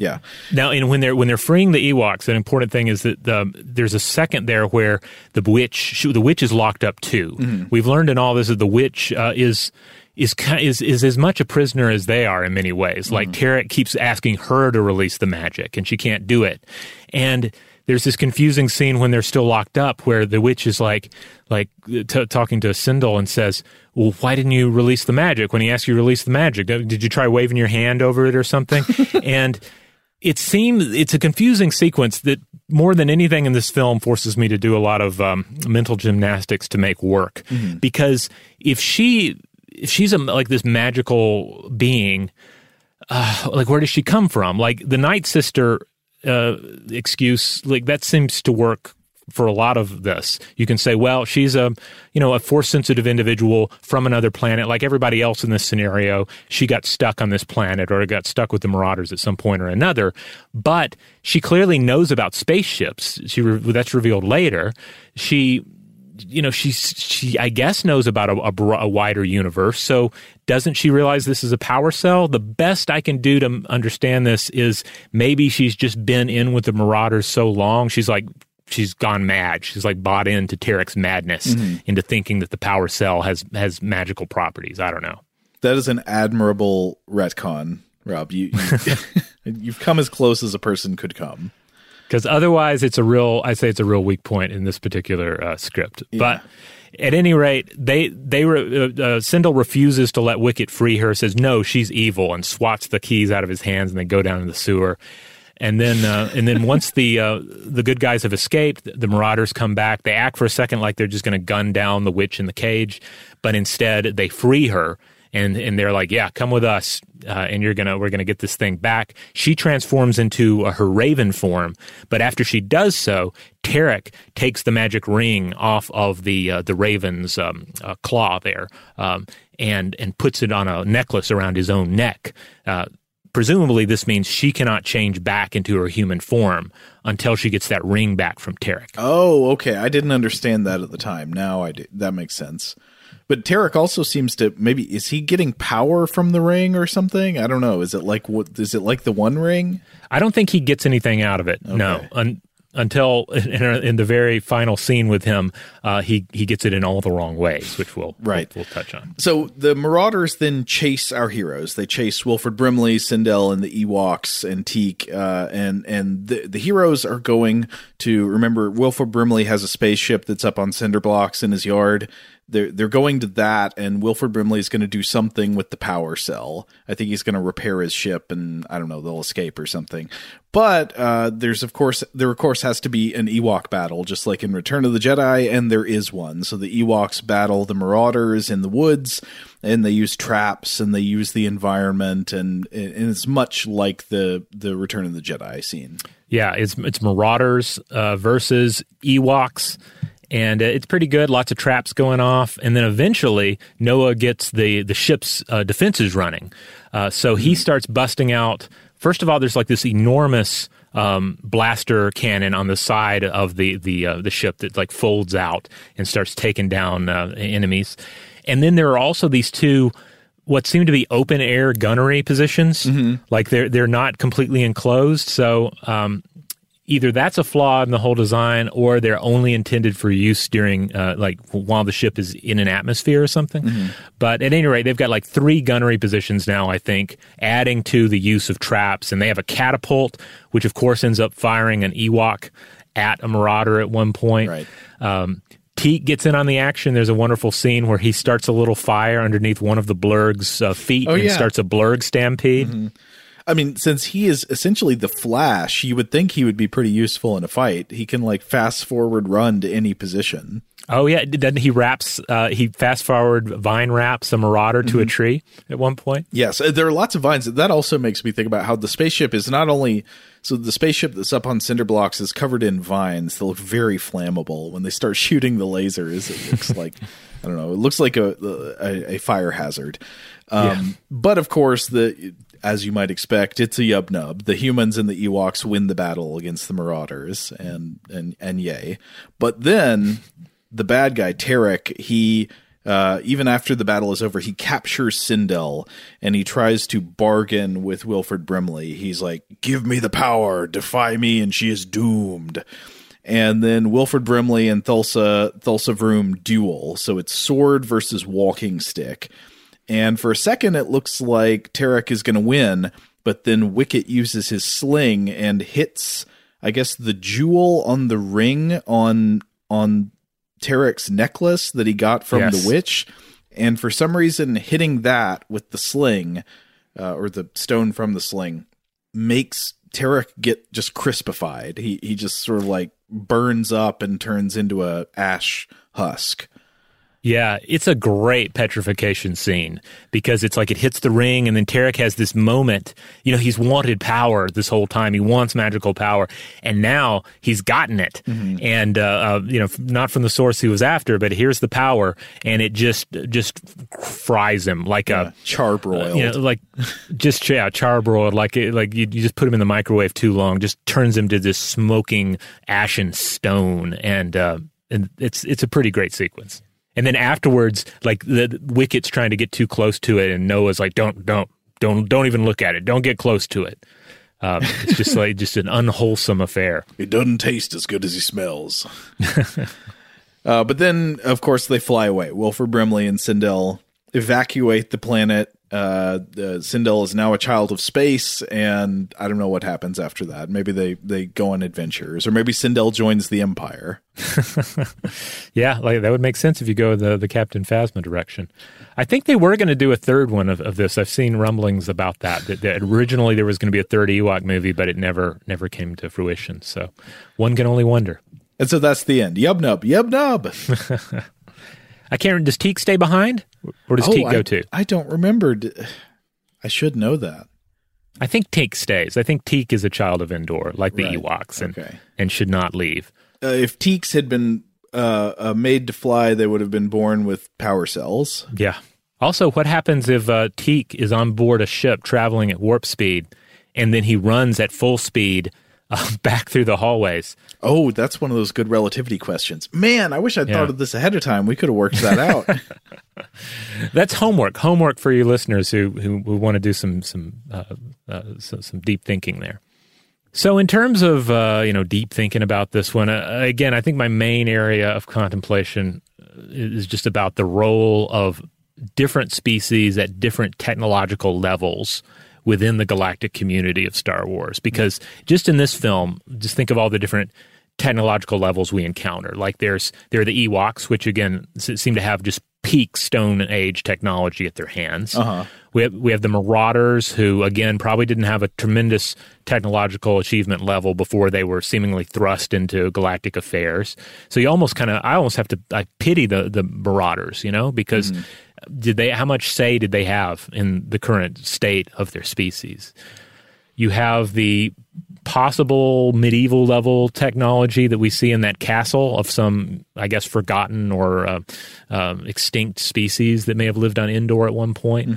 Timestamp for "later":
64.24-64.72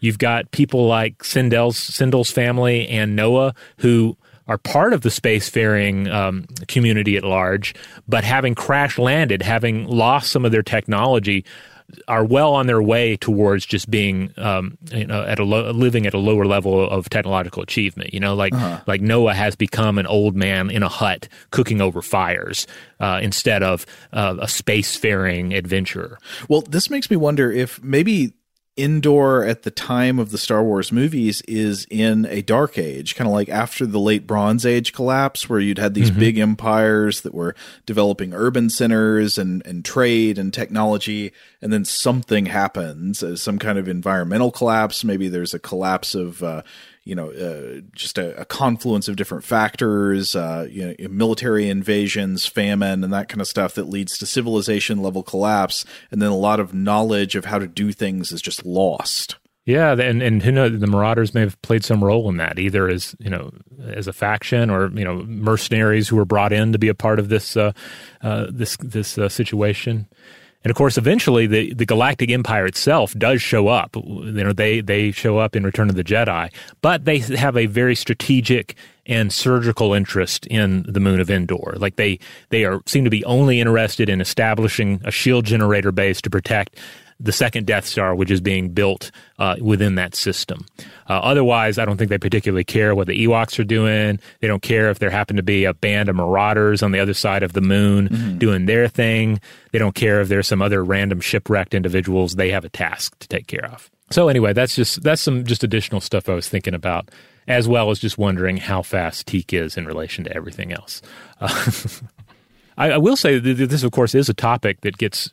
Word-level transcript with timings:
You've 0.00 0.18
got 0.18 0.50
people 0.50 0.86
like 0.86 1.24
Cindel's 1.24 1.78
Cindel's 1.78 2.30
family 2.30 2.88
and 2.88 3.16
Noa 3.16 3.54
who 3.78 4.16
are 4.48 4.58
part 4.58 4.92
of 4.92 5.00
the 5.00 5.08
spacefaring 5.08 6.08
um, 6.12 6.46
community 6.68 7.16
at 7.16 7.24
large, 7.24 7.74
but 8.06 8.22
having 8.22 8.54
crash 8.54 8.98
landed, 8.98 9.42
having 9.42 9.86
lost 9.86 10.30
some 10.30 10.44
of 10.44 10.52
their 10.52 10.62
technology, 10.62 11.44
are 12.08 12.24
well 12.24 12.52
on 12.54 12.66
their 12.66 12.82
way 12.82 13.16
towards 13.16 13.64
just 13.64 13.90
being 13.90 14.32
um, 14.38 14.76
you 14.92 15.06
know 15.06 15.22
at 15.24 15.38
a 15.38 15.44
lo- 15.44 15.70
living 15.70 16.06
at 16.06 16.14
a 16.14 16.18
lower 16.18 16.44
level 16.44 16.88
of 16.88 17.08
technological 17.08 17.62
achievement. 17.62 18.12
You 18.12 18.20
know, 18.20 18.34
like 18.34 18.52
Uh-huh. 18.54 18.80
like 18.86 19.00
Noa 19.00 19.34
has 19.34 19.54
become 19.56 19.98
an 19.98 20.06
old 20.06 20.36
man 20.36 20.70
in 20.70 20.82
a 20.82 20.88
hut 20.88 21.28
cooking 21.50 21.80
over 21.80 22.02
fires 22.02 22.66
uh, 23.00 23.20
instead 23.22 23.62
of 23.62 23.86
uh, 24.12 24.36
a 24.40 24.46
spacefaring 24.46 25.56
adventurer. 25.56 26.18
Well, 26.48 26.62
this 26.62 26.90
makes 26.90 27.10
me 27.10 27.16
wonder 27.16 27.50
if 27.52 27.82
maybe 27.82 28.32
Endor 28.78 29.42
at 29.44 29.62
the 29.62 29.70
time 29.70 30.18
of 30.18 30.30
the 30.30 30.38
Star 30.38 30.62
Wars 30.62 30.92
movies 30.92 31.40
is 31.48 31.86
in 31.90 32.26
a 32.26 32.42
dark 32.42 32.76
age, 32.76 33.14
kind 33.14 33.26
of 33.26 33.32
like 33.32 33.48
after 33.48 33.86
the 33.86 33.98
late 33.98 34.26
Bronze 34.26 34.66
Age 34.66 34.92
collapse, 34.92 35.48
where 35.48 35.60
you'd 35.60 35.78
had 35.78 35.94
these 35.94 36.10
Mhm. 36.10 36.18
big 36.18 36.38
empires 36.38 37.22
that 37.22 37.32
were 37.34 37.54
developing 37.86 38.34
urban 38.34 38.68
centers 38.68 39.38
and, 39.38 39.64
and 39.64 39.84
trade 39.84 40.36
and 40.36 40.52
technology, 40.52 41.32
and 41.62 41.72
then 41.72 41.84
something 41.86 42.46
happens, 42.46 43.22
uh, 43.22 43.34
some 43.34 43.58
kind 43.58 43.78
of 43.78 43.88
environmental 43.88 44.50
collapse. 44.50 45.04
Maybe 45.04 45.28
there's 45.28 45.54
a 45.54 45.58
collapse 45.58 46.14
of, 46.14 46.42
uh, 46.42 46.62
you 47.06 47.14
know, 47.14 47.30
uh, 47.30 47.80
just 47.94 48.18
a, 48.18 48.38
a 48.38 48.44
confluence 48.44 49.06
of 49.06 49.14
different 49.14 49.44
factors, 49.44 50.34
uh, 50.34 50.66
you 50.68 50.88
know, 50.98 51.08
military 51.08 51.68
invasions, 51.68 52.46
famine, 52.46 53.04
and 53.04 53.12
that 53.12 53.28
kind 53.28 53.40
of 53.40 53.46
stuff 53.46 53.74
that 53.74 53.84
leads 53.84 54.18
to 54.18 54.26
civilization 54.26 55.00
level 55.00 55.22
collapse. 55.22 55.84
And 56.10 56.20
then 56.20 56.30
a 56.30 56.36
lot 56.36 56.58
of 56.58 56.74
knowledge 56.74 57.36
of 57.36 57.44
how 57.44 57.60
to 57.60 57.68
do 57.68 57.92
things 57.92 58.32
is 58.32 58.42
just 58.42 58.66
lost. 58.66 59.36
Yeah, 59.66 59.92
and 59.92 60.20
and 60.20 60.42
who 60.42 60.50
knows? 60.50 60.78
The 60.78 60.86
Marauders 60.86 61.32
may 61.32 61.40
have 61.40 61.60
played 61.62 61.84
some 61.84 62.02
role 62.02 62.28
in 62.28 62.36
that, 62.38 62.58
either 62.58 62.88
as 62.88 63.14
you 63.18 63.30
know, 63.30 63.52
as 63.84 64.08
a 64.08 64.12
faction 64.12 64.68
or 64.68 64.90
you 64.90 65.04
know, 65.04 65.24
mercenaries 65.26 66.08
who 66.08 66.16
were 66.16 66.24
brought 66.24 66.52
in 66.52 66.72
to 66.72 66.78
be 66.78 66.88
a 66.88 66.94
part 66.94 67.18
of 67.18 67.28
this 67.28 67.56
uh, 67.56 67.72
uh, 68.22 68.46
this 68.50 68.76
this 68.78 69.16
uh, 69.16 69.28
situation. 69.28 70.08
And 70.64 70.70
of 70.70 70.76
course, 70.76 70.98
eventually, 70.98 71.46
the, 71.46 71.72
the 71.74 71.86
Galactic 71.86 72.30
Empire 72.30 72.66
itself 72.66 73.14
does 73.14 73.40
show 73.40 73.68
up. 73.68 73.94
You 73.94 74.32
know, 74.32 74.52
they 74.52 74.80
they 74.80 75.12
show 75.12 75.38
up 75.38 75.54
in 75.54 75.64
Return 75.64 75.88
of 75.88 75.94
the 75.94 76.04
Jedi, 76.04 76.52
but 76.82 77.04
they 77.04 77.18
have 77.18 77.56
a 77.56 77.66
very 77.66 77.94
strategic 77.94 78.76
and 79.06 79.32
surgical 79.32 79.94
interest 79.94 80.46
in 80.46 80.84
the 80.88 81.00
moon 81.00 81.20
of 81.20 81.30
Endor. 81.30 81.74
Like 81.76 81.96
they 81.96 82.18
they 82.48 82.64
are 82.64 82.80
seem 82.86 83.04
to 83.04 83.10
be 83.10 83.24
only 83.24 83.60
interested 83.60 84.08
in 84.08 84.20
establishing 84.20 85.00
a 85.04 85.10
shield 85.10 85.44
generator 85.44 85.92
base 85.92 86.20
to 86.22 86.30
protect 86.30 86.78
the 87.18 87.32
second 87.32 87.66
Death 87.66 87.86
Star, 87.86 88.14
which 88.14 88.30
is 88.30 88.40
being 88.40 88.70
built 88.70 89.10
uh, 89.38 89.56
within 89.60 89.94
that 89.94 90.14
system. 90.14 90.66
Uh, 91.08 91.14
otherwise, 91.14 91.78
I 91.78 91.84
don't 91.84 91.96
think 91.96 92.10
they 92.10 92.18
particularly 92.18 92.64
care 92.64 92.94
what 92.94 93.06
the 93.06 93.26
Ewoks 93.26 93.58
are 93.58 93.64
doing. 93.64 94.18
They 94.40 94.48
don't 94.48 94.62
care 94.62 94.90
if 94.90 94.98
there 94.98 95.10
happen 95.10 95.36
to 95.36 95.42
be 95.42 95.64
a 95.64 95.72
band 95.74 96.08
of 96.08 96.16
marauders 96.16 96.82
on 96.82 96.92
the 96.92 97.00
other 97.00 97.14
side 97.14 97.42
of 97.42 97.52
the 97.54 97.60
moon 97.60 98.08
Mhm. 98.08 98.38
doing 98.38 98.66
their 98.66 98.88
thing. 98.88 99.40
They 99.72 99.78
don't 99.78 99.94
care 99.94 100.20
if 100.20 100.28
there's 100.28 100.46
some 100.46 100.60
other 100.60 100.84
random 100.84 101.20
shipwrecked 101.20 101.74
individuals. 101.74 102.34
They 102.34 102.50
have 102.50 102.64
a 102.64 102.70
task 102.70 103.18
to 103.20 103.28
take 103.28 103.46
care 103.46 103.64
of. 103.72 103.90
So 104.10 104.28
anyway, 104.28 104.52
that's 104.52 104.76
just 104.76 105.02
that's 105.02 105.22
some 105.22 105.44
just 105.44 105.64
additional 105.64 106.00
stuff 106.00 106.28
I 106.28 106.34
was 106.34 106.48
thinking 106.48 106.74
about 106.74 107.10
as 107.48 107.68
well 107.68 107.90
as 107.90 107.98
just 107.98 108.18
wondering 108.18 108.56
how 108.56 108.82
fast 108.82 109.26
Teek 109.26 109.52
is 109.52 109.76
in 109.76 109.86
relation 109.86 110.24
to 110.24 110.34
everything 110.34 110.72
else. 110.72 111.02
Uh, 111.38 111.48
I, 112.78 112.92
I, 112.92 112.98
will 112.98 113.16
say 113.16 113.38
that 113.38 113.54
this, 113.54 113.82
of 113.82 113.92
course, 113.92 114.14
is 114.14 114.28
a 114.28 114.34
topic 114.34 114.82
that 114.82 114.98
gets 114.98 115.30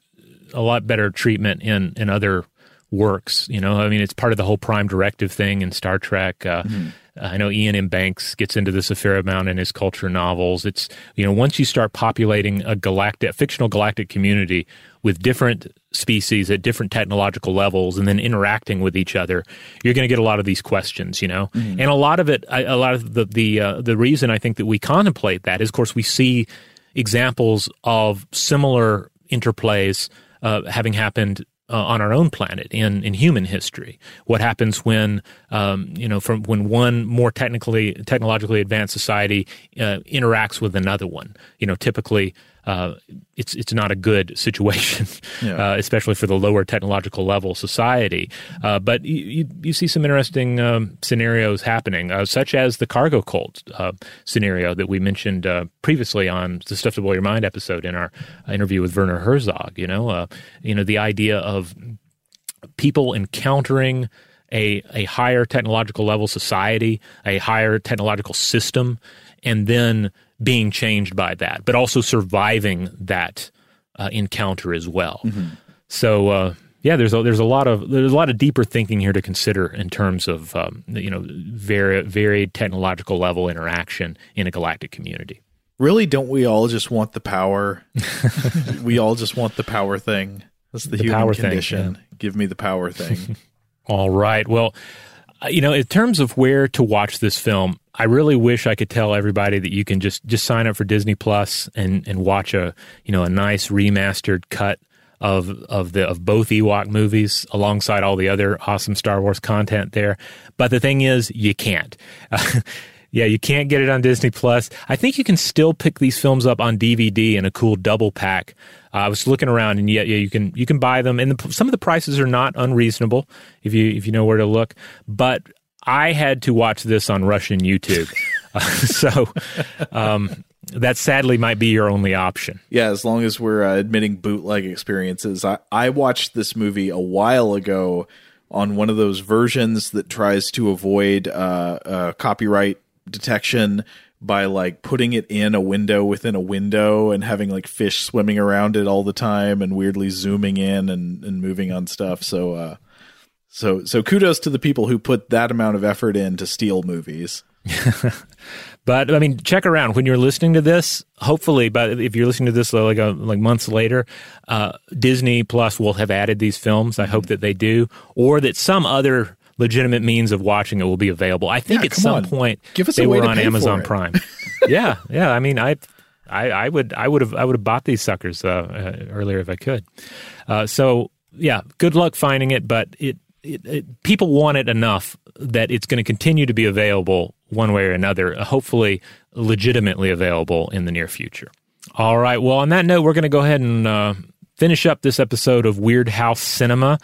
a 0.53 0.61
lot 0.61 0.87
better 0.87 1.09
treatment 1.09 1.61
in 1.61 1.93
in 1.97 2.09
other 2.09 2.45
works. 2.93 3.47
You 3.49 3.59
know, 3.59 3.79
I 3.79 3.89
mean, 3.89 4.01
it's 4.01 4.13
part 4.13 4.31
of 4.31 4.37
the 4.37 4.45
whole 4.45 4.57
Prime 4.57 4.87
Directive 4.87 5.31
thing 5.31 5.61
in 5.61 5.71
Star 5.71 5.97
Trek. 5.97 6.45
Uh, 6.45 6.63
mm-hmm. 6.63 6.89
I 7.21 7.37
know 7.37 7.49
Iain 7.49 7.75
M. 7.75 7.89
Banks 7.89 8.33
gets 8.33 8.57
into 8.57 8.71
this 8.71 8.89
a 8.89 8.95
fair 8.95 9.17
amount 9.17 9.47
in 9.47 9.57
his 9.57 9.71
culture 9.71 10.09
novels. 10.09 10.65
It's 10.65 10.89
you 11.15 11.25
know 11.25 11.31
once 11.31 11.59
you 11.59 11.65
start 11.65 11.93
populating 11.93 12.63
a 12.63 12.75
galactic, 12.75 13.29
a 13.29 13.33
fictional 13.33 13.69
galactic 13.69 14.09
community 14.09 14.65
with 15.03 15.19
different 15.19 15.67
species 15.91 16.49
at 16.49 16.61
different 16.63 16.91
technological 16.91 17.53
levels, 17.53 17.99
and 17.99 18.07
then 18.07 18.19
interacting 18.19 18.79
with 18.81 18.97
each 18.97 19.15
other, 19.15 19.43
you're 19.83 19.93
going 19.93 20.05
to 20.05 20.07
get 20.07 20.17
a 20.17 20.23
lot 20.23 20.39
of 20.39 20.45
these 20.45 20.61
questions. 20.61 21.21
You 21.21 21.27
know, 21.27 21.47
mm-hmm. 21.53 21.79
and 21.79 21.89
a 21.89 21.95
lot 21.95 22.19
of 22.19 22.29
it, 22.29 22.45
a 22.49 22.75
lot 22.77 22.95
of 22.95 23.13
the 23.13 23.25
the 23.25 23.59
uh, 23.59 23.81
the 23.81 23.97
reason 23.97 24.31
I 24.31 24.39
think 24.39 24.57
that 24.57 24.65
we 24.65 24.79
contemplate 24.79 25.43
that 25.43 25.61
is, 25.61 25.69
of 25.69 25.73
course, 25.73 25.93
we 25.93 26.03
see 26.03 26.47
examples 26.95 27.69
of 27.83 28.25
similar 28.31 29.11
interplays 29.31 30.09
uh, 30.43 30.61
having 30.69 30.93
happened 30.93 31.43
uh, 31.69 31.83
on 31.83 32.01
our 32.01 32.13
own 32.13 32.29
planet 32.29 32.67
in, 32.71 33.03
in 33.03 33.13
human 33.13 33.45
history. 33.45 33.97
What 34.25 34.41
happens 34.41 34.85
when 34.85 35.23
um, 35.49 35.93
you 35.95 36.07
know 36.07 36.19
from 36.19 36.43
when 36.43 36.69
one 36.69 37.05
more 37.05 37.31
technically 37.31 37.93
technologically 38.05 38.61
advanced 38.61 38.93
society 38.93 39.47
uh, 39.79 39.99
interacts 40.05 40.61
with 40.61 40.75
another 40.75 41.07
one? 41.07 41.35
You 41.59 41.67
know, 41.67 41.75
typically 41.75 42.35
uh, 42.65 42.95
it's 43.35 43.53
it's 43.55 43.73
not 43.73 43.91
a 43.91 43.95
good 43.95 44.37
situation, 44.37 45.07
yeah. 45.41 45.73
uh, 45.73 45.75
especially 45.77 46.15
for 46.15 46.27
the 46.27 46.37
lower 46.37 46.63
technological 46.63 47.25
level 47.25 47.55
society. 47.55 48.29
Uh, 48.63 48.79
but 48.79 49.03
you, 49.03 49.25
you, 49.25 49.47
you, 49.61 49.73
see 49.73 49.87
some 49.87 50.05
interesting 50.05 50.59
um, 50.59 50.97
scenarios 51.01 51.61
happening, 51.61 52.11
uh, 52.11 52.25
such 52.25 52.55
as 52.55 52.77
the 52.77 52.87
cargo 52.87 53.21
cult 53.21 53.63
uh, 53.75 53.91
scenario 54.25 54.73
that 54.73 54.87
we 54.87 54.99
mentioned 54.99 55.45
uh, 55.45 55.65
previously 55.81 56.29
on 56.29 56.61
the 56.67 56.75
Stuff 56.75 56.95
to 56.95 57.01
Blow 57.01 57.13
Your 57.13 57.21
Mind 57.21 57.43
episode 57.45 57.85
in 57.85 57.95
our 57.95 58.11
interview 58.47 58.81
with 58.81 58.95
Werner 58.95 59.19
Herzog. 59.19 59.73
You 59.75 59.87
know, 59.87 60.27
you 60.61 60.75
know 60.75 60.83
the 60.83 60.97
idea 60.97 61.39
of 61.39 61.75
people 62.77 63.13
encountering 63.13 64.09
a 64.53 64.83
a 64.93 65.03
higher 65.05 65.45
technological 65.45 66.05
level 66.05 66.27
society, 66.27 67.01
a 67.25 67.39
higher 67.39 67.79
technological 67.79 68.33
system, 68.33 68.99
and 69.43 69.67
then 69.67 70.11
being 70.41 70.71
changed 70.71 71.15
by 71.15 71.35
that, 71.35 71.63
but 71.65 71.75
also 71.75 72.01
surviving 72.01 72.89
that 72.99 73.51
uh, 73.97 74.09
encounter 74.11 74.73
as 74.73 74.87
well. 74.87 75.21
Mm-hmm. 75.23 75.55
So 75.87 76.29
uh, 76.29 76.53
yeah, 76.83 76.97
there's 76.97 77.13
a, 77.13 77.23
there's 77.23 77.39
a 77.39 77.45
lot 77.45 77.67
of 77.67 77.89
there's 77.89 78.11
a 78.11 78.15
lot 78.15 78.29
of 78.29 78.37
deeper 78.37 78.63
thinking 78.63 78.99
here 78.99 79.13
to 79.13 79.21
consider 79.21 79.67
in 79.67 79.89
terms 79.89 80.27
of 80.27 80.55
um, 80.55 80.83
you 80.87 81.09
know 81.09 81.25
very 81.27 82.01
varied 82.01 82.53
technological 82.53 83.17
level 83.17 83.49
interaction 83.49 84.17
in 84.35 84.47
a 84.47 84.51
galactic 84.51 84.91
community. 84.91 85.41
Really, 85.79 86.05
don't 86.05 86.27
we 86.27 86.45
all 86.45 86.67
just 86.67 86.91
want 86.91 87.13
the 87.13 87.19
power? 87.19 87.83
we 88.83 88.99
all 88.99 89.15
just 89.15 89.35
want 89.35 89.55
the 89.55 89.63
power 89.63 89.97
thing. 89.97 90.43
That's 90.71 90.85
the, 90.85 90.97
the 90.97 91.03
human 91.03 91.19
power 91.19 91.33
condition. 91.33 91.95
Thing, 91.95 92.03
yeah. 92.11 92.17
Give 92.19 92.35
me 92.35 92.45
the 92.45 92.55
power 92.55 92.91
thing. 92.91 93.37
all 93.85 94.09
right. 94.09 94.47
Well, 94.47 94.75
you 95.49 95.61
know, 95.61 95.73
in 95.73 95.83
terms 95.83 96.19
of 96.19 96.37
where 96.37 96.67
to 96.69 96.83
watch 96.83 97.19
this 97.19 97.37
film, 97.37 97.79
I 97.95 98.05
really 98.05 98.35
wish 98.35 98.65
I 98.65 98.75
could 98.75 98.89
tell 98.89 99.13
everybody 99.13 99.59
that 99.59 99.73
you 99.73 99.85
can 99.85 99.99
just 99.99 100.25
just 100.25 100.45
sign 100.45 100.67
up 100.67 100.75
for 100.75 100.83
Disney 100.83 101.15
Plus 101.15 101.69
and 101.75 102.07
and 102.07 102.19
watch 102.19 102.53
a 102.53 102.73
you 103.05 103.11
know 103.11 103.23
a 103.23 103.29
nice 103.29 103.67
remastered 103.67 104.43
cut 104.49 104.79
of 105.21 105.49
of 105.63 105.93
the 105.93 106.07
of 106.07 106.25
both 106.25 106.49
Ewok 106.49 106.87
movies 106.87 107.45
alongside 107.51 108.03
all 108.03 108.15
the 108.15 108.29
other 108.29 108.57
awesome 108.61 108.95
Star 108.95 109.21
Wars 109.21 109.39
content 109.39 109.93
there. 109.93 110.17
But 110.57 110.71
the 110.71 110.79
thing 110.79 111.01
is, 111.01 111.31
you 111.31 111.53
can't. 111.53 111.95
Uh, 112.31 112.61
yeah, 113.11 113.25
you 113.25 113.39
can't 113.39 113.69
get 113.69 113.81
it 113.81 113.89
on 113.89 114.01
Disney 114.01 114.31
Plus. 114.31 114.69
I 114.89 114.95
think 114.95 115.17
you 115.17 115.23
can 115.23 115.37
still 115.37 115.73
pick 115.73 115.99
these 115.99 116.19
films 116.19 116.45
up 116.45 116.59
on 116.59 116.77
DVD 116.77 117.35
in 117.35 117.45
a 117.45 117.51
cool 117.51 117.75
double 117.75 118.11
pack. 118.11 118.55
Uh, 118.93 118.97
I 118.97 119.07
was 119.09 119.27
looking 119.27 119.49
around, 119.49 119.79
and 119.79 119.89
yeah, 119.89 120.03
yeah, 120.03 120.17
you 120.17 120.29
can 120.29 120.53
you 120.55 120.65
can 120.65 120.79
buy 120.79 121.01
them, 121.01 121.19
and 121.19 121.37
the, 121.37 121.51
some 121.51 121.67
of 121.67 121.71
the 121.71 121.77
prices 121.77 122.19
are 122.19 122.27
not 122.27 122.53
unreasonable 122.55 123.27
if 123.63 123.73
you 123.73 123.91
if 123.91 124.05
you 124.05 124.11
know 124.11 124.25
where 124.25 124.37
to 124.37 124.45
look. 124.45 124.75
But 125.07 125.43
I 125.85 126.13
had 126.13 126.43
to 126.43 126.53
watch 126.53 126.83
this 126.83 127.09
on 127.09 127.25
Russian 127.25 127.59
YouTube. 127.59 128.13
uh, 128.53 128.59
so 128.59 129.27
um, 129.91 130.43
that 130.71 130.97
sadly 130.97 131.37
might 131.37 131.59
be 131.59 131.67
your 131.67 131.89
only 131.89 132.13
option. 132.13 132.59
Yeah, 132.69 132.89
as 132.89 133.03
long 133.03 133.23
as 133.23 133.39
we're 133.39 133.63
uh, 133.63 133.75
admitting 133.75 134.17
bootleg 134.17 134.65
experiences. 134.65 135.43
I, 135.43 135.59
I 135.71 135.89
watched 135.89 136.33
this 136.33 136.55
movie 136.55 136.89
a 136.89 136.99
while 136.99 137.53
ago 137.53 138.07
on 138.49 138.75
one 138.75 138.89
of 138.89 138.97
those 138.97 139.19
versions 139.19 139.91
that 139.91 140.09
tries 140.09 140.51
to 140.51 140.69
avoid 140.69 141.27
uh, 141.27 141.79
uh, 141.85 142.13
copyright 142.13 142.77
detection 143.09 143.83
by 144.25 144.45
like 144.45 144.81
putting 144.81 145.13
it 145.13 145.25
in 145.29 145.55
a 145.55 145.61
window 145.61 146.03
within 146.03 146.35
a 146.35 146.39
window 146.39 147.11
and 147.11 147.23
having 147.23 147.49
like 147.49 147.67
fish 147.67 147.99
swimming 147.99 148.39
around 148.39 148.75
it 148.75 148.87
all 148.87 149.03
the 149.03 149.13
time 149.13 149.61
and 149.61 149.75
weirdly 149.75 150.09
zooming 150.09 150.57
in 150.57 150.89
and, 150.89 151.23
and 151.23 151.41
moving 151.41 151.71
on 151.71 151.87
stuff. 151.87 152.23
So 152.23 152.53
uh, 152.53 152.75
so 153.49 153.83
so 153.85 154.01
kudos 154.01 154.39
to 154.39 154.49
the 154.49 154.59
people 154.59 154.87
who 154.87 154.97
put 154.97 155.29
that 155.29 155.51
amount 155.51 155.75
of 155.75 155.83
effort 155.83 156.17
in 156.17 156.37
to 156.37 156.47
steal 156.47 156.83
movies. 156.83 157.43
but 158.85 159.13
I 159.13 159.19
mean, 159.19 159.37
check 159.39 159.65
around 159.65 159.95
when 159.95 160.05
you're 160.05 160.17
listening 160.17 160.53
to 160.53 160.61
this. 160.61 161.03
Hopefully, 161.17 161.69
but 161.69 161.99
if 161.99 162.15
you're 162.15 162.25
listening 162.25 162.47
to 162.47 162.51
this 162.51 162.73
like 162.73 162.97
a, 162.97 163.11
like 163.11 163.39
months 163.39 163.67
later, 163.67 164.05
uh, 164.47 164.73
Disney 164.97 165.43
Plus 165.43 165.79
will 165.79 165.93
have 165.93 166.11
added 166.11 166.39
these 166.39 166.57
films. 166.57 166.99
I 166.99 167.05
hope 167.05 167.27
that 167.27 167.41
they 167.41 167.53
do, 167.53 167.87
or 168.15 168.41
that 168.41 168.57
some 168.57 168.85
other 168.85 169.37
legitimate 169.63 170.03
means 170.03 170.31
of 170.31 170.41
watching 170.41 170.81
it 170.81 170.83
will 170.83 170.97
be 170.97 171.07
available. 171.07 171.49
I 171.49 171.61
think 171.61 171.81
yeah, 171.81 171.85
at 171.85 171.93
some 171.93 172.15
on. 172.15 172.25
point 172.25 172.59
Give 172.73 172.89
us 172.89 172.97
they 172.97 173.07
were 173.07 173.25
on 173.25 173.39
Amazon 173.39 173.81
Prime. 173.81 174.13
yeah, 174.67 174.97
yeah. 175.09 175.31
I 175.31 175.39
mean, 175.39 175.57
I, 175.57 175.77
I, 176.29 176.49
I 176.49 176.69
would, 176.69 176.93
I 176.93 177.07
would 177.07 177.21
have, 177.21 177.33
I 177.33 177.45
would 177.45 177.55
have 177.55 177.63
bought 177.63 177.85
these 177.85 178.01
suckers 178.01 178.43
uh, 178.43 178.49
uh, 178.49 179.05
earlier 179.09 179.39
if 179.39 179.47
I 179.49 179.55
could. 179.55 179.85
Uh, 180.47 180.67
so 180.67 181.11
yeah, 181.31 181.61
good 181.77 181.95
luck 181.95 182.15
finding 182.15 182.51
it, 182.51 182.67
but 182.67 182.89
it 182.99 183.17
it, 183.41 183.65
it, 183.65 184.03
people 184.03 184.29
want 184.29 184.57
it 184.57 184.69
enough 184.69 185.17
that 185.35 185.69
it's 185.69 185.85
going 185.85 185.97
to 185.97 186.03
continue 186.03 186.45
to 186.45 186.53
be 186.53 186.65
available 186.65 187.35
one 187.49 187.73
way 187.73 187.85
or 187.85 187.91
another, 187.91 188.35
hopefully 188.35 189.01
legitimately 189.33 190.09
available 190.09 190.69
in 190.69 190.85
the 190.85 190.91
near 190.91 191.07
future. 191.07 191.51
All 191.95 192.17
right. 192.17 192.41
Well, 192.41 192.57
on 192.57 192.69
that 192.69 192.85
note, 192.85 193.01
we're 193.01 193.13
going 193.13 193.23
to 193.23 193.29
go 193.29 193.41
ahead 193.41 193.59
and 193.59 193.85
uh, 193.85 194.13
finish 194.55 194.85
up 194.85 195.01
this 195.01 195.19
episode 195.19 195.65
of 195.65 195.75
Weirdhouse 195.75 196.37
Cinema. 196.37 196.99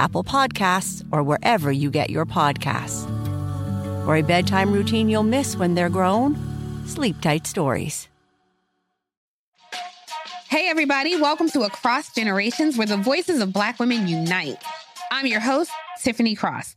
Apple 0.00 0.24
Podcasts, 0.24 1.04
or 1.12 1.22
wherever 1.22 1.72
you 1.72 1.90
get 1.90 2.10
your 2.10 2.26
podcasts. 2.26 3.04
For 4.04 4.16
a 4.16 4.22
bedtime 4.22 4.72
routine 4.72 5.08
you'll 5.08 5.22
miss 5.22 5.56
when 5.56 5.74
they're 5.74 5.88
grown, 5.88 6.36
Sleep 6.86 7.20
Tight 7.20 7.46
Stories. 7.46 8.08
Hey, 10.48 10.68
everybody, 10.68 11.18
welcome 11.18 11.48
to 11.50 11.62
Across 11.62 12.14
Generations, 12.14 12.76
where 12.76 12.86
the 12.86 12.98
voices 12.98 13.40
of 13.40 13.52
Black 13.52 13.78
women 13.78 14.06
unite. 14.06 14.62
I'm 15.10 15.26
your 15.26 15.40
host, 15.40 15.70
Tiffany 16.02 16.34
Cross. 16.34 16.76